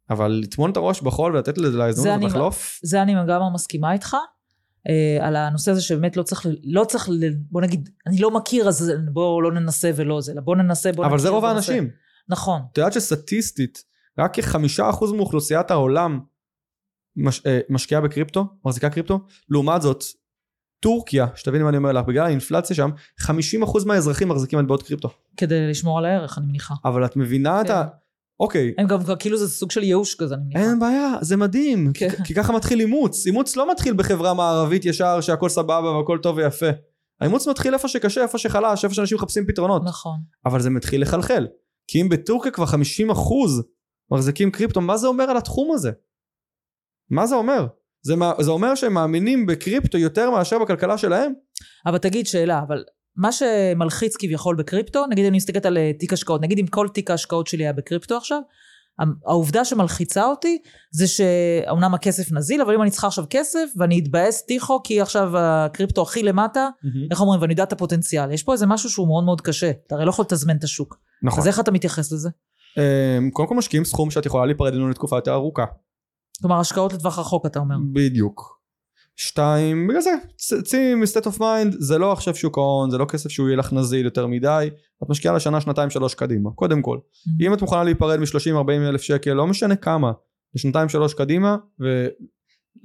אבל 0.09 0.31
לטמון 0.43 0.71
את 0.71 0.77
הראש 0.77 1.01
בחול 1.01 1.35
ולתת 1.35 1.57
לזה 1.57 1.71
זה 1.71 1.77
להזדמנות 1.77 2.31
לחלוף, 2.31 2.79
זה 2.83 3.01
אני 3.01 3.15
לגמרי 3.15 3.53
מסכימה 3.53 3.93
איתך. 3.93 4.15
אה, 4.89 5.27
על 5.27 5.35
הנושא 5.35 5.71
הזה 5.71 5.81
שבאמת 5.81 6.17
לא 6.17 6.23
צריך, 6.23 6.45
לא 6.63 6.83
צריך, 6.83 7.09
בוא 7.51 7.61
נגיד, 7.61 7.89
אני 8.07 8.17
לא 8.17 8.31
מכיר 8.31 8.67
אז 8.67 8.91
בואו 9.11 9.41
לא 9.41 9.51
ננסה 9.51 9.91
ולא 9.95 10.21
זה, 10.21 10.33
בוא 10.43 10.55
ננסה, 10.55 10.91
בוא 10.91 11.05
אבל 11.05 11.19
זה 11.19 11.29
רוב. 11.29 11.45
האנשים. 11.45 11.89
נכון. 12.29 12.61
את 12.71 12.77
יודעת 12.77 12.93
שסטטיסטית, 12.93 13.83
רק 14.19 14.33
כחמישה 14.33 14.89
אחוז 14.89 15.11
מאוכלוסיית 15.11 15.71
העולם 15.71 16.19
מש, 17.15 17.41
אה, 17.45 17.59
משקיעה 17.69 18.01
בקריפטו, 18.01 18.45
מחזיקה 18.65 18.89
קריפטו, 18.89 19.19
לעומת 19.49 19.81
זאת, 19.81 20.03
טורקיה, 20.79 21.27
שתביני 21.35 21.63
מה 21.63 21.69
אני 21.69 21.77
אומר 21.77 21.91
לך, 21.91 22.05
בגלל 22.05 22.25
האינפלציה 22.25 22.75
שם, 22.75 22.89
50 23.19 23.63
אחוז 23.63 23.85
מהאזרחים 23.85 24.29
מחזיקים 24.29 24.59
מטבעות 24.59 24.83
קריפטו. 24.83 25.09
כדי 25.37 25.69
לשמור 25.69 25.97
על 25.97 26.05
הערך, 26.05 26.37
אני 26.37 26.47
מניחה. 26.47 26.73
אבל 26.85 27.05
את 27.05 27.15
מבינה 27.15 27.61
את 27.61 27.69
ה... 27.69 27.83
כן. 27.83 27.97
אוקיי, 28.39 28.73
הם 28.77 28.87
גם 28.87 28.99
כאילו 29.19 29.37
זה 29.37 29.49
סוג 29.49 29.71
של 29.71 29.83
ייאוש 29.83 30.15
כזה, 30.15 30.35
אני 30.35 30.43
מניחה. 30.43 30.59
אין 30.59 30.79
בעיה, 30.79 31.13
זה 31.21 31.37
מדהים, 31.37 31.93
כי, 31.93 32.09
כן. 32.09 32.23
כי 32.23 32.33
ככה 32.33 32.53
מתחיל 32.53 32.79
אימוץ. 32.79 33.25
אימוץ 33.25 33.55
לא 33.55 33.71
מתחיל 33.71 33.93
בחברה 33.93 34.33
מערבית 34.33 34.85
ישר 34.85 35.21
שהכל 35.21 35.49
סבבה 35.49 35.91
והכל 35.91 36.19
טוב 36.21 36.37
ויפה. 36.37 36.69
האימוץ 37.21 37.47
מתחיל 37.47 37.73
איפה 37.73 37.87
שקשה, 37.87 38.21
איפה 38.21 38.37
שחלש, 38.37 38.83
איפה 38.83 38.95
שאנשים 38.95 39.17
מחפשים 39.17 39.45
פתרונות. 39.47 39.81
נכון. 39.85 40.17
אבל 40.45 40.61
זה 40.61 40.69
מתחיל 40.69 41.01
לחלחל. 41.01 41.47
כי 41.87 42.01
אם 42.01 42.09
בטורקיה 42.09 42.51
כבר 42.51 42.65
50 42.65 43.09
אחוז 43.09 43.63
מחזיקים 44.11 44.51
קריפטו, 44.51 44.81
מה 44.81 44.97
זה 44.97 45.07
אומר 45.07 45.23
על 45.23 45.37
התחום 45.37 45.71
הזה? 45.73 45.91
מה 47.09 47.27
זה 47.27 47.35
אומר? 47.35 47.67
זה, 48.07 48.15
מה, 48.15 48.33
זה 48.39 48.51
אומר 48.51 48.75
שהם 48.75 48.93
מאמינים 48.93 49.45
בקריפטו 49.45 49.97
יותר 49.97 50.31
מאשר 50.31 50.59
בכלכלה 50.59 50.97
שלהם? 50.97 51.33
אבל 51.85 51.97
תגיד 51.97 52.27
שאלה, 52.27 52.59
אבל 52.67 52.83
מה 53.15 53.31
שמלחיץ 53.31 54.15
כביכול 54.15 54.55
בקריפטו, 54.55 55.05
נגיד 55.09 55.25
אני 55.25 55.37
מסתכלת 55.37 55.65
על 55.65 55.77
אה, 55.77 55.91
תיק 55.99 56.13
השקעות, 56.13 56.41
נגיד 56.41 56.59
אם 56.59 56.67
כל 56.67 56.87
תיק 56.93 57.11
ההשקעות 57.11 57.47
שלי 57.47 57.63
היה 57.63 57.73
בקריפטו 57.73 58.17
עכשיו, 58.17 58.41
העובדה 59.27 59.65
שמלחיצה 59.65 60.25
אותי 60.25 60.57
זה 60.91 61.07
שאומנם 61.07 61.93
הכסף 61.93 62.31
נזיל, 62.31 62.61
אבל 62.61 62.73
אם 62.73 62.81
אני 62.81 62.91
צריכה 62.91 63.07
עכשיו 63.07 63.25
כסף 63.29 63.65
ואני 63.77 63.99
אתבאס 63.99 64.45
טיחו 64.45 64.83
כי 64.83 65.01
עכשיו 65.01 65.37
הקריפטו 65.37 66.01
הכי 66.01 66.23
למטה, 66.23 66.69
איך 67.11 67.21
אומרים, 67.21 67.41
ואני 67.41 67.53
יודעת 67.53 67.67
את 67.67 67.73
הפוטנציאל, 67.73 68.31
יש 68.31 68.43
פה 68.43 68.53
איזה 68.53 68.65
משהו 68.65 68.89
שהוא 68.89 69.07
מאוד 69.07 69.23
מאוד 69.23 69.41
קשה, 69.41 69.71
אתה 69.87 69.95
הרי 69.95 70.05
לא 70.05 70.09
יכול 70.09 70.25
לתזמן 70.25 70.55
את 70.55 70.63
השוק. 70.63 70.99
נכון. 71.23 71.39
אז 71.39 71.47
איך 71.47 71.59
אתה 71.59 71.71
מתייחס 71.71 72.11
לזה? 72.11 72.29
אמ, 72.77 73.29
קודם 73.31 73.47
כל 73.47 73.55
משקיעים 73.55 73.85
סכום 73.85 74.11
שאת 74.11 74.25
יכולה 74.25 74.45
להיפרד 74.45 74.73
ממנו 74.73 74.89
לתקופה 74.89 75.17
יותר 75.17 75.33
ארוכה. 75.33 75.65
כלומר, 76.41 76.59
השקעות 76.59 76.93
לטווח 76.93 77.19
רחוק, 77.19 77.45
אתה 77.45 77.59
אומר. 77.59 77.75
בדיוק. 77.93 78.57
שתיים, 79.15 79.87
בגלל 79.87 80.01
זה, 80.01 80.11
צאי 80.63 80.95
מ-state 80.95 81.25
of 81.25 81.39
mind, 81.39 81.75
זה 81.79 81.97
לא 81.97 82.11
עכשיו 82.11 82.35
שוק 82.35 82.57
ההון, 82.57 82.91
זה 82.91 82.97
לא 82.97 83.05
כסף 83.05 83.29
שהוא 83.29 83.47
יהיה 83.47 83.57
לך 83.57 83.73
נזיל 83.73 84.05
יותר 84.05 84.27
מדי, 84.27 84.69
את 85.03 85.09
משקיעה 85.09 85.35
לשנה, 85.35 85.61
שנתיים, 85.61 85.89
שלוש 85.89 86.15
קדימה, 86.15 86.49
קודם 86.55 86.81
כל. 86.81 86.99
אם 87.41 87.53
את 87.53 87.61
מוכנה 87.61 87.83
להיפרד 87.83 88.19
מ-30-40 88.19 88.71
אלף 88.71 89.01
שקל, 89.01 89.33
לא 89.33 89.47
משנה 89.47 89.75
כמה, 89.75 90.11
לשנתיים 90.55 90.89
שלוש 90.89 91.13
קדימה, 91.13 91.57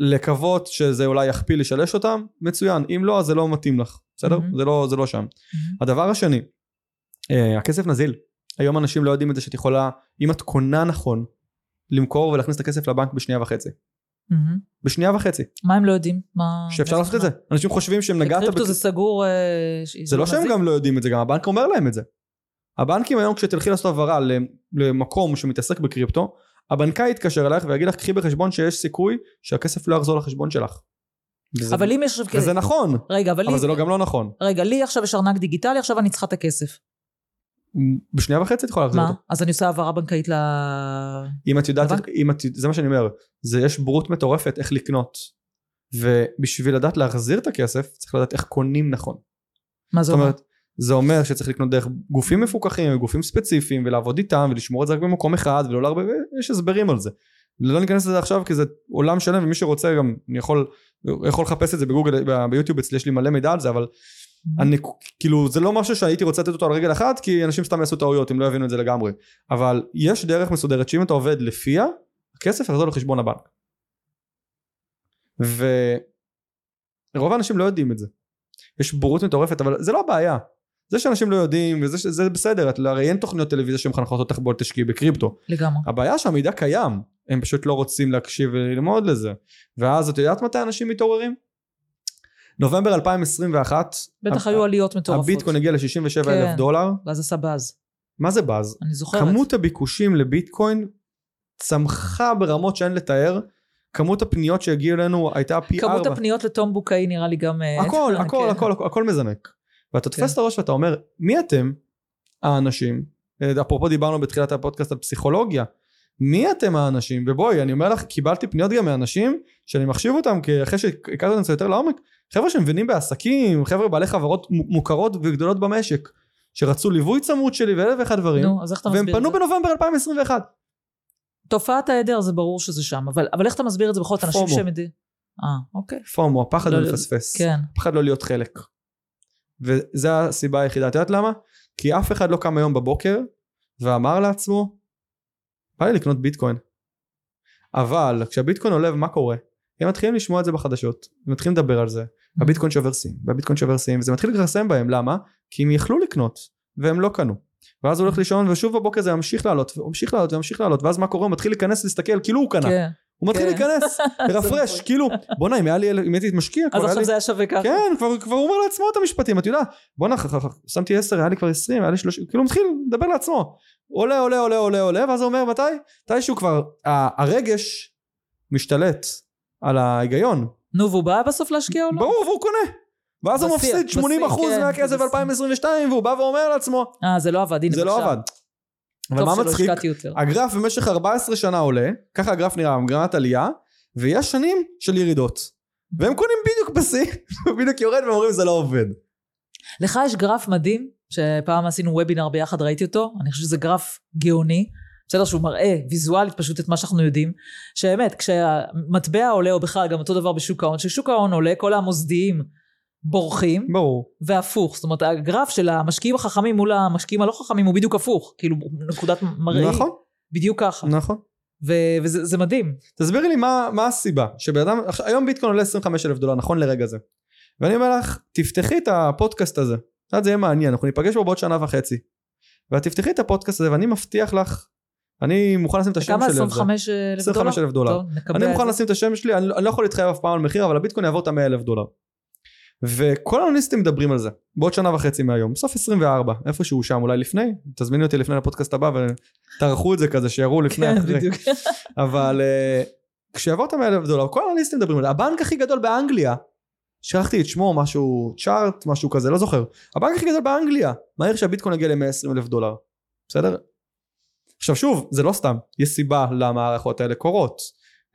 ולקוות 0.00 0.66
שזה 0.66 1.06
אולי 1.06 1.26
יכפיל 1.26 1.60
לשלש 1.60 1.94
אותם, 1.94 2.24
מצוין, 2.40 2.84
אם 2.96 3.04
לא, 3.04 3.18
אז 3.18 3.26
זה 3.26 3.34
לא 3.34 3.48
מתאים 3.48 3.80
לך, 3.80 3.98
בסדר? 4.16 4.38
Mhm. 4.38 4.56
זה, 4.56 4.64
לא, 4.64 4.86
זה 4.90 4.96
לא 4.96 5.06
שם. 5.06 5.26
הדבר 5.80 6.10
השני, 6.10 6.40
אה, 7.30 7.58
הכסף 7.58 7.86
נזיל. 7.86 8.14
היום 8.58 8.78
אנשים 8.78 9.04
לא 9.04 9.10
יודעים 9.10 9.30
את 9.30 9.34
זה 9.34 9.40
שאת 9.40 9.54
יכולה, 9.54 9.90
אם 10.20 10.30
את 10.30 10.42
קונה 10.42 10.84
נכון, 10.84 11.24
למכור 11.92 12.28
ולהכניס 12.32 12.56
את 12.56 12.60
הכסף 12.60 12.88
לבנק 12.88 13.12
בשנייה 13.12 13.40
וחצי. 13.42 13.68
מהמם. 14.30 14.58
בשנייה 14.82 15.12
וחצי. 15.12 15.42
מה 15.64 15.74
הם 15.74 15.84
לא 15.84 15.92
יודעים? 15.92 16.20
מה... 16.34 16.66
שאפשר 16.70 16.98
לעשות 16.98 17.14
את 17.14 17.20
זה. 17.20 17.28
אנשים 17.52 17.70
חושבים 17.70 18.02
שהם 18.02 18.22
נגעת... 18.22 18.42
בקריפטו 18.42 18.62
בק- 18.62 18.68
זה 18.68 18.74
סגור... 18.74 19.24
אה, 19.26 19.82
זה 20.04 20.16
לא 20.16 20.26
שהם? 20.26 20.48
גם 20.50 20.62
לא 20.62 20.70
יודעים 20.70 20.98
את 20.98 21.02
זה, 21.02 21.08
גם 21.10 21.18
הבנק 21.20 21.46
אומר 21.46 21.66
להם 21.66 21.86
את 21.86 21.94
זה. 21.94 22.02
הבנקים 22.78 23.18
היום 23.18 23.34
כשתלכי 23.34 23.70
לעשות 23.70 23.86
העברה 23.86 24.18
למקום 24.72 25.36
שמתעסק 25.36 25.80
בקריפטו, 25.80 26.36
הבנקאי 26.70 27.10
יתקשר 27.10 27.46
אלייך 27.46 27.64
ויגיד 27.68 27.88
לך 27.88 27.96
קחי 27.96 28.12
בחשבון 28.12 28.52
שיש 28.52 28.74
סיכוי 28.74 29.16
שהכסף 29.42 29.88
לא 29.88 29.96
יחזור 29.96 30.18
לחשבון 30.18 30.50
שלך. 30.50 30.78
וזה- 31.60 31.74
אבל 31.74 31.92
אם 31.92 32.00
יש. 32.04 32.20
וזה 32.34 32.52
נכון, 32.52 32.96
רגע, 33.10 33.32
אבל 33.32 33.42
לי... 33.42 33.48
אבל 33.48 33.58
זה 33.58 33.66
לא 33.66 33.76
גם 33.76 33.88
לא 33.88 33.98
נכון. 33.98 34.30
רגע, 34.42 34.64
לי 34.64 34.82
עכשיו 34.82 35.02
יש 35.02 35.14
ארנק 35.14 35.38
דיגיטלי, 35.38 35.78
עכשיו 35.78 35.98
אני 35.98 36.10
צריכה 36.10 36.26
את 36.26 36.32
הכסף. 36.32 36.78
בשנייה 38.14 38.40
וחצי 38.40 38.66
את 38.66 38.70
יכולה 38.70 38.86
להחזיר 38.86 39.02
מה? 39.02 39.08
אותו. 39.08 39.20
אז 39.30 39.42
אני 39.42 39.50
עושה 39.50 39.66
העברה 39.66 39.92
בנקאית 39.92 40.28
ל... 40.28 40.32
אם 41.46 41.58
את 41.58 41.68
יודעת, 41.68 41.90
לבנק? 41.90 42.08
אם 42.08 42.30
את, 42.30 42.40
זה 42.54 42.68
מה 42.68 42.74
שאני 42.74 42.86
אומר, 42.86 43.08
זה 43.42 43.60
יש 43.60 43.78
בורות 43.78 44.10
מטורפת 44.10 44.58
איך 44.58 44.72
לקנות. 44.72 45.18
ובשביל 45.94 46.76
לדעת 46.76 46.96
להחזיר 46.96 47.38
את 47.38 47.46
הכסף, 47.46 47.86
צריך 47.86 48.14
לדעת 48.14 48.32
איך 48.32 48.44
קונים 48.44 48.90
נכון. 48.90 49.16
מה 49.92 50.02
זה 50.02 50.06
זאת 50.06 50.14
אומר? 50.14 50.24
אומרת, 50.24 50.40
זה 50.78 50.94
אומר 50.94 51.22
שצריך 51.22 51.48
לקנות 51.48 51.70
דרך 51.70 51.88
גופים 52.10 52.40
מפוקחים 52.40 52.94
וגופים 52.94 53.22
ספציפיים 53.22 53.84
ולעבוד 53.86 54.18
איתם 54.18 54.48
ולשמור 54.50 54.82
את 54.82 54.88
זה 54.88 54.94
רק 54.94 55.00
במקום 55.00 55.34
אחד 55.34 55.64
ולא 55.68 55.82
לערבב, 55.82 56.06
יש 56.38 56.50
הסברים 56.50 56.90
על 56.90 56.98
זה. 56.98 57.10
לא 57.60 57.80
ניכנס 57.80 58.06
לזה 58.06 58.18
עכשיו 58.18 58.44
כי 58.44 58.54
זה 58.54 58.64
עולם 58.90 59.20
שלם 59.20 59.44
ומי 59.44 59.54
שרוצה 59.54 59.94
גם 59.94 60.14
אני 60.28 60.38
יכול, 60.38 60.66
יכול 61.28 61.44
לחפש 61.44 61.74
את 61.74 61.78
זה 61.78 61.86
בגוגל 61.86 62.24
ביוטיוב 62.50 62.78
אצלי 62.78 62.96
יש 62.96 63.06
לי 63.06 63.12
מלא 63.12 63.30
מידע 63.30 63.52
על 63.52 63.60
זה 63.60 63.68
אבל 63.68 63.86
אני 64.58 64.76
כאילו 65.20 65.48
זה 65.48 65.60
לא 65.60 65.72
משהו 65.72 65.96
שהייתי 65.96 66.24
רוצה 66.24 66.42
לתת 66.42 66.52
אותו 66.52 66.66
על 66.66 66.72
רגל 66.72 66.92
אחת 66.92 67.20
כי 67.20 67.44
אנשים 67.44 67.64
סתם 67.64 67.80
יעשו 67.80 67.96
טעויות 67.96 68.30
הם 68.30 68.40
לא 68.40 68.46
יבינו 68.46 68.64
את 68.64 68.70
זה 68.70 68.76
לגמרי 68.76 69.12
אבל 69.50 69.82
יש 69.94 70.24
דרך 70.24 70.50
מסודרת 70.50 70.88
שאם 70.88 71.02
אתה 71.02 71.12
עובד 71.12 71.42
לפיה 71.42 71.86
הכסף 72.36 72.68
יחזור 72.68 72.86
לחשבון 72.86 73.18
הבנק. 73.18 73.48
ורוב 77.16 77.32
האנשים 77.32 77.58
לא 77.58 77.64
יודעים 77.64 77.92
את 77.92 77.98
זה. 77.98 78.06
יש 78.80 78.94
בורות 78.94 79.24
מטורפת 79.24 79.60
אבל 79.60 79.76
זה 79.82 79.92
לא 79.92 80.00
הבעיה. 80.00 80.38
זה 80.88 80.98
שאנשים 80.98 81.30
לא 81.30 81.36
יודעים 81.36 81.82
וזה 81.82 82.10
זה 82.10 82.30
בסדר 82.30 82.70
את, 82.70 82.78
הרי 82.78 83.08
אין 83.08 83.16
תוכניות 83.16 83.50
טלוויזיה 83.50 83.78
שמחנכות 83.78 84.20
אותך 84.20 84.38
בוא 84.38 84.54
תשקיעי 84.58 84.84
בקריפטו 84.84 85.38
לגמרי. 85.48 85.82
הבעיה 85.86 86.18
שהמידע 86.18 86.52
קיים 86.52 86.92
הם 87.28 87.40
פשוט 87.40 87.66
לא 87.66 87.72
רוצים 87.72 88.12
להקשיב 88.12 88.50
וללמוד 88.52 89.06
לזה 89.06 89.32
ואז 89.78 90.08
את 90.08 90.18
יודעת 90.18 90.42
מתי 90.42 90.62
אנשים 90.62 90.88
מתעוררים? 90.88 91.34
נובמבר 92.58 92.94
2021 92.94 93.96
בטח 94.22 94.46
היו 94.46 94.64
עליות 94.64 94.96
מטורפות. 94.96 95.24
הביטקוין 95.24 95.56
הגיע 95.56 95.72
ל-67 95.72 96.24
כן. 96.24 96.30
אלף 96.30 96.56
דולר 96.56 96.90
ואז 97.06 97.20
עשה 97.20 97.36
באז. 97.36 97.76
מה 98.18 98.30
זה 98.30 98.42
באז? 98.42 98.78
אני 98.82 98.94
זוכרת. 98.94 99.20
כמות 99.20 99.52
הביקושים 99.52 100.16
לביטקוין 100.16 100.88
צמחה 101.58 102.34
ברמות 102.34 102.76
שאין 102.76 102.92
לתאר 102.92 103.40
כמות 103.92 104.22
הפניות 104.22 104.62
שהגיעו 104.62 104.98
אלינו 104.98 105.30
הייתה 105.34 105.60
פי 105.60 105.78
כמות 105.78 105.92
ארבע 105.92 106.12
הפניות 106.12 106.44
לתום 106.44 106.72
בוקאי 106.72 107.06
נראה 107.06 107.28
לי 107.28 107.36
גם... 107.36 107.62
אה, 107.62 107.80
הכל 107.80 108.14
כן. 108.16 108.22
הכל 108.22 108.50
הכל 108.50 108.72
הכל 108.72 108.86
הכל 108.86 109.04
מזנק 109.04 109.48
ואתה 109.94 110.10
כן. 110.10 110.16
תופס 110.16 110.32
את 110.32 110.38
הראש 110.38 110.58
ואתה 110.58 110.72
אומר 110.72 110.96
מי 111.18 111.38
אתם 111.38 111.72
האנשים 112.42 113.04
אה, 113.42 113.52
אפרופו 113.60 113.88
דיברנו 113.88 114.20
בתחילת 114.20 114.52
הפודקאסט 114.52 114.92
על 114.92 114.98
פסיכולוגיה 114.98 115.64
מי 116.20 116.50
אתם 116.50 116.76
האנשים 116.76 117.24
ובואי 117.28 117.62
אני 117.62 117.72
אומר 117.72 117.88
לך 117.88 118.02
קיבלתי 118.02 118.46
פניות 118.46 118.70
גם 118.70 118.84
מאנשים 118.84 119.40
שאני 119.66 119.84
מחשיב 119.84 120.14
אותם 120.14 120.40
כי 120.40 120.62
אחרי 120.62 120.78
שהכרתי 120.78 121.26
אותם 121.26 121.42
קצת 121.42 121.50
יותר 121.50 121.68
לעומק 121.68 121.96
חבר'ה 122.34 122.50
שמבינים 122.50 122.86
בעסקים 122.86 123.64
חבר'ה 123.64 123.88
בעלי 123.88 124.06
חברות 124.06 124.46
מוכרות 124.50 125.16
וגדולות 125.16 125.60
במשק 125.60 126.08
שרצו 126.54 126.90
ליווי 126.90 127.20
צמוד 127.20 127.54
שלי 127.54 127.74
ואלף 127.74 127.98
ואחד 127.98 128.18
דברים 128.20 128.44
נו, 128.44 128.62
אז 128.62 128.72
איך 128.72 128.80
אתה 128.80 128.88
והם 128.88 128.98
מסביר 128.98 129.14
פנו 129.14 129.30
זה? 129.32 129.38
בנובמבר 129.38 129.70
2021 129.72 130.52
תופעת 131.48 131.88
ההיעדר 131.88 132.20
זה 132.20 132.32
ברור 132.32 132.60
שזה 132.60 132.82
שם, 132.82 133.04
אבל 133.14 133.28
אבל 133.32 133.46
איך 133.46 133.54
אתה 133.54 133.62
מסביר 133.62 133.90
את 133.90 133.94
זה 133.94 134.00
בכל 134.00 134.16
זאת 134.16 134.24
אנשים. 134.24 134.48
שהם... 134.48 134.66
יודעים- 134.68 134.88
אה, 135.44 135.48
אוקיי. 135.74 136.02
פומו 136.14 136.42
הפחד 136.42 136.70
לא- 136.72 136.78
מלפספס 136.80 137.36
כן. 137.36 137.56
הפחד 137.72 137.94
לא 137.94 138.04
להיות 138.04 138.22
חלק. 138.22 138.58
וזה 139.60 140.18
הסיבה 140.20 140.60
היחידה. 140.60 140.88
את 140.88 140.94
יודעת 140.94 141.10
למה? 141.10 141.32
כי 141.76 141.94
אף 141.98 142.12
אחד 142.12 142.30
לא 142.30 142.36
קם 142.36 142.58
היום 142.58 142.74
בבוקר 142.74 143.18
ואמר 143.80 144.20
לעצמו, 144.20 144.76
בא 145.78 145.86
לי 145.86 145.92
לקנות 145.92 146.22
ביטקוין. 146.22 146.56
אבל 147.74 148.22
כשהביטקוין 148.30 148.72
עולה 148.72 148.92
ומה 148.92 149.08
קורה? 149.08 149.36
הם 149.80 149.88
מתחילים 149.88 150.14
לשמוע 150.14 150.40
את 150.40 150.44
זה 150.44 150.52
בחדשות, 150.52 151.06
הם 151.26 151.32
מתחילים 151.32 151.56
לדבר 151.58 151.80
על 151.80 151.88
זה, 151.88 152.04
הביטקוין 152.40 152.70
שובר 152.70 152.92
שיאים, 152.92 153.16
והביטקוין 153.24 153.56
שובר 153.56 153.76
שיאים, 153.76 154.00
וזה 154.00 154.12
מתחיל 154.12 154.30
לכרסם 154.30 154.68
בהם, 154.68 154.90
למה? 154.90 155.16
כי 155.50 155.62
הם 155.62 155.70
יכלו 155.70 155.98
לקנות, 155.98 156.38
והם 156.76 157.00
לא 157.00 157.08
קנו. 157.08 157.34
ואז 157.84 158.00
הוא 158.00 158.06
הולך 158.06 158.18
לישון 158.18 158.48
ושוב 158.48 158.78
בבוקר 158.78 159.00
זה 159.00 159.10
ימשיך 159.10 159.46
לעלות, 159.46 159.78
וממשיך 159.78 160.14
לעלות 160.14 160.32
וממשיך 160.32 160.60
לעלות, 160.60 160.82
ואז 160.82 160.98
מה 160.98 161.06
קורה? 161.06 161.24
הוא 161.24 161.32
מתחיל 161.32 161.52
להיכנס 161.52 161.84
להסתכל 161.84 162.20
כאילו 162.20 162.40
הוא 162.40 162.50
קנה. 162.50 162.68
כן. 162.68 162.88
הוא 163.16 163.30
מתחיל 163.30 163.56
כן. 163.56 163.68
להיכנס, 163.68 163.98
לרפרש, 164.28 164.72
נכון. 164.72 164.84
כאילו, 164.86 165.08
בואנה 165.38 165.58
אם 165.58 165.66
היה 165.66 165.78
לי, 165.78 165.90
אם 165.90 166.14
הייתי 166.14 166.30
משקיע, 166.34 166.66
אז 166.72 166.84
עכשיו. 166.84 167.04
זה 167.04 167.12
היה 167.12 167.20
שווה 167.20 167.46
ככה. 167.46 167.62
כן, 167.62 167.94
כבר, 167.98 168.34
הוא 168.34 168.44
אומר 168.44 168.58
לעצמו 168.64 168.84
את 168.92 168.96
המשפטים, 168.96 169.38
את 169.38 169.46
יודעת, 169.46 169.68
בואנה, 169.98 170.14
שמתי 170.66 170.96
10, 170.96 171.18
היה 171.18 171.28
לי 171.28 171.36
כבר 171.36 171.48
20, 171.48 171.82
היה 171.82 171.90
לי 171.90 171.96
30, 171.96 172.26
כאילו 172.26 172.40
הוא 172.40 172.44
מתחיל 172.44 172.62
לדבר 172.86 173.06
לעצמו. 173.06 173.56
עולה, 173.90 174.18
עולה, 174.18 174.38
עולה, 174.38 174.56
עולה, 174.56 174.80
עולה, 174.80 175.04
ואז 175.08 175.20
הוא 175.20 175.28
אומר, 175.28 175.44
מתי? 175.44 175.62
מתי 176.10 176.22
שהוא 176.22 176.36
כבר, 176.36 176.62
הרגש 176.84 177.94
משתלט 178.50 179.06
על 179.60 179.78
ההיגיון. 179.78 180.46
נו, 180.74 180.90
והוא 180.90 181.04
בא 181.04 181.22
בסוף 181.22 181.50
להשקיע 181.50 181.84
או 181.84 181.90
לא? 181.92 181.98
ברור, 181.98 182.24
והוא 182.26 182.40
קונה. 182.40 182.72
ואז 183.24 183.42
הוא 183.42 183.56
מפסיד 183.56 183.88
80% 183.90 183.92
בשיא, 183.92 184.06
כן, 184.36 184.60
מהכסף 184.60 184.94
בשיא. 184.94 185.04
2022, 185.04 185.90
והוא 185.90 186.02
בא 186.02 186.14
ואומר 186.18 186.48
לעצמו, 186.48 186.92
אה, 187.04 187.18
זה 187.20 187.30
לא 187.30 187.42
עבד, 187.42 187.64
הנה 187.64 187.74
זה 187.74 187.84
לא. 187.84 188.04
עבד. 188.04 188.16
אבל 189.10 189.24
מה 189.24 189.34
מצחיק? 189.34 189.70
הגרף 190.16 190.54
במשך 190.54 190.88
14 190.88 191.36
שנה 191.36 191.58
עולה, 191.58 191.90
ככה 192.14 192.32
הגרף 192.32 192.56
נראה, 192.56 192.78
מגמת 192.78 193.14
עלייה, 193.14 193.48
ויש 193.96 194.30
שנים 194.30 194.56
של 194.80 194.96
ירידות. 194.96 195.40
והם 195.98 196.14
קונים 196.14 196.36
בדיוק 196.44 196.78
בשיא, 196.78 197.12
בדיוק 197.58 197.80
יורד 197.80 198.02
ואומרים 198.06 198.32
זה 198.32 198.44
לא 198.44 198.50
עובד. 198.50 198.86
לך 199.80 199.98
יש 200.06 200.16
גרף 200.16 200.48
מדהים, 200.48 200.90
שפעם 201.10 201.66
עשינו 201.66 201.92
וובינר 201.92 202.28
ביחד, 202.28 202.62
ראיתי 202.62 202.84
אותו, 202.84 203.12
אני 203.20 203.30
חושבת 203.30 203.44
שזה 203.46 203.56
גרף 203.56 203.98
גאוני. 204.18 204.66
בסדר 205.12 205.24
שהוא 205.24 205.42
מראה 205.42 205.76
ויזואלית 205.90 206.34
פשוט 206.34 206.60
את 206.60 206.68
מה 206.68 206.76
שאנחנו 206.76 207.02
יודעים, 207.02 207.32
שבאמת 207.74 208.14
כשהמטבע 208.14 209.28
עולה 209.28 209.52
או 209.52 209.60
בכלל 209.60 209.88
גם 209.88 209.98
אותו 209.98 210.20
דבר 210.20 210.32
בשוק 210.32 210.64
ההון, 210.64 210.76
כששוק 210.76 211.08
ההון 211.08 211.32
עולה 211.32 211.52
כל 211.58 211.74
המוסדיים 211.74 212.42
בורחים, 213.02 213.72
ברור. 213.72 214.10
והפוך, 214.20 214.74
זאת 214.74 214.84
אומרת 214.84 215.02
הגרף 215.02 215.48
של 215.48 215.68
המשקיעים 215.68 216.14
החכמים 216.14 216.56
מול 216.56 216.72
המשקיעים 216.72 217.22
הלא 217.22 217.32
חכמים 217.32 217.66
הוא 217.66 217.74
בדיוק 217.74 217.94
הפוך, 217.94 218.34
כאילו 218.38 218.56
נקודת 218.88 219.18
מראי, 219.38 219.68
נכון, 219.68 219.90
בדיוק 220.32 220.60
ככה, 220.60 220.86
נכון. 220.86 221.16
ו- 221.66 222.02
וזה 222.02 222.24
זה 222.24 222.38
מדהים, 222.38 222.74
תסבירי 223.00 223.28
לי 223.28 223.36
מה, 223.36 223.68
מה 223.72 223.86
הסיבה 223.86 224.26
שבן 224.38 224.60
אדם, 224.60 224.78
היום 225.04 225.26
ביטקוין 225.26 225.52
עולה 225.52 225.62
25 225.62 226.06
אלף 226.06 226.18
דולר 226.18 226.34
נכון 226.34 226.58
לרגע 226.58 226.86
זה. 226.86 226.98
ואני 227.60 227.74
אומר 227.74 227.98
לך, 227.98 228.18
תפתחי 228.32 228.78
את 228.78 228.88
הפודקאסט 228.88 229.58
הזה, 229.58 229.74
את 229.74 230.12
יודעת, 230.12 230.24
זה 230.24 230.30
יהיה 230.30 230.36
מעניין, 230.36 230.72
אנחנו 230.72 230.86
ניפגש 230.86 231.14
בו 231.14 231.24
בעוד 231.24 231.38
שנה 231.38 231.64
וחצי. 231.64 231.96
ואת 232.70 232.82
תפתחי 232.82 233.10
את 233.10 233.18
הפודקאסט 233.18 233.60
הזה 233.60 233.72
ואני 233.72 233.86
מבטיח 233.86 234.34
לך, 234.34 234.66
אני 235.22 235.56
מוכן 235.56 235.78
לשים 235.80 235.92
את 235.92 235.96
השם 235.96 236.12
כמה? 236.12 236.20
שלי 236.20 236.40
על 236.40 236.48
זה. 236.48 236.54
25 236.54 236.88
אלף 236.88 237.24
דולר? 237.24 237.48
25 237.48 237.58
אלף 237.58 237.70
דולר. 237.72 237.92
טוב, 237.92 238.06
נקבע 238.16 238.36
אני 238.36 238.46
מוכן. 238.46 238.68
לשים 238.68 238.86
את 238.86 238.90
השם 238.90 239.16
שלי, 239.16 239.34
אני, 239.34 239.48
לא- 239.48 239.56
אני 239.56 239.64
לא 239.64 239.70
יכול 239.70 239.84
להתחייב 239.84 240.08
אף 240.08 240.18
פעם 240.18 240.32
על 240.32 240.38
מחיר, 240.38 240.64
אבל 240.64 240.76
הביטקוין 240.76 241.04
יעבור 241.04 241.20
את 241.20 241.28
ה-100 241.28 241.40
אלף 241.40 241.62
דולר. 241.62 241.84
וכל 242.82 243.42
האנליסטים 243.42 243.80
מדברים 243.80 244.12
על 244.12 244.18
זה, 244.18 244.30
בעוד 244.56 244.72
שנה 244.72 244.94
וחצי 244.94 245.22
מהיום, 245.22 245.52
בסוף 245.52 245.74
24, 245.74 246.32
איפשהו 246.46 246.82
שם, 246.82 247.02
אולי 247.02 247.16
לפני, 247.16 247.52
תזמיני 247.76 248.04
אותי 248.04 248.16
לפני 248.16 248.36
לפודקאסט 248.36 248.74
הבא 248.74 248.90
ותערכו 249.56 249.94
את 249.94 249.98
זה 249.98 250.08
כזה, 250.08 250.28
שיראו 250.28 250.62
לפני 250.62 250.86
כן, 250.86 250.98
אחרי. 250.98 251.14
בדיוק. 251.14 251.34
אבל 252.04 252.40
uh, 252.40 252.88
כשיעבור 253.36 253.66
את 253.66 253.72
ה-100 253.72 253.82
אלף 253.86 254.08
דולר, 254.08 254.28
כל 254.28 254.48
האנליסטים 254.48 254.78
מדברים 254.78 254.98
על 254.98 255.04
זה, 255.04 255.10
הבנק 255.10 255.40
הכי 255.40 255.56
גדול 255.56 255.78
באנגליה, 255.78 256.34
שכחתי 257.02 257.40
את 257.40 257.46
שמו, 257.46 257.74
משהו, 257.74 258.34
צ'ארט, 258.44 258.86
משהו 258.86 259.10
כזה, 259.10 259.30
לא 259.30 259.38
זוכר, 259.38 259.64
הבנק 259.96 260.16
הכי 260.16 260.26
גדול 260.26 260.40
באנגליה, 260.40 260.92
מהר 261.18 261.36
שהביטקוין 261.36 261.74
יגיע 261.74 261.88
ל-120 261.88 262.32
אלף 262.32 262.48
דולר, 262.48 262.74
בסדר? 263.28 263.56
עכשיו 264.62 264.76
שוב, 264.76 265.08
זה 265.10 265.22
לא 265.22 265.32
סתם, 265.32 265.56
יש 265.78 265.88
סיבה 265.88 266.26
למה 266.38 266.62
ההערכות 266.62 267.00
האלה 267.00 267.14
קורות. 267.14 267.56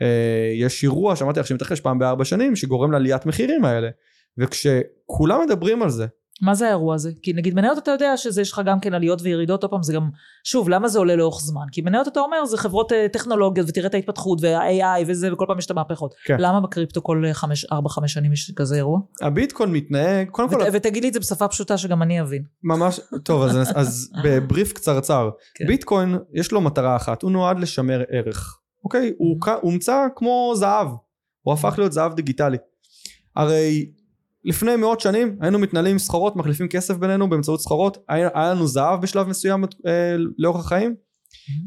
אה, 0.02 0.52
יש 0.56 0.84
אירוע 0.84 1.16
שאמרתי 1.16 1.40
לך 1.40 1.48
שמתרחש 1.48 1.80
פעם 1.80 2.00
בארבע 2.00 2.26
שנים 2.26 2.56
שגורם 2.56 2.92
לעליית 2.92 3.26
מחירים 3.26 3.66
האלה 3.66 3.90
וכשכולם 4.38 5.42
מדברים 5.46 5.84
על 5.84 5.90
זה 5.90 6.06
מה 6.42 6.56
זה 6.56 6.66
האירוע 6.68 6.96
הזה? 6.96 7.12
כי 7.22 7.34
נגיד 7.34 7.54
מניות 7.54 7.78
אתה 7.78 7.92
יודע 7.92 8.18
שזה 8.18 8.42
יש 8.42 8.52
לך 8.52 8.62
גם 8.66 8.80
כן 8.80 8.94
עליות 8.94 9.22
וירידות, 9.22 9.64
עוד 9.64 9.72
פעם 9.72 9.84
זה 9.84 9.94
גם, 9.94 10.10
שוב, 10.44 10.70
למה 10.70 10.88
זה 10.88 11.00
עולה 11.00 11.16
לאורך 11.16 11.42
זמן? 11.42 11.66
כי 11.72 11.82
מניות 11.82 12.08
אתה 12.08 12.20
אומר 12.20 12.46
זה 12.46 12.58
חברות 12.58 12.92
אה, 12.92 13.08
טכנולוגיות 13.14 13.70
ותראה 13.70 13.88
את 13.88 13.94
ההתפתחות 13.94 14.40
וה-AI 14.42 15.04
וזה 15.08 15.34
וכל 15.34 15.46
פעם 15.48 15.60
יש 15.60 15.66
את 15.66 15.72
המהפכות. 15.72 16.14
כן. 16.26 16.36
למה 16.40 16.62
בקריפטו 16.62 17.04
כל 17.04 17.24
אה, 17.28 17.34
חמש, 17.34 17.66
ארבע, 17.66 17.90
חמש 17.90 18.14
שנים 18.14 18.34
יש 18.34 18.52
כזה 18.56 18.76
אירוע? 18.76 19.00
הביטקוין 19.22 19.72
מתנהג 19.72 20.30
קודם 20.30 20.50
כל 20.50 20.56
ות, 20.56 20.68
ותגיד 20.74 21.04
לי 21.04 21.10
את 21.10 21.14
זה 21.14 21.20
בשפה 21.20 21.48
פשוטה 21.48 21.78
שגם 21.78 22.02
אני 22.02 22.22
אבין. 22.22 22.44
ממש 22.64 23.00
טוב 23.24 23.44
אז, 23.44 23.58
אז 23.76 24.10
בבריף 24.24 24.74
קצרצר 24.74 25.30
כן. 25.56 25.68
ביטקוין 25.68 26.18
יש 26.34 26.52
לו 26.52 26.62
מטרה 26.62 26.96
אחת 26.96 27.22
הוא 27.22 27.32
נועד 27.32 27.60
לשמר 27.60 28.04
ערך 28.10 28.60
אוקיי 28.84 29.14
הוא 29.18 29.40
הומצא 29.62 30.08
כמו 30.16 30.54
זהב 30.56 30.88
הוא 31.42 31.54
הפך 31.54 31.76
להיות 31.78 31.92
זהב 31.92 32.14
דיגיטלי 32.14 32.58
הרי 33.36 33.92
לפני 34.48 34.76
מאות 34.76 35.00
שנים 35.00 35.38
היינו 35.42 35.60
מתנהלים 35.60 35.92
עם 35.92 36.00
סחורות 36.00 36.36
מחליפים 36.36 36.68
כסף 36.68 36.98
בינינו 36.98 37.30
באמצעות 37.30 37.62
סחורות. 37.62 37.98
היה, 38.10 38.30
היה 38.34 38.54
לנו 38.54 38.68
זהב 38.68 39.02
בשלב 39.02 39.28
מסוים 39.28 39.64
אה, 39.88 40.16
לאורך 40.38 40.66
החיים. 40.66 40.96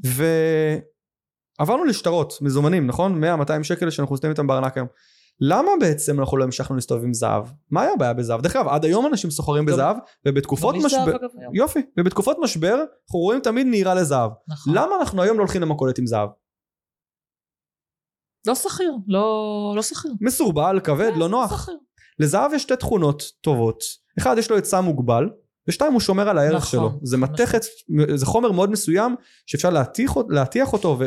ועברנו 0.04 1.84
לשטרות 1.84 2.34
מזומנים 2.42 2.86
נכון? 2.86 3.24
100-200 3.24 3.62
שקל 3.62 3.90
שאנחנו 3.90 4.14
נותנים 4.14 4.30
איתם 4.32 4.46
בארנק 4.46 4.76
היום. 4.76 4.88
למה 5.40 5.70
בעצם 5.80 6.20
אנחנו 6.20 6.36
לא 6.36 6.44
המשכנו 6.44 6.76
להסתובב 6.76 7.04
עם 7.04 7.14
זהב? 7.14 7.44
מה 7.70 7.82
היה 7.82 7.92
הבעיה 7.92 8.12
בזהב? 8.12 8.40
דרך 8.40 8.56
אגב 8.56 8.68
עד 8.68 8.84
היום 8.84 9.06
אנשים 9.06 9.30
סוחרים 9.30 9.66
בזהב 9.66 9.96
ובתקופות 10.28 10.74
משבר. 10.84 11.16
יופי 11.54 11.80
ובתקופות 11.98 12.36
משבר 12.40 12.74
אנחנו 12.74 13.20
רואים 13.20 13.40
תמיד 13.40 13.66
נהירה 13.66 13.94
לזהב. 13.94 14.30
נכון. 14.48 14.74
למה 14.74 14.96
אנחנו 15.00 15.22
היום 15.22 15.36
לא 15.36 15.42
הולכים 15.42 15.62
למכולת 15.62 15.98
עם 15.98 16.06
זהב? 16.06 16.28
לא 18.46 18.54
שכיר, 18.54 18.92
לא, 19.08 19.72
לא 19.76 19.82
שכיר. 19.82 20.12
מסורבל 20.20 20.80
כבד 20.84 21.12
לא 21.16 21.28
נוח. 21.28 21.62
שכיר. 21.62 21.76
לזהב 22.20 22.52
יש 22.54 22.62
שתי 22.62 22.76
תכונות 22.76 23.22
טובות. 23.40 23.84
אחד 24.18 24.36
יש 24.38 24.50
לו 24.50 24.56
היצע 24.56 24.80
מוגבל 24.80 25.24
ושתיים 25.68 25.92
הוא 25.92 26.00
שומר 26.00 26.28
על 26.28 26.38
הערך 26.38 26.54
נכון, 26.54 26.70
שלו. 26.70 27.00
זה 27.02 27.16
חד 27.16 27.22
מתכת 27.22 27.60
זה 28.14 28.26
חומר 28.26 28.52
מאוד 28.52 28.70
מסוים 28.70 29.14
שאפשר 29.46 29.70
להטיח, 29.70 30.14
להטיח 30.28 30.72
אותו 30.72 30.98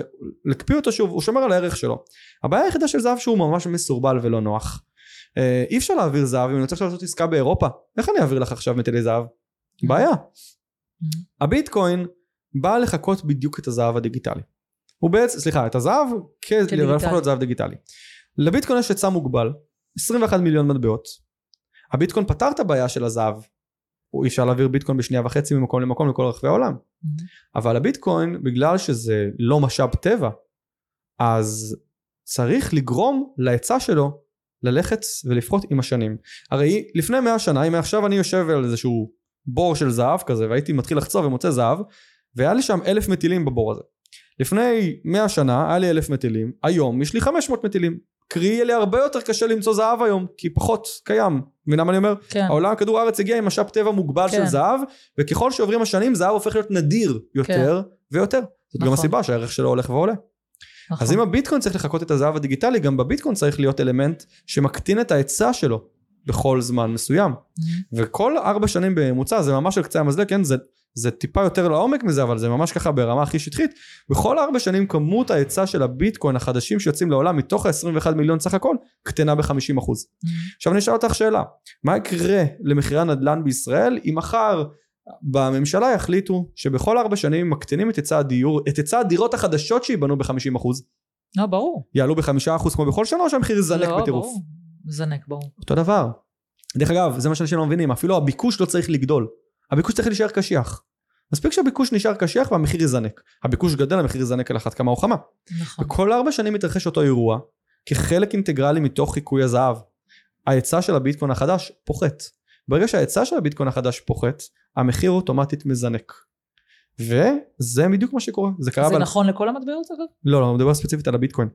ולהקפיא 0.45 0.75
אותו 0.75 0.91
שוב 0.91 1.09
הוא 1.09 1.21
שומר 1.21 1.41
על 1.41 1.51
הערך 1.51 1.77
שלו. 1.77 2.03
הבעיה 2.43 2.63
היחידה 2.63 2.87
של 2.87 2.99
זהב 2.99 3.17
שהוא 3.17 3.37
ממש 3.37 3.67
מסורבל 3.67 4.19
ולא 4.21 4.41
נוח. 4.41 4.83
אה, 5.37 5.63
אי 5.69 5.77
אפשר 5.77 5.95
להעביר 5.95 6.25
זהב 6.25 6.49
אם 6.49 6.55
אני 6.55 6.61
רוצה 6.61 6.85
לעשות 6.85 7.03
עסקה 7.03 7.27
באירופה. 7.27 7.67
איך 7.97 8.09
אני 8.09 8.19
אעביר 8.19 8.39
לך 8.39 8.51
עכשיו 8.51 8.75
מטילי 8.75 9.03
זהב? 9.03 9.23
בעיה. 9.83 10.11
הביטקוין 11.41 12.05
בא 12.61 12.77
לחקות 12.77 13.25
בדיוק 13.25 13.59
את 13.59 13.67
הזהב 13.67 13.97
הדיגיטלי. 13.97 14.41
הוא 14.97 15.11
בעצם, 15.11 15.39
סליחה, 15.39 15.67
את 15.67 15.75
הזהב 15.75 16.07
כדיגיטלי. 16.41 16.85
להפוך 16.85 17.11
להיות 17.11 17.23
זהב 17.23 17.39
דיגיטלי. 17.39 17.75
לביטקוין 18.37 18.79
יש 18.79 18.89
היצע 18.89 19.09
מוגבל, 19.09 19.47
21 19.97 20.39
מיליון 20.39 20.67
מטבעות. 20.67 21.03
הביטקוין 21.91 22.25
פתר 22.25 22.49
את 22.55 22.59
הבעיה 22.59 22.89
של 22.89 23.03
הזהב. 23.03 23.35
אי 24.23 24.27
אפשר 24.27 24.45
להעביר 24.45 24.67
ביטקוין 24.67 24.97
בשנייה 24.97 25.25
וחצי 25.25 25.53
ממקום 25.53 25.81
למקום 25.81 26.09
לכל 26.09 26.25
רחבי 26.25 26.47
העולם. 26.47 26.73
אבל 27.55 27.75
הביטקוין, 27.75 28.43
בגלל 28.43 28.77
שזה 28.77 29.29
לא 29.39 29.59
משאב 29.59 29.89
טבע, 29.95 30.29
אז 31.19 31.77
צריך 32.23 32.73
לגרום 32.73 33.33
להיצע 33.37 33.79
שלו 33.79 34.21
ללכת 34.63 34.99
ולפחות 35.25 35.65
עם 35.69 35.79
השנים. 35.79 36.17
הרי 36.51 36.87
לפני 36.95 37.19
100 37.19 37.39
שנה, 37.39 37.63
אם 37.63 37.75
עכשיו 37.75 38.07
אני 38.07 38.15
יושב 38.15 38.45
על 38.49 38.63
איזשהו 38.63 39.11
בור 39.45 39.75
של 39.75 39.89
זהב 39.89 40.19
כזה, 40.21 40.49
והייתי 40.49 40.73
מתחיל 40.73 40.97
לחצוב 40.97 41.25
ומוצא 41.25 41.51
זהב, 41.51 41.79
והיה 42.35 42.53
לי 42.53 42.61
שם 42.61 42.79
אלף 42.85 43.07
מטילים 43.09 43.45
בבור 43.45 43.71
הזה. 43.71 43.81
לפני 44.39 44.99
100 45.05 45.29
שנה 45.29 45.69
היה 45.69 45.79
לי 45.79 45.89
אלף 45.89 46.09
מטילים, 46.09 46.51
היום 46.63 47.01
יש 47.01 47.13
לי 47.13 47.21
500 47.21 47.65
מטילים. 47.65 47.99
קרי 48.27 48.45
יהיה 48.45 48.63
לי 48.63 48.73
הרבה 48.73 48.99
יותר 48.99 49.21
קשה 49.21 49.47
למצוא 49.47 49.73
זהב 49.73 50.01
היום, 50.01 50.25
כי 50.37 50.49
פחות 50.49 50.87
קיים. 51.03 51.41
מבינה 51.67 51.83
מה 51.83 51.91
אני 51.91 51.97
אומר? 51.97 52.13
כן. 52.29 52.41
העולם 52.41 52.75
כדור 52.75 52.99
הארץ 52.99 53.19
הגיע 53.19 53.37
עם 53.37 53.45
משאב 53.45 53.69
טבע 53.69 53.91
מוגבל 53.91 54.27
כן. 54.31 54.37
של 54.37 54.45
זהב, 54.45 54.79
וככל 55.19 55.51
שעוברים 55.51 55.81
השנים 55.81 56.15
זהב 56.15 56.31
הופך 56.31 56.55
להיות 56.55 56.71
נדיר 56.71 57.19
יותר 57.35 57.81
ויותר. 58.11 58.39
זאת 58.73 58.81
גם 58.81 58.87
נכון. 58.87 58.93
הסיבה 58.93 59.23
שהערך 59.23 59.51
שלו 59.51 59.69
הולך 59.69 59.89
ועולה. 59.89 60.13
נכון. 60.91 61.07
אז 61.07 61.13
אם 61.13 61.19
הביטקוין 61.19 61.61
צריך 61.61 61.75
לחקות 61.75 62.03
את 62.03 62.11
הזהב 62.11 62.35
הדיגיטלי, 62.35 62.79
גם 62.79 62.97
בביטקוין 62.97 63.35
צריך 63.35 63.59
להיות 63.59 63.81
אלמנט 63.81 64.23
שמקטין 64.47 65.01
את 65.01 65.11
ההיצע 65.11 65.53
שלו 65.53 65.83
בכל 66.25 66.61
זמן 66.61 66.91
מסוים. 66.91 67.31
וכל 67.93 68.37
ארבע 68.37 68.67
שנים 68.67 68.95
בממוצע 68.95 69.41
זה 69.41 69.51
ממש 69.51 69.77
על 69.77 69.83
קצה 69.83 69.99
המזלג, 69.99 70.27
כן? 70.27 70.43
זה, 70.43 70.55
זה 70.95 71.11
טיפה 71.11 71.43
יותר 71.43 71.67
לעומק 71.67 72.03
מזה, 72.03 72.23
אבל 72.23 72.37
זה 72.37 72.49
ממש 72.49 72.71
ככה 72.71 72.91
ברמה 72.91 73.23
הכי 73.23 73.39
שטחית. 73.39 73.71
בכל 74.09 74.39
ארבע 74.39 74.59
שנים 74.59 74.87
כמות 74.87 75.31
ההיצע 75.31 75.67
של 75.67 75.83
הביטקוין 75.83 76.35
החדשים 76.35 76.79
שיוצאים 76.79 77.11
לעולם 77.11 77.37
מתוך 77.37 77.65
ה-21 77.65 78.11
מיליון 78.11 78.39
סך 78.39 78.53
הכל, 78.53 78.75
קטנה 79.03 79.35
ב-50%. 79.35 79.81
עכשיו 80.57 80.71
אני 80.71 80.79
אשאל 80.79 80.93
אותך 80.93 81.15
שאלה, 81.15 81.43
מה 81.83 81.97
יקרה 81.97 82.43
למחירי 82.63 82.99
הנדל"ן 82.99 83.43
בישראל 83.43 83.99
אם 84.05 84.13
מחר 84.17 84.63
בממשלה 85.21 85.91
יחליטו 85.91 86.49
שבכל 86.55 86.97
ארבע 86.97 87.15
שנים 87.15 87.49
מקטינים 87.49 87.89
את 87.89 87.95
היצע 87.95 88.17
הדיור, 88.17 88.61
את 88.69 88.77
היצע 88.77 88.99
הדירות 88.99 89.33
החדשות 89.33 89.83
שייבנו 89.83 90.17
ב-50%, 90.17 90.67
לא, 91.37 91.45
ברור. 91.45 91.87
יעלו 91.95 92.15
ב-5% 92.15 92.69
כמו 92.75 92.85
בכל 92.85 93.05
שנה 93.05 93.23
או 93.23 93.29
שהמחיר 93.29 93.57
יזנק 93.57 93.89
לא, 93.89 94.01
בטירוף? 94.01 94.25
ברור. 94.25 94.41
זנק, 94.87 95.27
ברור. 95.27 95.51
אותו 95.59 95.75
דבר. 95.75 96.09
דרך 96.77 96.91
אגב, 96.91 97.19
זה 97.19 97.29
מה 97.29 97.35
שאנשים 97.35 97.57
לא 97.57 97.65
מבינים, 97.65 97.91
אפילו 97.91 98.17
הביקוש 98.17 98.61
לא 98.61 98.65
צריך 98.65 98.89
לגדול. 98.89 99.27
הביקוש 99.73 99.93
צריך 99.93 100.07
להישאר 100.07 100.27
קשיח. 100.27 100.83
מספיק 101.33 101.51
שהביקוש 101.51 101.91
נשאר 101.93 102.13
קשיח 102.13 102.51
והמחיר 102.51 102.83
יזנק. 102.83 103.21
הביקוש 103.43 103.75
גדל, 103.75 103.99
המחיר 103.99 104.21
יזנק 104.21 104.51
על 104.51 104.57
אחת 104.57 104.73
כמה 104.73 104.91
או 104.91 104.97
כמה. 104.97 105.15
נכון. 105.61 105.85
וכל 105.85 106.13
ארבע 106.13 106.31
שנים 106.31 106.53
מתרחש 106.53 106.85
אותו 106.85 107.01
אירוע, 107.01 107.39
כחלק 107.85 108.33
אינטגרלי 108.33 108.79
מתוך 108.79 109.13
חיקוי 109.13 109.43
הזהב. 109.43 109.77
ההיצע 110.47 110.81
של 110.81 110.95
הביטקוין 110.95 111.31
החדש 111.31 111.71
פוחת. 111.83 112.23
ברגע 112.67 112.87
שההיצע 112.87 113.25
של 113.25 113.35
הביטקוין 113.35 113.69
החדש 113.69 113.99
פוחת, 113.99 114.43
המחיר 114.75 115.11
אוטומטית 115.11 115.65
מזנק. 115.65 116.13
וזה 116.99 117.87
בדיוק 117.91 118.13
מה 118.13 118.19
שקורה. 118.19 118.51
זה 118.59 118.71
קרה 118.71 118.89
זה 118.89 118.95
ב- 118.95 118.97
נכון 118.97 119.27
לכל 119.27 119.49
המטבעות 119.49 119.85
אגב? 119.91 120.05
לא, 120.25 120.41
לא, 120.41 120.49
אני 120.49 120.55
מדבר 120.55 120.73
ספציפית 120.73 121.07
על 121.07 121.15
הביטקוין. 121.15 121.49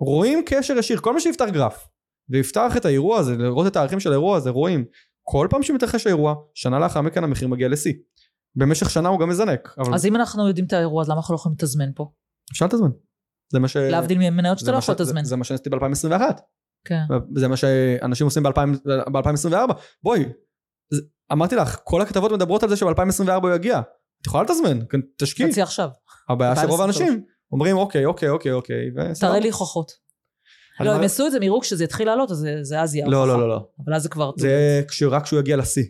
ורואים 0.00 0.42
קשר 0.46 0.78
ישיר, 0.78 1.00
כל 1.00 1.14
מי 1.14 1.20
שיפתח 1.20 1.46
גרף 1.52 1.88
ויפתח 2.28 2.76
את 2.76 2.84
האירוע 2.84 3.18
הזה, 3.18 3.36
לראות 3.36 3.66
את 3.66 3.76
הערכים 3.76 4.00
של 4.00 4.10
האירוע 4.10 4.36
הזה, 4.36 4.50
רואים, 4.50 4.84
כל 5.30 5.46
פעם 5.50 5.62
שמתרחש 5.62 6.06
האירוע, 6.06 6.34
שנה 6.54 6.78
לאחר 6.78 7.00
מכן 7.00 7.24
המחיר 7.24 7.48
מגיע 7.48 7.68
לשיא. 7.68 7.92
במשך 8.56 8.90
שנה 8.90 9.08
הוא 9.08 9.20
גם 9.20 9.28
מזנק, 9.28 9.74
אבל 9.78 9.94
אז 9.94 10.06
אם 10.06 10.16
אנחנו 10.16 10.48
יודעים 10.48 10.66
את 10.66 10.72
האירוע, 10.72 11.02
אז 11.02 11.08
למה 11.08 11.16
אנחנו 11.16 11.34
לא 11.34 11.38
יכולים 11.38 11.54
לתזמן 11.58 11.92
פה? 11.94 12.10
אפשר 12.52 12.66
לתזמן. 12.66 12.88
זה 13.52 13.58
מה 13.58 13.68
ש... 13.68 13.76
להבדיל 13.76 14.18
ממניות 14.18 14.58
שאתה 14.58 14.72
לא 14.72 14.76
יכול 14.76 14.94
לתזמן. 14.94 15.24
זה- 15.24 15.28
זה 15.28 15.36
מה 15.36 15.44
שעשיתי 15.44 15.70
ב-2021. 15.70 16.22
כן. 16.84 17.00
זה 17.36 17.48
מה 17.48 17.56
שאנשים 17.56 18.26
עושים 18.26 18.42
ב-2024. 18.42 19.72
בואי, 20.02 20.24
זה- 20.92 21.02
אמרתי 21.32 21.56
לך, 21.56 21.78
כל 21.84 22.02
הכתבות 22.02 22.32
מדברות 22.32 22.62
על 22.62 22.68
זה 22.68 22.76
שב-2024 22.76 23.32
הוא 23.42 23.50
יגיע. 23.50 23.78
את 24.22 24.26
יכולה 24.26 24.42
לתזמן, 24.42 24.78
כן, 24.90 24.98
תשקיעי. 25.18 25.50
חצי 25.52 25.62
עכשיו. 25.62 25.88
הבעיה 26.28 26.56
שרוב 26.56 26.80
2023. 26.80 27.00
האנשים 27.00 27.24
אומרים 27.52 27.76
אוקיי, 27.76 28.04
אוקיי, 28.04 28.28
אוקיי, 28.30 28.52
אוקיי. 28.52 28.90
תראה 29.20 29.38
לי 29.38 29.48
הוכחות. 29.48 30.07
לא, 30.80 30.94
הם 30.94 31.02
יעשו 31.02 31.26
את 31.26 31.32
זה 31.32 31.40
מראו 31.40 31.60
כשזה 31.60 31.84
יתחיל 31.84 32.06
לעלות, 32.06 32.30
אז 32.30 32.46
זה- 32.62 32.80
אז 32.82 32.94
יהיה 32.94 33.06
לא, 33.08 33.16
הוכחה. 33.16 33.32
לא, 33.36 33.40
לא, 33.40 33.48
לא. 33.48 33.68
אבל 33.84 33.94
אז 33.94 34.02
זה 34.02 34.08
כבר... 34.08 34.30
זה 34.36 34.82
רק 35.10 35.24
כשהוא 35.24 35.40
יגיע 35.40 35.56
לשיא. 35.56 35.84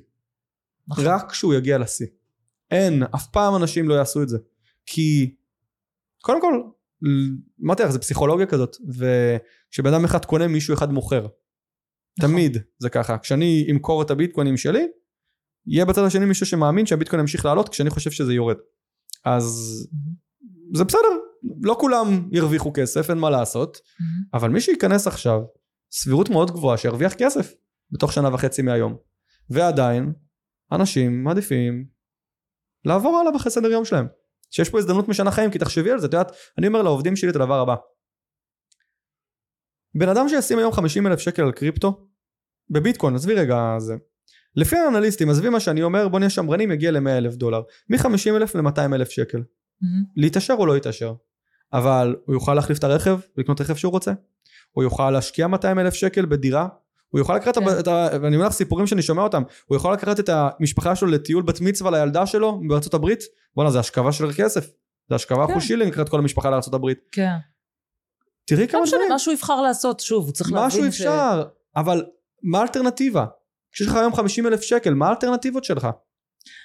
נכון. 0.89 1.05
רק 1.07 1.31
כשהוא 1.31 1.55
יגיע 1.55 1.79
לשיא. 1.79 2.07
אין, 2.71 3.03
אף 3.15 3.27
פעם 3.27 3.57
אנשים 3.57 3.89
לא 3.89 3.95
יעשו 3.95 4.23
את 4.23 4.29
זה. 4.29 4.39
כי, 4.87 5.35
קודם 6.23 6.41
כל, 6.41 6.63
אמרתי 7.65 7.83
לך, 7.83 7.91
זה 7.91 7.99
פסיכולוגיה 7.99 8.47
כזאת, 8.47 8.77
וכשבן 8.89 9.95
אדם 9.95 10.05
אחד 10.05 10.25
קונה, 10.25 10.49
מישהו 10.49 10.75
אחד 10.75 10.93
מוכר. 10.93 11.27
נכון. 12.19 12.31
תמיד 12.31 12.57
זה 12.79 12.89
ככה. 12.91 13.19
כשאני 13.19 13.67
אמכור 13.71 14.03
את 14.03 14.11
הביטקוינים 14.11 14.57
שלי, 14.57 14.87
יהיה 15.67 15.85
בצד 15.85 16.03
השני 16.03 16.25
מישהו 16.27 16.47
שמאמין 16.47 16.87
שהביטקוין 16.87 17.21
ימשיך 17.21 17.45
לעלות 17.45 17.69
כשאני 17.69 17.91
חושב 17.91 18.11
שזה 18.11 18.33
יורד. 18.35 18.57
אז 19.25 19.45
זה 20.75 20.85
בסדר, 20.85 21.01
לא 21.63 21.77
כולם 21.81 22.29
ירוויחו 22.33 22.73
כסף, 22.75 23.11
אין 23.11 23.19
מה 23.19 23.31
לעשות, 23.31 23.79
מהמם. 24.01 24.23
אבל 24.35 24.51
מי 24.51 24.61
שייכנס 24.61 25.07
עכשיו, 25.07 25.41
סבירות 25.93 26.31
מאוד 26.31 26.51
גבוהה 26.51 26.77
שירוויח 26.77 27.15
כסף 27.15 27.55
בתוך 27.91 28.13
שנה 28.13 28.35
וחצי 28.35 28.63
מהיום. 28.63 28.97
ועדיין, 29.51 30.13
אנשים 30.73 31.25
מעדיפים 31.25 31.87
לעבור 32.85 33.19
הלאה 33.19 33.37
אחרי 33.37 33.51
סדר 33.51 33.71
יום 33.71 33.85
שלהם. 33.85 34.07
שיש 34.51 34.71
פה 34.71 34.79
הזדמנות 34.79 35.09
משנה 35.09 35.31
חיים, 35.31 35.51
כי 35.51 35.59
תחשבי 35.59 35.91
על 35.91 35.99
זה, 35.99 36.07
את 36.07 36.13
יודעת, 36.13 36.33
אני 36.59 36.67
אומר 36.67 36.83
לעובדים 36.83 37.17
שלי 37.17 37.31
את 37.31 37.37
הדבר 37.37 37.61
הבא. 37.61 37.75
בן 39.95 40.09
אדם 40.09 40.29
שישים 40.29 40.59
היום 40.59 40.73
50 40.73 41.07
אלף 41.07 41.19
שקל 41.19 41.43
על 41.43 41.53
קריפטו, 41.53 42.09
בביטקוין, 42.71 43.15
עזבי 43.15 43.35
רגע 43.35 43.75
זה. 43.79 43.95
לפי 44.57 44.77
האנליסטים, 44.77 45.31
עזבי 45.31 45.49
מה 45.49 45.61
שאני 45.61 45.83
אומר, 45.83 46.09
בוא 46.09 46.19
נהיה 46.19 46.31
שמרנים, 46.31 46.73
יגיע 46.73 46.91
ל-100 46.91 47.11
אלף 47.11 47.35
דולר. 47.35 47.63
מ-50 47.91 48.37
אלף 48.37 48.55
ל-200 48.55 48.95
אלף 48.95 49.11
שקל. 49.11 49.39
מהמם. 49.39 50.05
להתעשר 50.17 50.55
או 50.55 50.67
לא 50.67 50.75
להתעשר. 50.75 51.15
אבל 51.73 52.17
הוא 52.27 52.35
יוכל 52.35 52.55
להחליף 52.55 52.79
את 52.79 52.85
הרכב, 52.85 53.19
לקנות 53.37 53.61
רכב 53.61 53.75
שהוא 53.75 53.93
רוצה. 53.93 54.13
הוא 54.73 54.85
יוכל 54.85 55.11
להשקיע 55.11 55.47
200 55.47 55.79
אלף 55.79 55.95
שקל 55.95 56.27
בדירה. 56.27 56.69
הוא 57.09 57.19
יוכל 57.19 57.37
לקחת, 57.37 57.59
כן. 57.59 57.79
את 57.81 57.89
ה... 57.89 58.09
ואני 58.23 58.37
אומר 58.37 58.47
לך 58.47 58.53
סיפורים 58.53 58.87
שאני 58.87 59.03
שומע 59.03 59.23
אותם, 59.23 59.43
הוא 59.67 59.77
יכול 59.77 59.93
לקחת 59.93 60.21
את 60.21 60.29
המשפחה 60.29 60.97
שלו 60.97 61.09
לטיול 61.09 61.43
בת 61.43 61.61
מצווה 61.61 61.91
לילדה 61.91 62.27
שלו 62.27 62.61
בארצות 62.69 62.95
הברית, 62.95 63.21
בואנה 63.55 63.71
זה 63.71 63.79
השכבה 63.79 64.13
של 64.13 64.33
כסף. 64.37 64.71
זה 65.09 65.15
השכבה 65.15 65.47
כן. 65.47 65.61
שילינג 65.61 65.93
לקחת 65.93 66.09
כל 66.09 66.19
המשפחה 66.19 66.51
לארצות 66.51 66.75
הברית. 66.75 66.99
כן. 67.13 67.37
תראי 68.45 68.67
לא 68.67 68.73
כמה 68.73 68.83
דברים. 68.87 69.09
מה 69.09 69.19
שהוא 69.19 69.35
יבחר 69.35 69.61
לעשות, 69.61 70.01
שוב, 70.01 70.25
הוא 70.25 70.33
צריך 70.33 70.53
להבין 70.53 70.67
משהו 70.67 70.87
אפשר, 70.87 71.45
אבל 71.77 72.05
מה 72.43 72.59
האלטרנטיבה? 72.59 73.27
כשיש 73.73 73.89
לך 73.89 73.95
היום 73.95 74.15
50 74.15 74.47
אלף 74.47 74.61
שקל, 74.61 74.95
מה 74.95 75.07
האלטרנטיבות 75.07 75.65
שלך? 75.65 75.89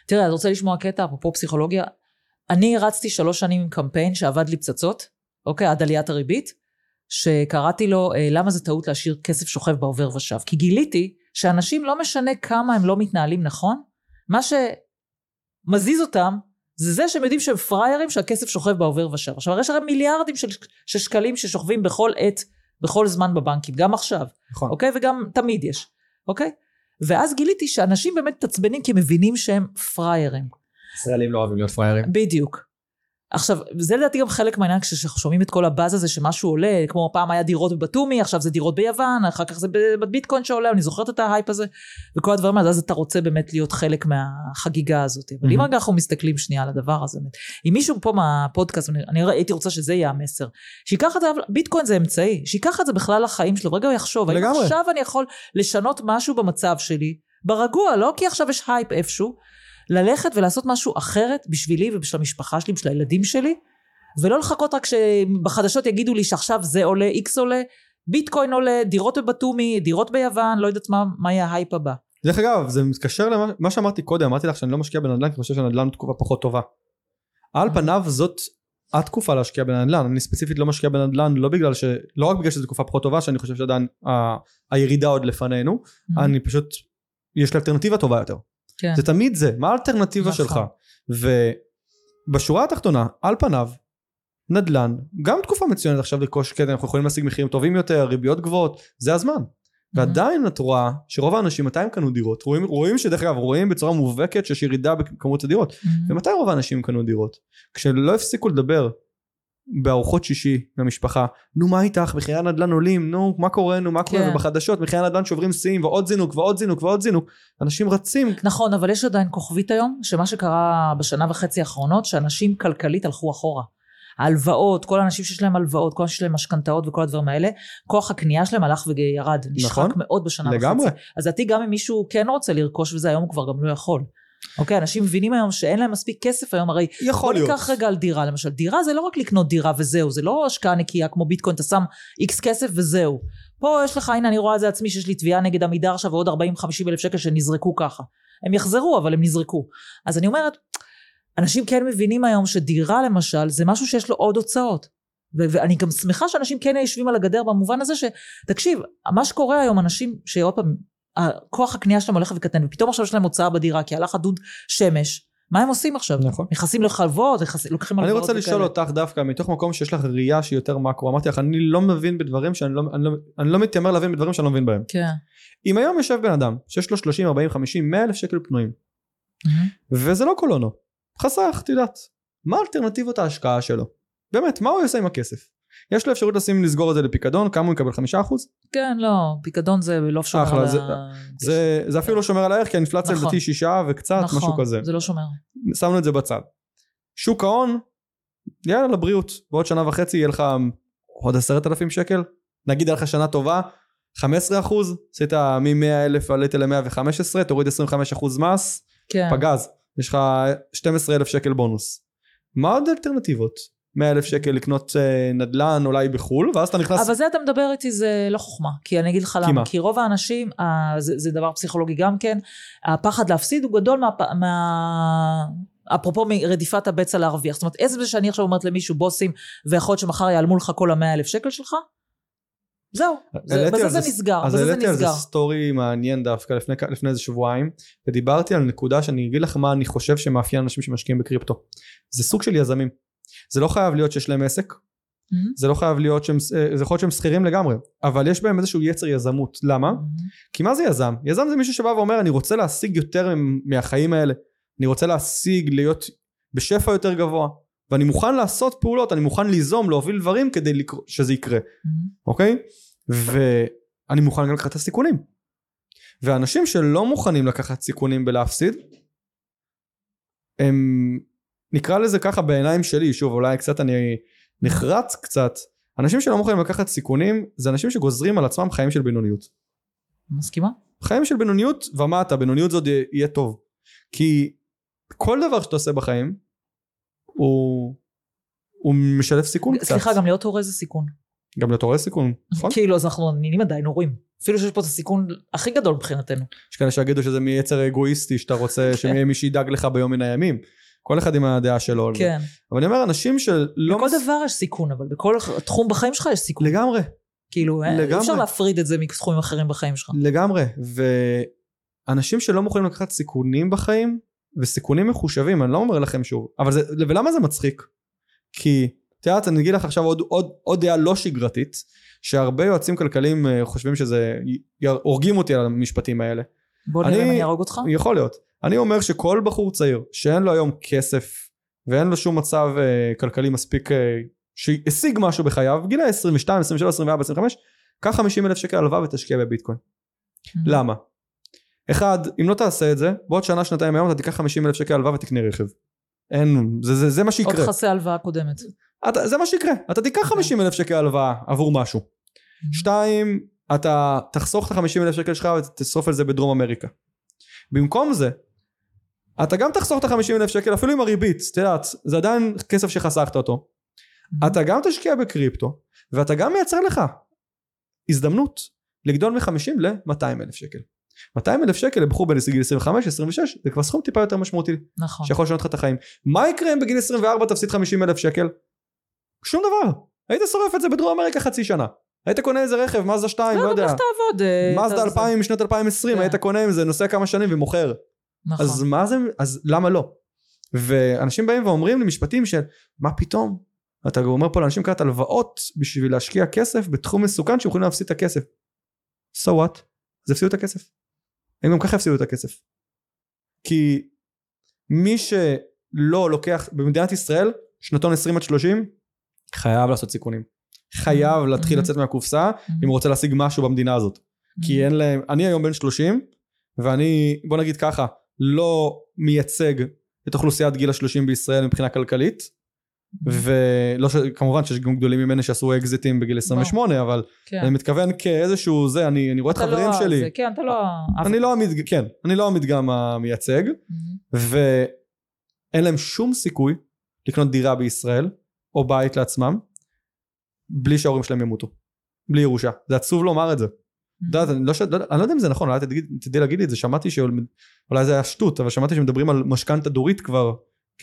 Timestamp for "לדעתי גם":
33.98-34.30, 131.28-131.62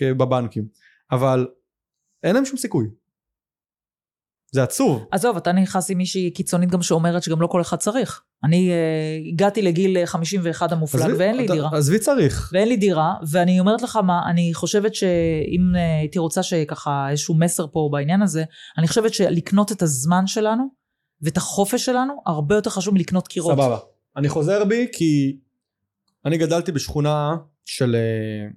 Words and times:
בבנקים, 0.02 0.68
אבל 1.10 1.48
אין 2.22 2.34
להם 2.34 2.44
שום 2.44 2.56
סיכוי. 2.56 2.86
זה 4.52 4.62
עצוב. 4.62 5.04
עזוב, 5.10 5.36
אתה 5.36 5.52
נכנס 5.52 5.90
עם 5.90 5.98
מישהי 5.98 6.30
קיצונית 6.30 6.70
גם 6.70 6.82
שאומרת 6.82 7.22
שגם 7.22 7.40
לא 7.40 7.46
כל 7.46 7.60
אחד 7.60 7.76
צריך. 7.76 8.22
אני 8.44 8.70
uh, 8.70 9.28
הגעתי 9.32 9.62
לגיל 9.62 9.96
אה, 9.96 10.06
51 10.06 10.72
המופלג 10.72 11.02
עזבי- 11.02 11.14
ואין 11.18 11.36
לי 11.36 11.44
אתה- 11.44 11.52
דירה. 11.52 11.70
עזבי 11.76 11.98
צריך. 11.98 12.50
ואין 12.52 12.68
לי 12.68 12.76
דירה, 12.76 13.14
ואני 13.30 13.60
אומרת 13.60 13.82
לך 13.82 13.96
מה, 13.96 14.20
אני 14.30 14.54
חושבת 14.54 14.94
שאם 14.94 15.76
אה, 15.76 15.98
הייתי 15.98 16.18
רוצה 16.18 16.42
שככה 16.42 17.06
איזשהו 17.10 17.34
מסר 17.34 17.66
פה 17.72 17.88
בעניין 17.92 18.22
הזה, 18.22 18.44
אני 18.78 18.88
חושבת 18.88 19.14
שלקנות 19.14 19.72
את 19.72 19.82
הזמן 19.82 20.26
שלנו 20.26 20.64
ואת 21.22 21.36
החופש 21.36 21.84
שלנו 21.84 22.12
הרבה 22.26 22.54
יותר 22.54 22.70
חשוב 22.70 22.94
מלקנות 22.94 23.28
קירות. 23.28 23.52
סבבה. 23.54 23.78
אני 24.16 24.28
חוזר 24.28 24.64
בי 24.64 24.86
כי 24.92 25.36
אני 26.26 26.38
גדלתי 26.38 26.72
בשכונה 26.72 27.36
של... 27.64 27.94
אה, 27.96 28.50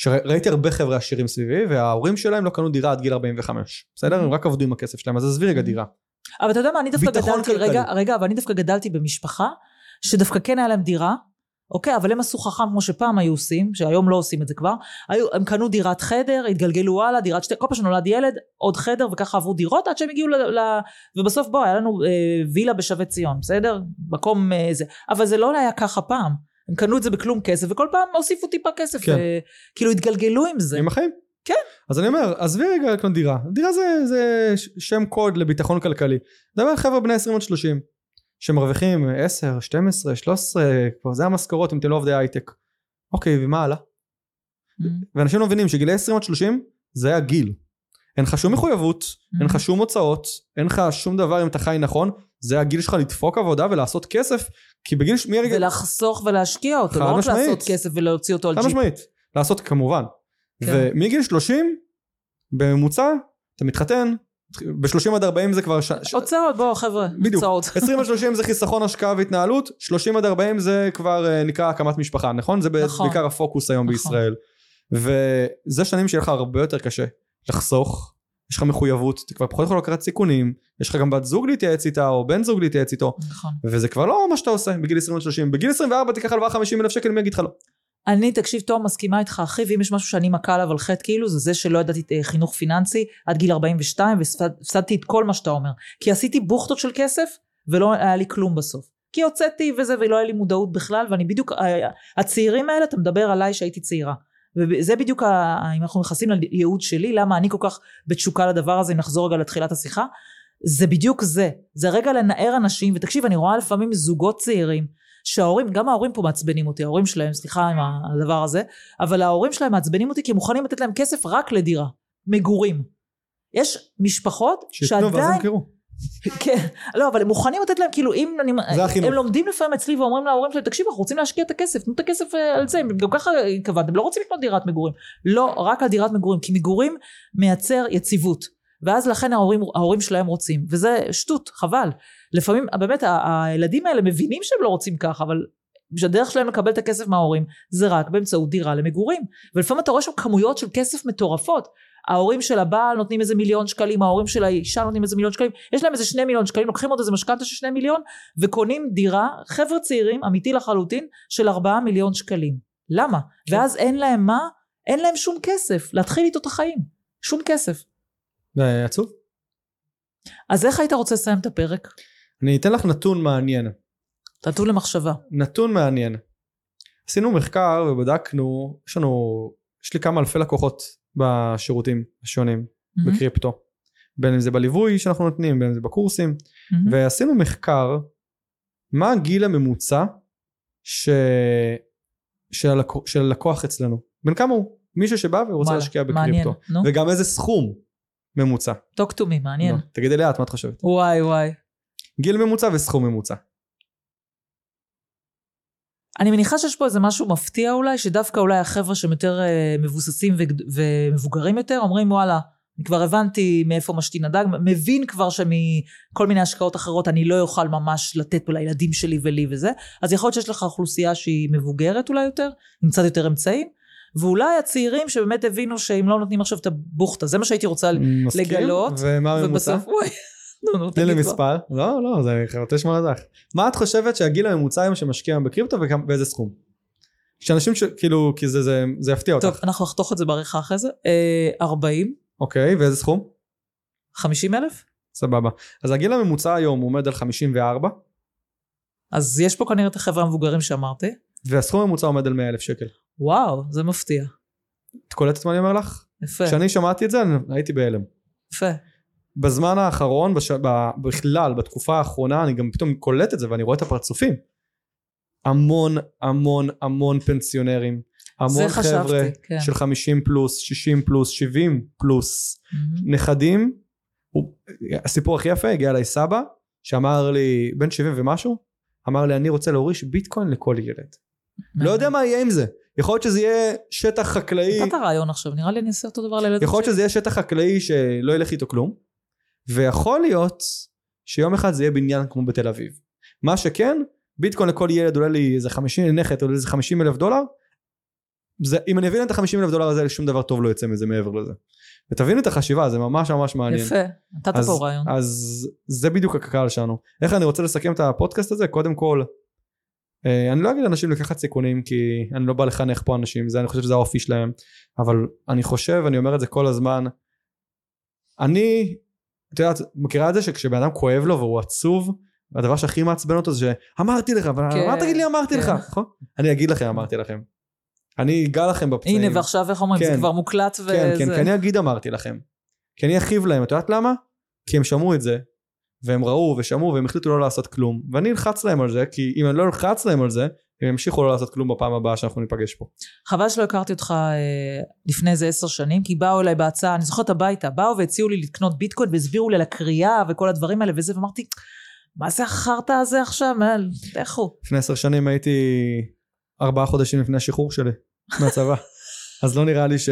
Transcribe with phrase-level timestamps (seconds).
[0.00, 4.24] שראיתי הרבה חבר'ה עשירים סביבי וההורים שלהם לא קנו דירה עד גיל 45 בסדר?
[4.24, 5.84] הם רק עבדו עם הכסף שלהם אז עזבי רגע דירה.
[6.40, 7.54] אבל אתה יודע מה, אני דווקא גדלתי.
[7.54, 9.48] רגע, רגע, אבל אני דווקא גדלתי במשפחה
[10.02, 11.14] שדווקא כן היה להם דירה,
[11.70, 14.74] אוקיי, אבל הם עשו חכם כמו שפעם היו עושים, שהיום לא עושים את זה כבר,
[15.08, 19.06] היו, הם קנו דירת חדר, התגלגלו הלאה, דירת שתי, כל פעם שנולד ילד, עוד חדר
[19.12, 20.34] וככה עברו דירות עד שהם הגיעו ל...
[20.34, 20.80] ל
[21.16, 23.80] ובסוף בוא, היה לנו אה, וילה בשבי ציון, בסדר?
[24.10, 26.49] מקום אה, זה, אבל זה לא היה ככה פעם.
[26.70, 29.16] הם קנו את זה בכלום כסף, וכל פעם הוסיפו טיפה כסף, כן.
[29.74, 30.78] וכאילו התגלגלו עם זה.
[30.78, 31.10] עם החיים
[31.44, 31.54] כן.
[31.90, 33.38] אז אני אומר, עזבי רגע לקנות דירה.
[33.52, 36.18] דירה זה, זה שם קוד לביטחון כלכלי.
[36.56, 37.80] דבר על חבר'ה בני 20 עד 30,
[38.38, 42.50] שמרוויחים 10, 12, 13, כבר זה המשכורות אם אתם לא עובדי הייטק.
[43.12, 43.76] אוקיי, ומה הלאה?
[43.76, 44.86] Mm-hmm.
[45.14, 47.52] ואנשים לא מבינים שגילי 20 עד 30 זה הגיל.
[48.16, 49.04] אין לך שום מחויבות,
[49.40, 52.96] אין לך שום הוצאות, אין לך שום דבר אם אתה חי נכון, זה הגיל שלך
[53.00, 54.48] לדפוק עבודה ולעשות כסף,
[54.84, 57.48] כי בגיל, ש- מהרגע, ולחסוך ולהשקיע אותו, חד לא רק משמעית.
[57.48, 58.70] לעשות כסף ולהוציא אותו על חד ג'יפ.
[58.70, 58.94] משמעית,
[59.36, 60.02] לעשות כמובן.
[60.64, 60.90] כן.
[60.94, 61.76] ומגיל 30,
[62.52, 63.12] בממוצע,
[63.56, 64.14] אתה מתחתן,
[64.80, 65.80] ב-30 עד 40 זה כבר...
[65.80, 65.92] ש...
[66.14, 67.34] הוצאות, בואו חבר'ה, בדיוק.
[67.34, 67.64] הוצאות.
[67.76, 71.98] 20 עד 30 זה חיסכון השקעה והתנהלות, 30 עד 40 זה כבר אה, נקרא הקמת
[71.98, 72.60] משפחה, נכון?
[72.60, 73.06] זה נכון.
[73.06, 73.96] בעיקר הפוקוס היום נכון.
[73.96, 74.34] בישראל.
[74.92, 77.04] וזה שנים שיהיה לך הרבה יותר קשה
[77.50, 78.14] לחסוך,
[78.50, 81.86] יש לך מחויבות, אתה כבר פחות יכול לקחת סיכונים, יש לך גם בת זוג להתייעץ
[81.86, 83.50] איתה או בן זוג להתייעץ איתו, נכון.
[83.64, 85.50] וזה כבר לא מה שאתה עושה בגיל 20 עד 30.
[85.50, 87.50] בגיל 24 תיקח הלוואה 50 אלף שקל, מי יגיד לך לא?
[88.06, 91.28] אני, תקשיב, תום, מסכימה איתך, אחי, ואם יש משהו שאני מכה עליו על חטא, כאילו,
[91.28, 95.50] זה זה שלא ידעתי אה, חינוך פיננסי עד גיל 42, והפסדתי את כל מה שאתה
[95.50, 95.70] אומר.
[96.00, 97.36] כי עשיתי בוכטות של כסף,
[97.68, 98.86] ולא היה לי כלום בסוף.
[99.12, 103.30] כי הוצאתי וזה, ולא היה לי מודעות בכלל, ואני בדיוק, אה, הצעירים האלה, אתה מדבר
[103.30, 104.14] עליי שהייתי צעירה.
[104.56, 108.92] וזה בדיוק, ה- אם אנחנו נכנסים לייעוד שלי, למה אני כל כך בתשוקה לדבר הזה,
[108.92, 110.04] אם נחזור רגע לתחילת השיחה,
[110.64, 111.50] זה בדיוק זה.
[111.74, 114.86] זה רגע לנער אנשים, ותקשיב, אני רואה לפעמים זוגות צעירים,
[115.24, 118.62] שההורים, גם ההורים פה מעצבנים אותי, ההורים שלהם, סליחה עם הדבר הזה,
[119.00, 121.86] אבל ההורים שלהם מעצבנים אותי כי הם מוכנים לתת להם כסף רק לדירה,
[122.26, 122.82] מגורים.
[123.54, 125.66] יש משפחות שיתנו ואז שעדיין, ימכרו.
[126.40, 128.52] כן, לא, אבל הם מוכנים לתת להם, כאילו אם אני.
[129.06, 132.00] הם לומדים לפעמים אצלי ואומרים להורים שלהם, תקשיב, אנחנו רוצים להשקיע את הכסף, תנו את
[132.00, 134.94] הכסף אה, על זה, גם ככה התכוונתם, לא רוצים לקנות דירת מגורים.
[135.24, 136.96] לא, רק על דירת מגורים, כי מגורים
[137.34, 138.44] מייצר יציבות.
[138.82, 141.88] ואז לכן ההורים, ההורים שלהם רוצים, וזה שטות, חבל.
[142.32, 145.36] לפעמים, באמת, הילדים האלה מבינים שהם לא רוצים ככה, אבל
[145.96, 149.22] שהדרך שלהם לקבל את הכסף מההורים זה רק באמצעות דירה למגורים.
[149.54, 151.68] ולפעמים אתה רואה שם כמויות של כסף מטורפות.
[152.08, 155.84] ההורים של הבעל נותנים איזה מיליון שקלים, ההורים של האישה נותנים איזה מיליון שקלים, יש
[155.84, 158.02] להם איזה שני מיליון שקלים, לוקחים עוד איזה משכנתה של שני מיליון,
[158.38, 162.56] וקונים דירה, חבר'ה צעירים, אמיתי לחלוטין, של ארבעה מיליון שקלים.
[162.90, 163.20] למה?
[163.46, 163.56] כן.
[163.56, 164.48] ואז אין להם מה?
[164.86, 166.78] אין להם שום כסף, להתחיל איתו את החיים.
[167.22, 167.82] שום כסף.
[168.54, 169.12] זה עצוב.
[170.48, 171.88] אז איך היית רוצה לסיים את הפרק?
[172.42, 173.72] אני אתן לך נתון מעניין.
[174.46, 175.12] נתון למחשבה.
[175.30, 176.16] נתון מעניין.
[177.08, 179.10] עשינו מחקר ובדקנו, יש לנו,
[179.84, 180.82] יש לי כמה אלפי לקוחות
[181.16, 183.58] בשירותים השונים מהמם, בקריפטו.
[184.16, 186.34] בין אם זה בליווי שאנחנו נותנים, בין אם זה בקורסים.
[186.72, 186.92] מהמם.
[186.92, 187.98] ועשינו מחקר,
[188.92, 190.04] מה הגיל הממוצע
[190.82, 191.08] ש...
[192.52, 194.02] של, הלקוח, של הלקוח אצלנו.
[194.24, 194.78] בין כמה הוא?
[194.96, 196.72] מישהו שבא ורוצה להשקיע מעניין, בקריפטו.
[196.72, 196.82] נו.
[196.86, 197.74] וגם איזה סכום
[198.36, 198.72] ממוצע.
[199.00, 199.74] talk to me, מעניין.
[199.74, 200.80] נו, תגידי לאט מה את חושבת.
[200.82, 201.52] וואי וואי.
[202.20, 203.34] גיל ממוצע וסכום ממוצע.
[206.20, 210.36] אני מניחה שיש פה איזה משהו מפתיע אולי, שדווקא אולי החבר'ה שהם יותר אה, מבוססים
[210.74, 212.38] ומבוגרים יותר, אומרים וואלה,
[212.78, 217.68] אני כבר הבנתי מאיפה משתין הדג, מבין כבר שמכל מיני השקעות אחרות אני לא אוכל
[217.68, 219.70] ממש לתת פה לילדים שלי ולי וזה,
[220.02, 222.50] אז יכול להיות שיש לך אוכלוסייה שהיא מבוגרת אולי יותר,
[222.82, 223.68] עם קצת יותר אמצעים,
[224.16, 228.44] ואולי הצעירים שבאמת הבינו שאם לא נותנים עכשיו את הבוכטה, זה מה שהייתי רוצה מסכים?
[228.44, 229.72] לגלות, ומה הממוצע?
[229.72, 229.94] ובסוף,
[230.62, 231.14] נו נו, תני לי.
[231.14, 231.56] מספר.
[231.70, 233.20] לא, לא, זה לשמוע לדעת.
[233.54, 236.50] מה את חושבת שהגיל הממוצע היום שמשקיע היום בקריפטו וכמה- באיזה סכום?
[237.40, 239.46] שאנשים שכאילו, כי זה, זה, זה יפתיע אותך.
[239.46, 240.88] טוב, אנחנו נחתוך את זה בעריכה אחרי זה.
[241.06, 243.28] אה, 40, אוקיי, ואיזה סכום?
[244.14, 244.84] 50 אלף?
[245.14, 245.50] סבבה.
[245.84, 247.88] אז הגיל הממוצע היום עומד על 54,
[249.12, 251.06] אז יש פה כנראה את החבר'ה המבוגרים שאמרתי.
[251.44, 252.86] והסכום הממוצע עומד על 100 אלף שקל.
[253.18, 254.24] וואו, זה מפתיע.
[255.08, 256.04] את קולטת מה אני אומר לך?
[256.24, 258.00] יפה, כשאני שמעתי את זה, אני הייתי בהלם.
[258.54, 258.70] יפה.
[259.36, 260.50] בזמן האחרון, בש...
[260.50, 260.90] ב...
[261.02, 264.34] בכלל, בתקופה האחרונה, אני גם פתאום קולט את זה ואני רואה את הפרצופים.
[265.44, 268.00] המון המון המון פנסיונרים.
[268.40, 269.60] המון חשבתי, חבר'ה כן.
[269.60, 272.60] של 50 פלוס, 60 פלוס, 70 פלוס.
[272.72, 273.14] מהמם.
[273.14, 273.72] נכדים,
[274.30, 274.54] הוא,
[275.04, 276.42] הסיפור הכי יפה, הגיע אליי סבא,
[276.82, 278.56] שאמר לי, בן 70 ומשהו,
[279.08, 281.16] אמר לי, אני רוצה להוריש ביטקוין לכל ילד.
[281.74, 282.66] לא יודע מה יהיה עם זה.
[282.98, 286.40] יכול להיות שזה יהיה שטח חקלאי, נתת רעיון עכשיו, נראה לי אני אעשה אותו דבר
[286.40, 286.92] לילדים יכול להיות.
[286.92, 288.94] שזה יהיה שטח חקלאי שלא ילך איתו כלום,
[289.68, 290.62] ויכול להיות
[291.24, 292.92] שיום אחד זה יהיה בניין כמו בתל אביב.
[293.42, 294.02] מה שכן,
[294.38, 297.42] ביטקוין לכל ילד עולה לי איזה 50 נכד עולה איזה 50 אלף דולר,
[298.64, 301.06] זה, אם אני אבין את ה-50 אלף דולר הזה, שום דבר טוב לא יצא מזה
[301.06, 301.52] מעבר לזה.
[302.12, 303.86] ותבינו את החשיבה, זה ממש ממש מעניין.
[303.86, 304.02] יפה,
[304.32, 305.08] נתת פה רעיון.
[305.08, 306.98] אז זה בדיוק הקהל שלנו.
[307.22, 308.68] איך אני רוצה לסכם את הפודקאסט הזה?
[308.68, 309.22] קודם כל,
[310.26, 313.60] אה, אני לא אגיד לאנשים לקחת סיכונים כי אני לא בא לחנך פה אנשים, זה
[313.60, 314.52] אני חושב שזה האופי שלהם,
[314.98, 315.16] אבל
[315.48, 317.04] אני חושב, אני אומר את זה כל הזמן,
[318.40, 318.96] אני,
[319.54, 322.16] את יודעת, מכירה את זה שכשבן אדם כואב לו והוא עצוב,
[322.56, 325.60] הדבר שהכי מעצבן אותו זה שאמרתי לך, אבל כן, מה תגיד לי אמרתי כן.
[325.60, 326.04] לך, נכון?
[326.38, 327.40] אני אגיד לכם אמרתי לכם.
[328.18, 329.22] אני אגע לכם בפצעים.
[329.22, 330.16] הנה, ועכשיו איך אומרים, זה כן.
[330.16, 330.92] כבר מוקלט וזה.
[330.92, 332.38] כן, כן, כי אני אגיד אמרתי לכם.
[332.96, 334.12] כי אני אכאיב להם, את יודעת למה?
[334.66, 335.38] כי הם שמעו את זה,
[336.04, 338.02] והם ראו ושמעו והם החליטו לא לעשות כלום.
[338.12, 340.48] ואני אלחץ להם על זה, כי אם אני לא אלחץ להם על זה,
[340.82, 342.84] הם ימשיכו לא לעשות כלום בפעם הבאה שאנחנו ניפגש פה.
[343.28, 347.30] חבל שלא הכרתי אותך אה, לפני איזה עשר שנים, כי באו אליי בהצעה, אני זוכרת
[347.30, 351.44] הביתה, באו והציעו לי לקנות ביטקוין והסבירו לי על הקריאה וכל הדברים האלה וזה, ואמרתי,
[352.16, 353.54] מה זה החרטא הזה עכשיו?
[353.58, 353.76] מה,
[354.16, 354.56] לכו.
[354.64, 355.50] לפני עשר שנים הייתי
[356.62, 357.90] ארבעה חודשים לפני השחרור שלי
[358.40, 358.74] מהצבא.
[359.42, 360.08] אז לא נראה לי ש...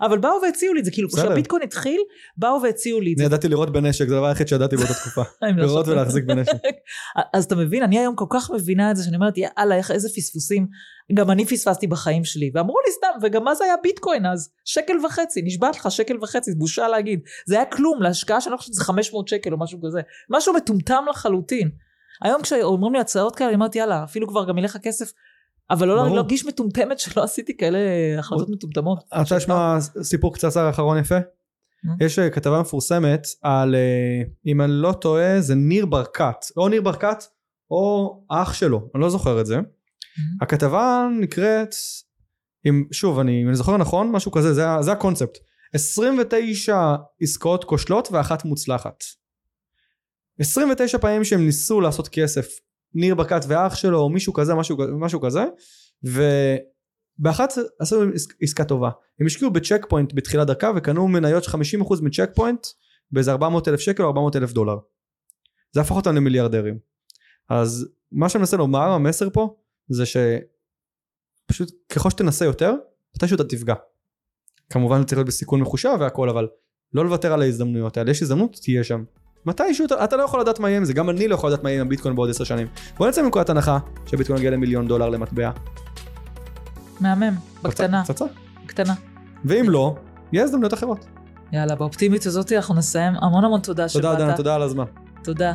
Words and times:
אבל 0.00 0.18
באו 0.18 0.42
והציעו 0.42 0.74
לי 0.74 0.80
את 0.80 0.84
זה, 0.84 0.90
כאילו. 0.90 1.08
כשהביטקוין 1.08 1.62
התחיל, 1.62 2.00
באו 2.36 2.62
והציעו 2.62 3.00
לי 3.00 3.12
את 3.12 3.18
אני 3.18 3.24
זה. 3.28 3.34
ידעתי 3.34 3.48
לראות 3.48 3.72
בנשק, 3.72 4.08
זה 4.08 4.14
הדבר 4.14 4.26
היחיד 4.26 4.48
שידעתי 4.48 4.76
באותה 4.76 4.94
תקופה. 4.94 5.22
אני 5.42 5.56
לא 5.56 5.66
לראות. 5.66 5.88
ולהחזיק 5.88 6.24
בנשק. 6.24 6.52
אז 7.34 7.44
אתה 7.44 7.56
מבין, 7.56 7.82
אני 7.82 7.98
היום 7.98 8.16
כל 8.16 8.26
כך 8.30 8.50
מבינה 8.50 8.90
את 8.90 8.96
זה, 8.96 9.04
שאני 9.04 9.16
אומרת, 9.16 9.34
יאללה, 9.38 9.76
איזה 9.90 10.08
פספוסים. 10.08 10.66
גם 11.14 11.30
אני 11.30 11.46
פספסתי 11.46 11.86
בחיים 11.86 12.24
שלי, 12.24 12.50
ואמרו 12.54 12.76
לי 12.86 12.92
סתם, 12.92 13.18
וגם 13.22 13.44
מה 13.44 13.54
זה 13.54 13.64
היה 13.64 13.74
ביטקוין 13.82 14.26
אז? 14.26 14.50
שקל 14.64 15.06
וחצי, 15.06 15.42
נשבעת 15.42 15.76
לך, 15.76 15.90
שקל 15.90 16.16
וחצי, 16.22 16.54
בושה 16.54 16.88
להגיד. 16.88 17.20
זה 17.46 17.54
היה 17.54 17.64
כלום, 17.64 18.02
להשקעה 18.02 18.40
שאני 18.40 18.52
לא 18.52 18.56
חושבת 18.56 18.74
שזה 18.74 18.84
500 18.84 19.28
שקל 19.28 19.52
או 19.52 19.58
משהו 19.58 19.78
כזה. 19.82 20.00
משהו 20.30 20.54
מטומטם 20.54 21.04
לחלוטין. 21.10 21.70
היום 22.22 22.42
כשאומרים 22.42 22.92
לי 22.92 23.00
הצעות 23.00 23.36
כאלה, 23.36 23.48
אני 23.48 23.54
אומרת, 23.54 23.76
יאללה, 23.76 24.04
אפילו 24.04 24.28
כבר 24.28 24.48
גם 24.48 24.58
ילך 24.58 24.76
הכסף, 24.76 25.12
אבל 25.70 25.88
לא. 25.88 26.14
להרגיש 26.14 26.46
מטומטמת 26.46 26.98
שלא 26.98 27.22
עשיתי 27.24 27.56
כאלה 27.56 27.78
החלטות 28.18 28.48
מטומטמות. 28.48 29.04
אתה 29.22 29.36
לשמוע 29.36 29.78
סיפור 30.02 30.34
קצרצר 30.34 30.70
אחרון 30.70 30.98
יפה? 30.98 31.18
יש 32.00 32.18
אה, 32.18 32.30
כתבה 32.30 32.60
מפורסמת 32.60 33.26
על, 33.42 33.74
אה, 33.74 34.22
אם 34.46 34.60
אני 34.60 34.72
לא 34.72 34.92
טועה, 34.92 35.40
זה 35.40 35.54
ניר 35.54 35.86
ברקת. 35.86 36.36
או 36.56 36.68
ניר 36.68 36.82
ברקת, 36.82 37.24
או 37.70 38.16
האח 38.30 38.52
שלו, 38.54 38.88
אני 38.94 39.02
לא 39.02 39.10
זוכר 39.10 39.40
את 39.40 39.46
זה. 39.46 39.56
הכתבה 40.40 41.08
נקראת, 41.20 41.74
אם, 42.68 42.84
שוב, 42.92 43.18
אני, 43.18 43.42
אם 43.42 43.48
אני 43.48 43.56
זוכר 43.56 43.76
נכון, 43.76 44.12
משהו 44.12 44.32
כזה, 44.32 44.54
זה, 44.54 44.64
זה 44.80 44.92
הקונספט. 44.92 45.38
29 45.74 46.94
עסקאות 47.22 47.64
כושלות 47.64 48.08
ואחת 48.12 48.44
מוצלחת. 48.44 49.04
29 50.38 50.98
פעמים 50.98 51.24
שהם 51.24 51.46
ניסו 51.46 51.80
לעשות 51.80 52.08
כסף, 52.08 52.48
ניר 52.94 53.14
ברקת 53.14 53.40
ואח 53.48 53.74
שלו, 53.74 53.98
או 53.98 54.08
מישהו 54.08 54.32
כזה, 54.32 54.54
משהו, 54.54 54.76
משהו 54.98 55.20
כזה, 55.20 55.44
ובאחת 56.02 57.52
עס- 57.80 57.92
עסקה 58.42 58.64
טובה. 58.64 58.90
הם 59.20 59.26
השקיעו 59.26 59.50
בצ'ק 59.50 59.86
פוינט 59.88 60.12
בתחילת 60.14 60.46
דרכה 60.46 60.70
וקנו 60.76 61.08
מניות 61.08 61.44
של 61.44 61.50
50% 61.50 62.02
מצ'ק 62.02 62.30
פוינט 62.34 62.66
באיזה 63.10 63.32
400 63.32 63.68
אלף 63.68 63.80
שקל 63.80 64.02
או 64.02 64.08
400 64.08 64.36
אלף 64.36 64.52
דולר. 64.52 64.76
זה 65.72 65.80
הפך 65.80 65.96
אותם 65.96 66.14
למיליארדרים. 66.14 66.78
אז 67.48 67.88
מה 68.12 68.28
שאני 68.28 68.40
מנסה 68.40 68.56
לומר, 68.56 68.88
המסר 68.90 69.30
פה, 69.30 69.56
זה 69.88 70.04
שפשוט 70.06 71.72
ככל 71.92 72.10
שתנסה 72.10 72.44
יותר, 72.44 72.74
מתישהו 73.16 73.34
אתה 73.34 73.44
תפגע. 73.44 73.74
כמובן 74.70 75.04
צריך 75.04 75.18
להיות 75.18 75.26
בסיכון 75.26 75.60
מחושב 75.60 75.96
והכל, 76.00 76.28
אבל 76.28 76.48
לא 76.92 77.04
לוותר 77.04 77.32
על 77.32 77.42
ההזדמנויות 77.42 77.96
האלה, 77.96 78.10
יש 78.10 78.22
הזדמנות, 78.22 78.56
תהיה 78.62 78.84
שם. 78.84 79.04
מתישהו 79.46 79.86
אתה, 79.86 80.04
אתה 80.04 80.16
לא 80.16 80.22
יכול 80.22 80.40
לדעת 80.40 80.60
מה 80.60 80.68
יהיה 80.68 80.78
עם 80.78 80.84
זה, 80.84 80.92
גם 80.92 81.10
אני 81.10 81.28
לא 81.28 81.34
יכול 81.34 81.50
לדעת 81.50 81.62
מה 81.62 81.70
יהיה 81.70 81.80
עם 81.80 81.86
הביטקוין 81.86 82.14
בעוד 82.14 82.30
עשר 82.30 82.44
שנים. 82.44 82.66
בוא 82.98 83.08
נצא 83.08 83.22
מנקודת 83.22 83.50
הנחה 83.50 83.78
שהביטקוין 84.06 84.38
יגיע 84.38 84.50
למיליון 84.50 84.88
דולר 84.88 85.08
למטבע. 85.08 85.50
מהמם, 87.00 87.34
בקטנה, 87.62 88.04
פצצה. 88.04 88.24
בקטנה. 88.64 88.94
ואם 89.44 89.70
לא, 89.70 89.94
יהיה 90.32 90.44
הזדמנויות 90.44 90.74
אחרות. 90.74 91.06
יאללה, 91.52 91.74
באופטימיות 91.74 92.26
הזאת 92.26 92.52
אנחנו 92.52 92.74
נסיים. 92.74 93.12
המון 93.22 93.44
המון 93.44 93.60
תודה 93.60 93.88
תודה 93.88 94.08
שבאת. 94.08 94.18
דנה, 94.18 94.36
תודה 94.36 94.54
על 94.54 94.62
הזמן. 94.62 94.84
תודה. 95.24 95.52